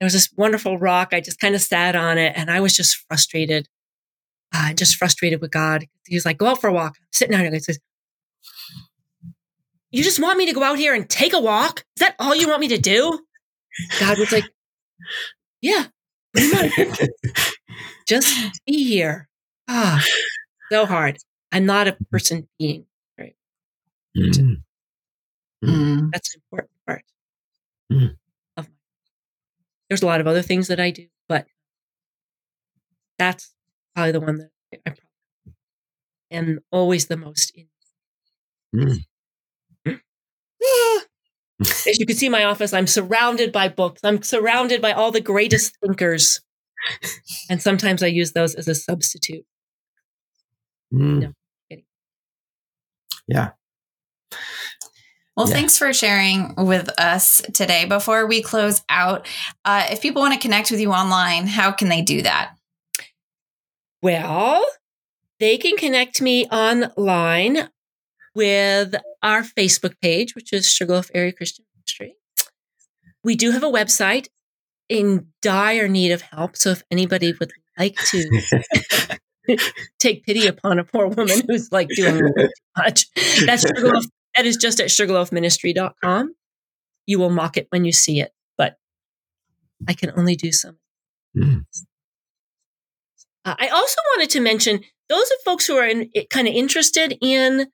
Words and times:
there 0.00 0.06
was 0.06 0.12
this 0.12 0.28
wonderful 0.36 0.78
rock. 0.78 1.08
I 1.12 1.20
just 1.20 1.40
kind 1.40 1.54
of 1.54 1.60
sat 1.60 1.96
on 1.96 2.18
it 2.18 2.32
and 2.36 2.50
I 2.50 2.60
was 2.60 2.76
just 2.76 2.96
frustrated 3.08 3.68
uh, 4.54 4.72
just 4.72 4.96
frustrated 4.96 5.40
with 5.40 5.50
God. 5.50 5.86
He 6.06 6.14
was 6.16 6.24
like, 6.24 6.38
go 6.38 6.46
out 6.46 6.60
for 6.60 6.68
a 6.68 6.72
walk. 6.72 6.94
I'm 6.98 7.06
sitting 7.12 7.34
out 7.34 7.42
here. 7.42 7.52
He 7.52 7.58
says, 7.60 7.78
you 9.90 10.02
just 10.02 10.20
want 10.20 10.38
me 10.38 10.46
to 10.46 10.52
go 10.52 10.62
out 10.62 10.78
here 10.78 10.94
and 10.94 11.08
take 11.08 11.32
a 11.32 11.40
walk? 11.40 11.84
Is 11.96 12.00
that 12.00 12.16
all 12.18 12.34
you 12.34 12.48
want 12.48 12.60
me 12.60 12.68
to 12.68 12.78
do? 12.78 13.20
God 14.00 14.18
was 14.18 14.32
like, 14.32 14.44
yeah, 15.60 15.86
just 18.08 18.34
be 18.66 18.84
here. 18.84 19.28
Ah, 19.68 20.02
so 20.70 20.86
hard. 20.86 21.18
I'm 21.52 21.66
not 21.66 21.88
a 21.88 21.96
person 22.10 22.48
being. 22.58 22.86
Right. 23.18 23.36
Mm. 24.16 24.62
Mm. 25.64 26.10
That's 26.12 26.34
an 26.34 26.40
important 26.44 26.70
part. 26.86 27.02
Mm. 27.92 28.16
There's 29.88 30.02
a 30.02 30.06
lot 30.06 30.20
of 30.20 30.26
other 30.26 30.42
things 30.42 30.68
that 30.68 30.80
I 30.80 30.90
do, 30.90 31.06
but 31.28 31.46
that's 33.18 33.54
probably 33.94 34.12
the 34.12 34.20
one 34.20 34.36
that 34.38 34.50
I 34.86 34.92
am 36.30 36.60
always 36.70 37.06
the 37.06 37.16
most 37.16 37.52
in. 37.54 37.68
Mm. 38.74 39.04
As 41.60 41.98
you 41.98 42.04
can 42.04 42.16
see 42.16 42.28
my 42.28 42.44
office, 42.44 42.72
I'm 42.74 42.86
surrounded 42.86 43.52
by 43.52 43.68
books. 43.68 44.02
I'm 44.04 44.22
surrounded 44.22 44.82
by 44.82 44.92
all 44.92 45.10
the 45.10 45.20
greatest 45.20 45.74
thinkers. 45.82 46.40
And 47.48 47.62
sometimes 47.62 48.02
I 48.02 48.08
use 48.08 48.32
those 48.32 48.54
as 48.54 48.68
a 48.68 48.74
substitute. 48.74 49.46
Mm. 50.92 51.20
No, 51.20 51.32
yeah. 53.28 53.50
Well, 55.36 55.48
yeah. 55.48 55.54
thanks 55.54 55.76
for 55.76 55.92
sharing 55.92 56.54
with 56.56 56.88
us 56.98 57.42
today. 57.52 57.84
Before 57.84 58.26
we 58.26 58.42
close 58.42 58.82
out, 58.88 59.26
uh, 59.64 59.86
if 59.90 60.00
people 60.00 60.22
want 60.22 60.34
to 60.34 60.40
connect 60.40 60.70
with 60.70 60.80
you 60.80 60.92
online, 60.92 61.46
how 61.46 61.72
can 61.72 61.88
they 61.88 62.02
do 62.02 62.22
that? 62.22 62.56
Well, 64.02 64.64
they 65.38 65.58
can 65.58 65.76
connect 65.76 66.22
me 66.22 66.46
online 66.46 67.68
with 68.34 68.94
our 69.22 69.42
Facebook 69.42 70.00
page, 70.00 70.34
which 70.34 70.52
is 70.52 70.70
Sugarloaf 70.70 71.10
Area 71.12 71.32
Christian 71.32 71.64
Ministry. 71.74 72.16
We 73.22 73.34
do 73.34 73.50
have 73.50 73.62
a 73.62 73.70
website, 73.70 74.28
in 74.88 75.28
dire 75.42 75.88
need 75.88 76.12
of 76.12 76.22
help. 76.22 76.56
So 76.56 76.70
if 76.70 76.82
anybody 76.90 77.34
would 77.38 77.52
like 77.78 77.96
to 77.96 78.40
take 79.98 80.24
pity 80.24 80.46
upon 80.46 80.78
a 80.78 80.84
poor 80.84 81.08
woman 81.08 81.40
who's 81.46 81.70
like 81.72 81.88
doing 81.88 82.18
too 82.38 82.48
much, 82.76 83.06
that's 83.44 83.66
Sugarloaf. 83.66 84.04
That 84.36 84.46
is 84.46 84.56
just 84.56 84.80
at 84.80 84.88
sugarloafministry.com. 84.88 86.34
You 87.06 87.18
will 87.18 87.30
mock 87.30 87.56
it 87.56 87.66
when 87.70 87.84
you 87.84 87.92
see 87.92 88.20
it, 88.20 88.32
but 88.58 88.76
I 89.88 89.94
can 89.94 90.12
only 90.16 90.36
do 90.36 90.52
some. 90.52 90.78
Mm. 91.36 91.64
Uh, 93.44 93.54
I 93.58 93.68
also 93.68 93.96
wanted 94.14 94.30
to 94.30 94.40
mention 94.40 94.80
those 95.08 95.30
of 95.30 95.36
folks 95.44 95.66
who 95.66 95.76
are 95.76 95.86
in, 95.86 96.10
kind 96.30 96.48
of 96.48 96.54
interested 96.54 97.16
in 97.20 97.68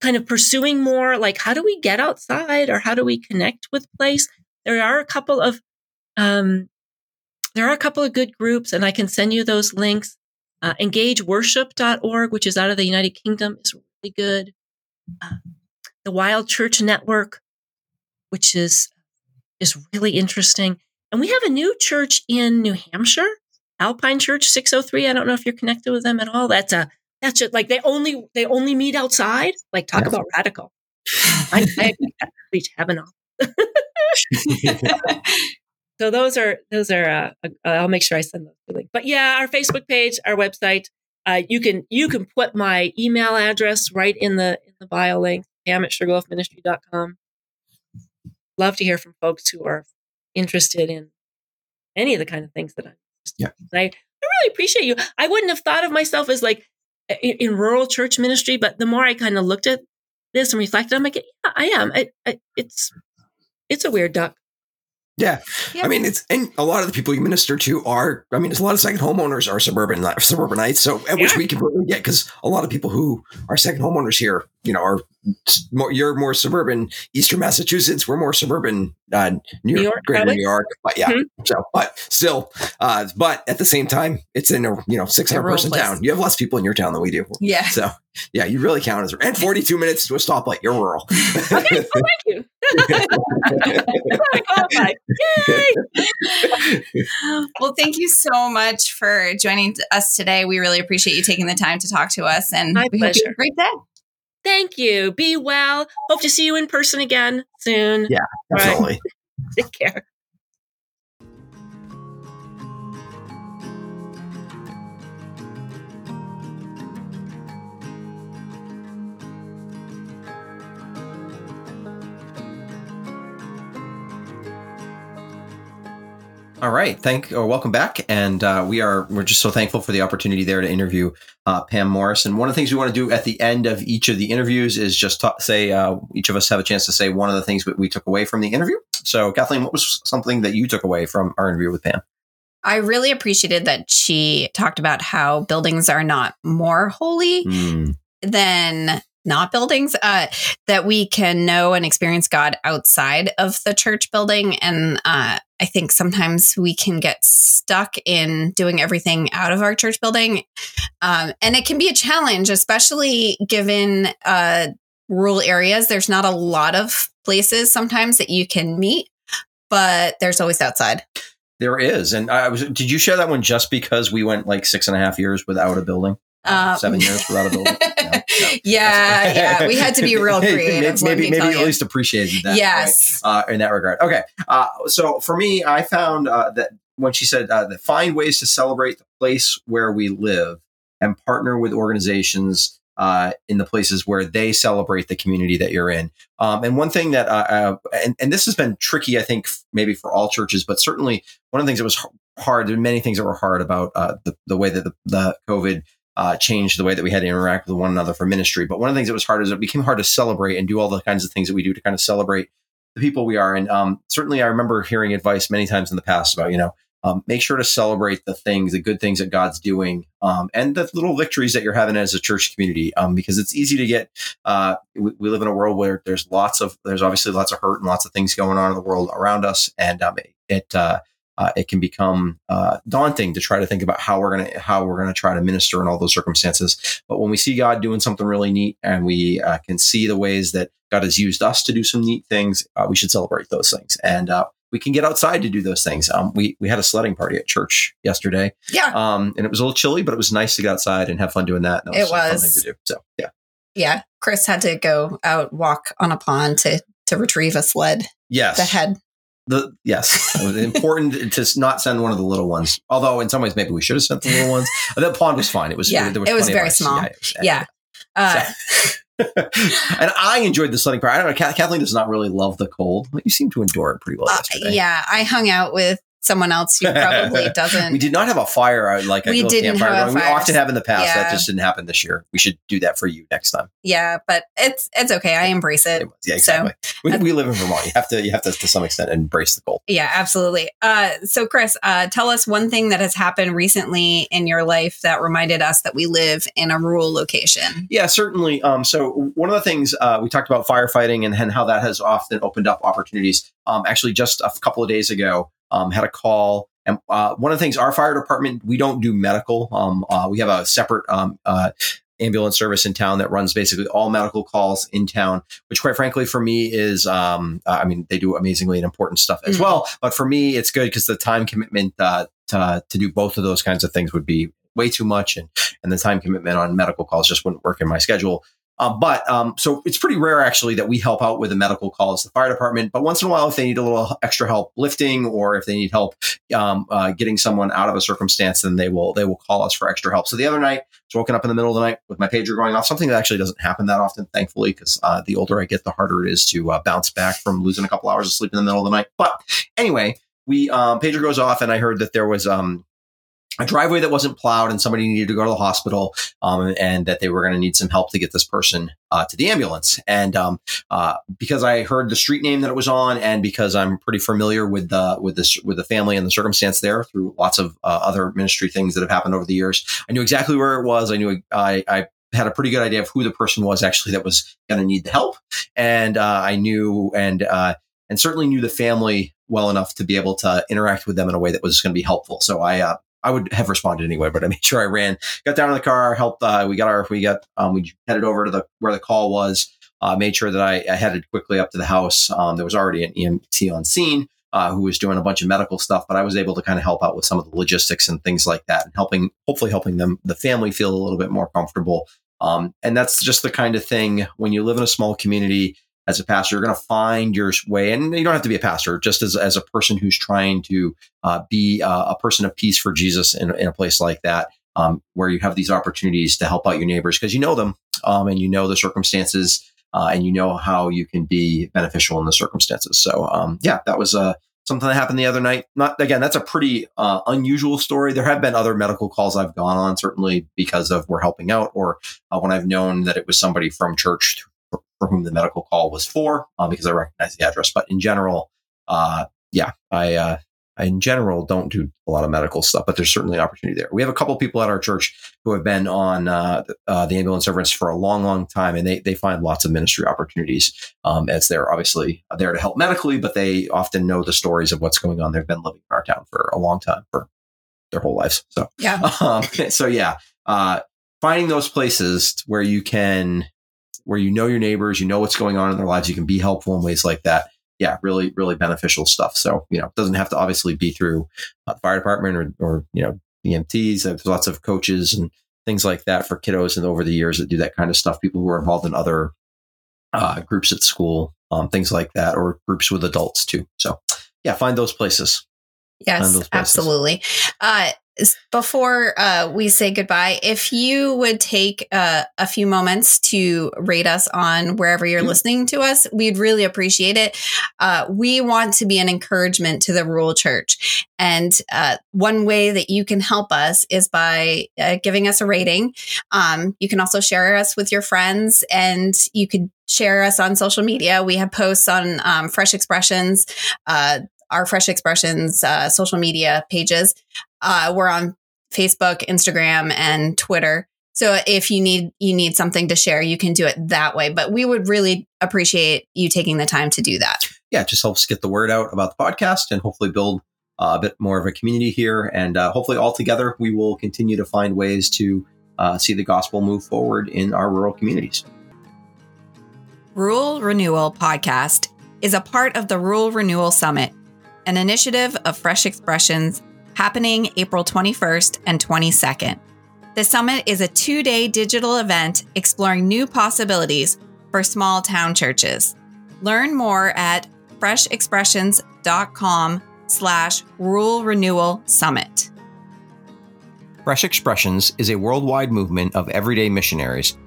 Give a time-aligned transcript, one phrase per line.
[0.00, 3.68] kind of pursuing more like how do we get outside or how do we connect
[3.72, 4.28] with place
[4.64, 5.60] there are a couple of
[6.16, 6.68] um,
[7.54, 10.16] there are a couple of good groups and i can send you those links
[10.62, 14.52] uh, engageworship.org which is out of the united kingdom is really good
[15.22, 15.36] uh,
[16.08, 17.40] the wild church network
[18.30, 18.88] which is
[19.60, 20.78] is really interesting
[21.12, 23.28] and we have a new church in new hampshire
[23.78, 26.90] alpine church 603 i don't know if you're connected with them at all that's a
[27.20, 29.54] that's just like they only they only meet outside.
[29.72, 30.08] Like talk yeah.
[30.08, 30.72] about radical.
[31.52, 31.92] I, I
[32.52, 33.10] reach heaven off.
[36.00, 37.08] so those are those are.
[37.08, 38.90] Uh, uh, I'll make sure I send those to link.
[38.92, 40.86] But yeah, our Facebook page, our website.
[41.26, 45.20] Uh, you can you can put my email address right in the in the bio
[45.20, 45.44] link.
[45.68, 47.18] Pam at sugarloafministry.com.
[48.56, 49.84] Love to hear from folks who are
[50.34, 51.10] interested in
[51.94, 52.96] any of the kind of things that I'm.
[53.36, 53.50] Yeah.
[53.74, 54.96] I, I really appreciate you.
[55.18, 56.64] I wouldn't have thought of myself as like
[57.22, 58.56] in, in rural church ministry.
[58.56, 59.80] But the more I kind of looked at
[60.32, 61.92] this and reflected, I'm like, yeah, I am.
[61.94, 62.90] I, I, it's
[63.68, 64.37] it's a weird duck.
[65.18, 65.40] Yeah.
[65.74, 65.84] yeah.
[65.84, 68.50] I mean, it's, and a lot of the people you minister to are, I mean,
[68.50, 70.80] there's a lot of second homeowners are suburban, suburbanites.
[70.80, 71.14] So, yeah.
[71.14, 74.44] which we can really get because a lot of people who are second homeowners here,
[74.62, 75.00] you know, are
[75.72, 78.06] more, you're more suburban Eastern Massachusetts.
[78.06, 80.66] We're more suburban uh, New, New York, York Greater New York.
[80.82, 81.44] But yeah, mm-hmm.
[81.44, 85.42] so but still, uh, but at the same time, it's in a you know 600
[85.42, 85.82] person place.
[85.82, 86.02] town.
[86.02, 87.24] You have less people in your town than we do.
[87.40, 87.68] Yeah.
[87.68, 87.90] So
[88.32, 90.58] yeah, you really count as and 42 minutes to a stoplight.
[90.62, 91.06] You're rural.
[91.52, 92.44] okay, well, thank you.
[97.60, 100.44] well, thank you so much for joining us today.
[100.44, 103.08] We really appreciate you taking the time to talk to us, and My we pleasure.
[103.08, 103.70] hope you have a great day.
[104.44, 105.12] Thank you.
[105.12, 105.86] Be well.
[106.08, 108.06] Hope to see you in person again soon.
[108.08, 108.18] Yeah,
[108.56, 108.92] definitely.
[108.92, 109.00] Right.
[109.56, 110.06] Take care.
[126.60, 129.92] All right, thank or welcome back, and uh, we are we're just so thankful for
[129.92, 131.12] the opportunity there to interview
[131.46, 132.26] uh, Pam Morse.
[132.26, 134.18] And one of the things we want to do at the end of each of
[134.18, 137.10] the interviews is just talk, say uh, each of us have a chance to say
[137.10, 138.74] one of the things that we took away from the interview.
[139.04, 142.00] So, Kathleen, what was something that you took away from our interview with Pam?
[142.64, 147.96] I really appreciated that she talked about how buildings are not more holy mm.
[148.22, 150.26] than not buildings, uh,
[150.66, 154.56] that we can know and experience God outside of the church building.
[154.58, 159.74] And uh, I think sometimes we can get stuck in doing everything out of our
[159.74, 160.44] church building.
[161.02, 164.68] Um, and it can be a challenge, especially given uh,
[165.08, 165.88] rural areas.
[165.88, 169.08] There's not a lot of places sometimes that you can meet,
[169.68, 171.02] but there's always outside.
[171.60, 172.12] There is.
[172.12, 174.96] And I was, did you share that one just because we went like six and
[174.96, 176.16] a half years without a building?
[176.44, 177.76] Um, seven years without a building.
[177.80, 178.20] No, no.
[178.64, 179.66] yeah, yeah.
[179.66, 181.02] We had to be real creative.
[181.02, 182.56] maybe, maybe, maybe at least appreciated that.
[182.56, 183.44] Yes, right?
[183.48, 184.00] uh, in that regard.
[184.00, 184.22] Okay.
[184.46, 188.38] Uh, so for me, I found uh, that when she said uh, that find ways
[188.40, 190.60] to celebrate the place where we live
[191.00, 195.88] and partner with organizations uh, in the places where they celebrate the community that you're
[195.88, 196.10] in.
[196.40, 199.46] Um, and one thing that, uh, uh, and, and this has been tricky, I think,
[199.72, 202.04] maybe for all churches, but certainly one of the things that was
[202.38, 204.92] hard, there were many things that were hard about uh, the, the way that the,
[205.06, 205.82] the COVID
[206.18, 208.66] uh, changed the way that we had to interact with one another for ministry.
[208.66, 210.66] But one of the things that was hard is it became hard to celebrate and
[210.66, 212.48] do all the kinds of things that we do to kind of celebrate
[212.96, 213.54] the people we are.
[213.54, 216.74] And um, certainly, I remember hearing advice many times in the past about, you know,
[217.04, 220.74] um, make sure to celebrate the things, the good things that God's doing, um, and
[220.74, 222.92] the little victories that you're having as a church community.
[222.94, 224.10] Um, because it's easy to get.
[224.44, 227.60] Uh, we, we, live in a world where there's lots of, there's obviously lots of
[227.60, 230.16] hurt and lots of things going on in the world around us, and um,
[230.48, 230.98] it uh,
[231.38, 234.84] uh, it can become uh, daunting to try to think about how we're gonna how
[234.84, 237.02] we're gonna try to minister in all those circumstances.
[237.08, 240.16] But when we see God doing something really neat, and we uh, can see the
[240.16, 243.50] ways that God has used us to do some neat things, uh, we should celebrate
[243.50, 243.96] those things.
[244.02, 246.10] And uh, we can get outside to do those things.
[246.10, 248.52] Um, we we had a sledding party at church yesterday.
[248.72, 248.92] Yeah.
[248.94, 251.20] Um, and it was a little chilly, but it was nice to get outside and
[251.20, 251.84] have fun doing that.
[251.84, 252.74] that was it was fun thing to do.
[252.84, 253.30] So yeah.
[253.76, 254.02] Yeah.
[254.20, 258.06] Chris had to go out walk on a pond to to retrieve a sled.
[258.28, 258.56] Yes.
[258.56, 258.98] That had
[259.48, 262.80] the yes, it was important to not send one of the little ones.
[262.88, 264.68] Although in some ways maybe we should have sent the little ones.
[264.96, 265.70] That pond was fine.
[265.70, 266.96] It was yeah, was it was very small.
[266.96, 267.64] Yeah, was, yeah.
[268.14, 268.92] Uh, so,
[269.36, 271.14] and I enjoyed the sledding part.
[271.14, 271.52] I don't know.
[271.52, 274.28] Kathleen does not really love the cold, but you seem to endure it pretty well
[274.28, 274.72] uh.
[274.72, 275.98] Yeah, I hung out with
[276.28, 277.92] someone else who probably doesn't.
[277.92, 280.14] we did not have a fire uh, like a We didn't campfire have a going.
[280.14, 280.34] We fire.
[280.36, 281.06] often have in the past.
[281.06, 281.14] Yeah.
[281.24, 282.24] That just didn't happen this year.
[282.32, 283.68] We should do that for you next time.
[283.82, 285.34] yeah, but it's it's okay.
[285.34, 286.06] I embrace it.
[286.24, 286.72] Yeah, So- exactly.
[287.02, 287.84] we, we live in Vermont.
[287.86, 289.80] You have to you have to to some extent embrace the cold.
[289.88, 290.70] Yeah, absolutely.
[290.82, 295.00] Uh, so, Chris, uh, tell us one thing that has happened recently in your life
[295.02, 297.86] that reminded us that we live in a rural location.
[297.90, 298.60] Yeah, certainly.
[298.62, 301.80] Um, so one of the things uh, we talked about firefighting and, and how that
[301.82, 303.50] has often opened up opportunities.
[303.66, 307.52] Um, actually, just a couple of days ago, um, had a call, and uh, one
[307.52, 309.68] of the things our fire department we don't do medical.
[309.72, 311.70] Um, uh, we have a separate um, uh,
[312.20, 315.42] ambulance service in town that runs basically all medical calls in town.
[315.68, 319.18] Which, quite frankly, for me is, um, uh, I mean, they do amazingly and important
[319.20, 319.60] stuff as Mhm.
[319.60, 319.88] well.
[320.00, 323.44] But for me, it's good because the time commitment uh, to to do both of
[323.44, 325.48] those kinds of things would be way too much, and
[325.82, 328.44] and the time commitment on medical calls just wouldn't work in my schedule.
[328.78, 331.90] Um, but um, so it's pretty rare actually that we help out with the medical
[331.90, 332.92] calls, the fire department.
[332.92, 335.66] But once in a while, if they need a little extra help lifting, or if
[335.66, 336.14] they need help
[336.54, 339.74] um, uh, getting someone out of a circumstance, then they will they will call us
[339.74, 340.28] for extra help.
[340.28, 342.18] So the other night, I was woken up in the middle of the night with
[342.18, 342.86] my pager going off.
[342.86, 345.90] Something that actually doesn't happen that often, thankfully, because uh, the older I get, the
[345.90, 348.56] harder it is to uh, bounce back from losing a couple hours of sleep in
[348.56, 349.06] the middle of the night.
[349.16, 349.32] But
[349.76, 350.16] anyway,
[350.46, 352.84] we um, pager goes off, and I heard that there was um,
[353.58, 357.06] a driveway that wasn't plowed, and somebody needed to go to the hospital, um, and
[357.06, 359.50] that they were going to need some help to get this person uh, to the
[359.50, 359.98] ambulance.
[360.06, 363.74] And um, uh, because I heard the street name that it was on, and because
[363.74, 367.34] I'm pretty familiar with the with this with the family and the circumstance there through
[367.38, 370.56] lots of uh, other ministry things that have happened over the years, I knew exactly
[370.56, 371.10] where it was.
[371.10, 374.12] I knew I, I had a pretty good idea of who the person was actually
[374.12, 375.36] that was going to need the help,
[375.74, 377.74] and uh, I knew and uh,
[378.08, 381.34] and certainly knew the family well enough to be able to interact with them in
[381.34, 382.40] a way that was going to be helpful.
[382.40, 385.56] So I uh, I would have responded anyway, but I made sure I ran, got
[385.56, 386.42] down in the car, helped.
[386.42, 389.30] Uh, we got our, we got, um, we headed over to the where the call
[389.30, 389.74] was.
[390.00, 392.30] Uh, made sure that I, I headed quickly up to the house.
[392.30, 395.48] Um, there was already an EMT on scene uh, who was doing a bunch of
[395.48, 397.56] medical stuff, but I was able to kind of help out with some of the
[397.56, 401.18] logistics and things like that, and helping, hopefully, helping them, the family, feel a little
[401.18, 402.08] bit more comfortable.
[402.40, 405.76] Um, and that's just the kind of thing when you live in a small community
[406.08, 407.92] as a pastor, you're going to find your way.
[407.92, 410.62] And you don't have to be a pastor, just as, as a person who's trying
[410.62, 414.22] to uh, be uh, a person of peace for Jesus in, in a place like
[414.22, 417.54] that, um, where you have these opportunities to help out your neighbors because you know
[417.54, 421.66] them um, and you know the circumstances uh, and you know how you can be
[421.66, 422.98] beneficial in the circumstances.
[422.98, 424.32] So, um, yeah, that was uh,
[424.64, 425.66] something that happened the other night.
[425.76, 428.14] Not again, that's a pretty uh, unusual story.
[428.14, 431.70] There have been other medical calls I've gone on, certainly because of we're helping out,
[431.74, 431.98] or
[432.30, 434.44] uh, when I've known that it was somebody from church
[434.98, 437.72] for, whom the medical call was for, uh, because I recognize the address.
[437.72, 438.50] But in general,
[438.86, 440.38] uh, yeah, I, uh,
[440.76, 443.78] I in general don't do a lot of medical stuff, but there's certainly an opportunity
[443.78, 443.88] there.
[443.90, 447.18] We have a couple people at our church who have been on uh, uh, the
[447.18, 450.72] ambulance service for a long, long time, and they they find lots of ministry opportunities
[451.02, 454.80] um, as they're obviously there to help medically, but they often know the stories of
[454.80, 455.32] what's going on.
[455.32, 457.28] They've been living in our town for a long time, for
[457.90, 458.44] their whole lives.
[458.50, 459.00] So Yeah.
[459.20, 460.80] um, so yeah, uh,
[461.20, 463.46] finding those places where you can,
[464.08, 466.24] where you know your neighbors, you know what's going on in their lives, you can
[466.24, 467.50] be helpful in ways like that.
[467.78, 469.36] Yeah, really, really beneficial stuff.
[469.36, 471.28] So you know, it doesn't have to obviously be through
[471.66, 474.04] uh, the fire department or, or you know EMTs.
[474.04, 475.30] There's lots of coaches and
[475.66, 478.18] things like that for kiddos, and over the years that do that kind of stuff.
[478.18, 479.32] People who are involved in other
[480.14, 483.68] uh, groups at school, um, things like that, or groups with adults too.
[483.76, 484.00] So
[484.42, 485.46] yeah, find those places.
[486.06, 486.48] Yes, those places.
[486.52, 487.22] absolutely.
[487.60, 487.90] Uh,
[488.50, 494.06] before uh, we say goodbye, if you would take uh, a few moments to rate
[494.06, 495.28] us on wherever you're Mhm.
[495.28, 497.36] listening to us, we'd really appreciate it.
[497.78, 501.06] Uh, we want to be an encouragement to the rural church.
[501.18, 505.46] And uh, one way that you can help us is by uh, giving us a
[505.46, 505.94] rating.
[506.30, 510.54] Um, you can also share us with your friends and you could share us on
[510.54, 511.22] social media.
[511.22, 513.46] We have posts on um, Fresh Expressions.
[513.86, 514.20] Uh,
[514.50, 517.14] our Fresh Expressions uh, social media pages.
[517.60, 518.36] Uh, we're on
[518.72, 520.88] Facebook, Instagram, and Twitter.
[521.12, 524.32] So if you need you need something to share, you can do it that way.
[524.32, 527.40] But we would really appreciate you taking the time to do that.
[527.70, 530.42] yeah, it just helps get the word out about the podcast and hopefully build
[530.78, 532.30] uh, a bit more of a community here.
[532.32, 535.46] And uh, hopefully, all together, we will continue to find ways to
[535.78, 538.44] uh, see the gospel move forward in our rural communities.
[540.14, 541.88] Rural Renewal Podcast
[542.22, 544.12] is a part of the Rural Renewal Summit,
[544.68, 546.62] an initiative of Fresh Expressions
[546.92, 549.58] happening April 21st and 22nd.
[550.14, 554.18] The summit is a two day digital event exploring new possibilities
[554.50, 555.96] for small town churches.
[556.42, 557.46] Learn more at
[557.78, 562.50] freshexpressions.com slash rural renewal summit.
[564.04, 567.38] Fresh Expressions is a worldwide movement of everyday missionaries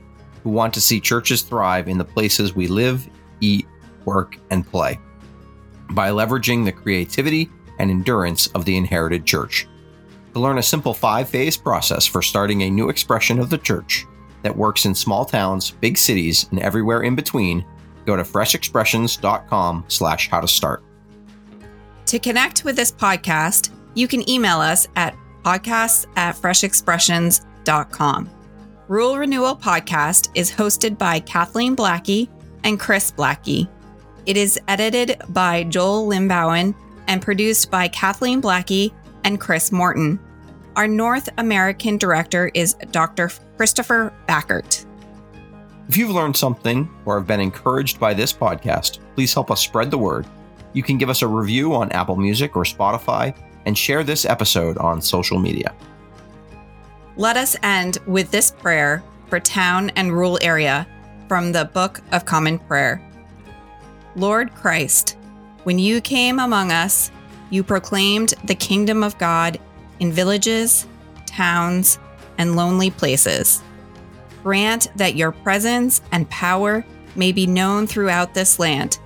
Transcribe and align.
who 0.43 0.49
want 0.49 0.73
to 0.73 0.81
see 0.81 0.99
churches 0.99 1.43
thrive 1.43 1.87
in 1.87 1.99
the 1.99 2.03
places 2.03 2.55
we 2.55 2.67
live, 2.67 3.07
eat, 3.41 3.67
work, 4.05 4.37
and 4.49 4.65
play. 4.65 4.99
By 5.91 6.09
leveraging 6.09 6.65
the 6.65 6.71
creativity 6.71 7.49
and 7.79 7.91
endurance 7.91 8.47
of 8.47 8.65
the 8.65 8.77
inherited 8.77 9.25
church. 9.25 9.67
To 10.33 10.39
learn 10.39 10.57
a 10.57 10.63
simple 10.63 10.93
five 10.93 11.29
phase 11.29 11.57
process 11.57 12.05
for 12.05 12.21
starting 12.21 12.63
a 12.63 12.69
new 12.69 12.89
expression 12.89 13.39
of 13.39 13.49
the 13.49 13.57
church 13.57 14.05
that 14.43 14.55
works 14.55 14.85
in 14.85 14.95
small 14.95 15.25
towns, 15.25 15.71
big 15.71 15.97
cities, 15.97 16.47
and 16.51 16.59
everywhere 16.59 17.03
in 17.03 17.15
between, 17.15 17.65
go 18.05 18.15
to 18.15 18.23
freshexpressions.com 18.23 19.85
slash 19.87 20.29
how 20.29 20.39
to 20.39 20.47
start. 20.47 20.83
To 22.07 22.19
connect 22.19 22.63
with 22.63 22.75
this 22.75 22.91
podcast, 22.91 23.71
you 23.93 24.07
can 24.07 24.27
email 24.29 24.59
us 24.59 24.87
at 24.95 25.15
podcasts 25.43 26.05
at 26.15 26.35
freshexpressions.com. 26.35 28.29
Rural 28.87 29.17
Renewal 29.17 29.55
Podcast 29.55 30.29
is 30.35 30.51
hosted 30.51 30.97
by 30.97 31.19
Kathleen 31.21 31.75
Blackie 31.75 32.27
and 32.63 32.79
Chris 32.79 33.11
Blackie. 33.11 33.69
It 34.27 34.37
is 34.37 34.59
edited 34.67 35.19
by 35.29 35.63
Joel 35.63 36.07
Limbowen 36.07 36.75
and 37.07 37.21
produced 37.21 37.71
by 37.71 37.87
Kathleen 37.87 38.39
Blackie 38.39 38.93
and 39.23 39.39
Chris 39.39 39.71
Morton. 39.71 40.19
Our 40.75 40.87
North 40.87 41.27
American 41.39 41.97
director 41.97 42.51
is 42.53 42.75
Dr. 42.91 43.31
Christopher 43.57 44.13
Backert. 44.27 44.85
If 45.89 45.97
you've 45.97 46.11
learned 46.11 46.37
something 46.37 46.87
or 47.05 47.17
have 47.17 47.27
been 47.27 47.39
encouraged 47.39 47.99
by 47.99 48.13
this 48.13 48.31
podcast, 48.31 48.99
please 49.15 49.33
help 49.33 49.49
us 49.49 49.59
spread 49.59 49.89
the 49.89 49.97
word. 49.97 50.27
You 50.73 50.83
can 50.83 50.99
give 50.99 51.09
us 51.09 51.23
a 51.23 51.27
review 51.27 51.73
on 51.73 51.91
Apple 51.91 52.15
Music 52.15 52.55
or 52.55 52.63
Spotify 52.63 53.35
and 53.65 53.75
share 53.75 54.03
this 54.03 54.23
episode 54.23 54.77
on 54.77 55.01
social 55.01 55.39
media. 55.39 55.73
Let 57.17 57.37
us 57.37 57.57
end 57.63 57.97
with 58.05 58.29
this 58.29 58.51
prayer 58.51 59.03
for 59.27 59.39
town 59.39 59.89
and 59.95 60.13
rural 60.13 60.37
area 60.41 60.87
from 61.27 61.51
the 61.51 61.65
Book 61.65 62.01
of 62.11 62.25
Common 62.25 62.59
Prayer. 62.59 63.01
Lord 64.15 64.53
Christ, 64.53 65.17
when 65.63 65.79
you 65.79 66.01
came 66.01 66.39
among 66.39 66.71
us, 66.71 67.11
you 67.49 67.63
proclaimed 67.63 68.33
the 68.43 68.55
kingdom 68.55 69.03
of 69.03 69.17
God 69.17 69.59
in 69.99 70.11
villages, 70.11 70.87
towns, 71.25 71.99
and 72.37 72.55
lonely 72.55 72.89
places. 72.91 73.61
Grant 74.43 74.87
that 74.95 75.15
your 75.15 75.31
presence 75.31 76.01
and 76.11 76.29
power 76.29 76.83
may 77.15 77.31
be 77.31 77.45
known 77.45 77.87
throughout 77.87 78.33
this 78.33 78.59
land. 78.59 78.99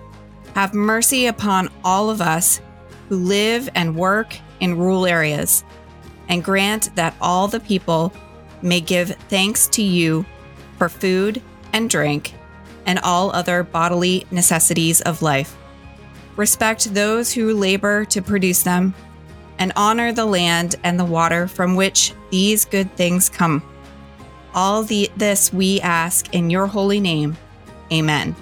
Have 0.53 0.73
mercy 0.73 1.27
upon 1.27 1.69
all 1.83 2.09
of 2.09 2.21
us 2.21 2.61
who 3.09 3.17
live 3.17 3.69
and 3.75 3.95
work 3.95 4.37
in 4.59 4.77
rural 4.77 5.05
areas, 5.05 5.63
and 6.29 6.43
grant 6.43 6.95
that 6.95 7.15
all 7.19 7.47
the 7.47 7.59
people 7.59 8.13
may 8.61 8.79
give 8.79 9.09
thanks 9.29 9.67
to 9.67 9.83
you 9.83 10.25
for 10.77 10.87
food 10.87 11.41
and 11.73 11.89
drink 11.89 12.34
and 12.85 12.99
all 12.99 13.31
other 13.31 13.63
bodily 13.63 14.25
necessities 14.31 15.01
of 15.01 15.21
life. 15.21 15.57
Respect 16.35 16.93
those 16.93 17.33
who 17.33 17.53
labor 17.53 18.05
to 18.05 18.21
produce 18.21 18.63
them, 18.63 18.93
and 19.57 19.71
honor 19.75 20.11
the 20.11 20.25
land 20.25 20.75
and 20.83 20.99
the 20.99 21.05
water 21.05 21.47
from 21.47 21.75
which 21.75 22.13
these 22.29 22.65
good 22.65 22.91
things 22.97 23.29
come. 23.29 23.63
All 24.53 24.83
the, 24.83 25.09
this 25.17 25.53
we 25.53 25.79
ask 25.81 26.33
in 26.33 26.49
your 26.49 26.67
holy 26.67 26.99
name. 26.99 27.37
Amen. 27.91 28.35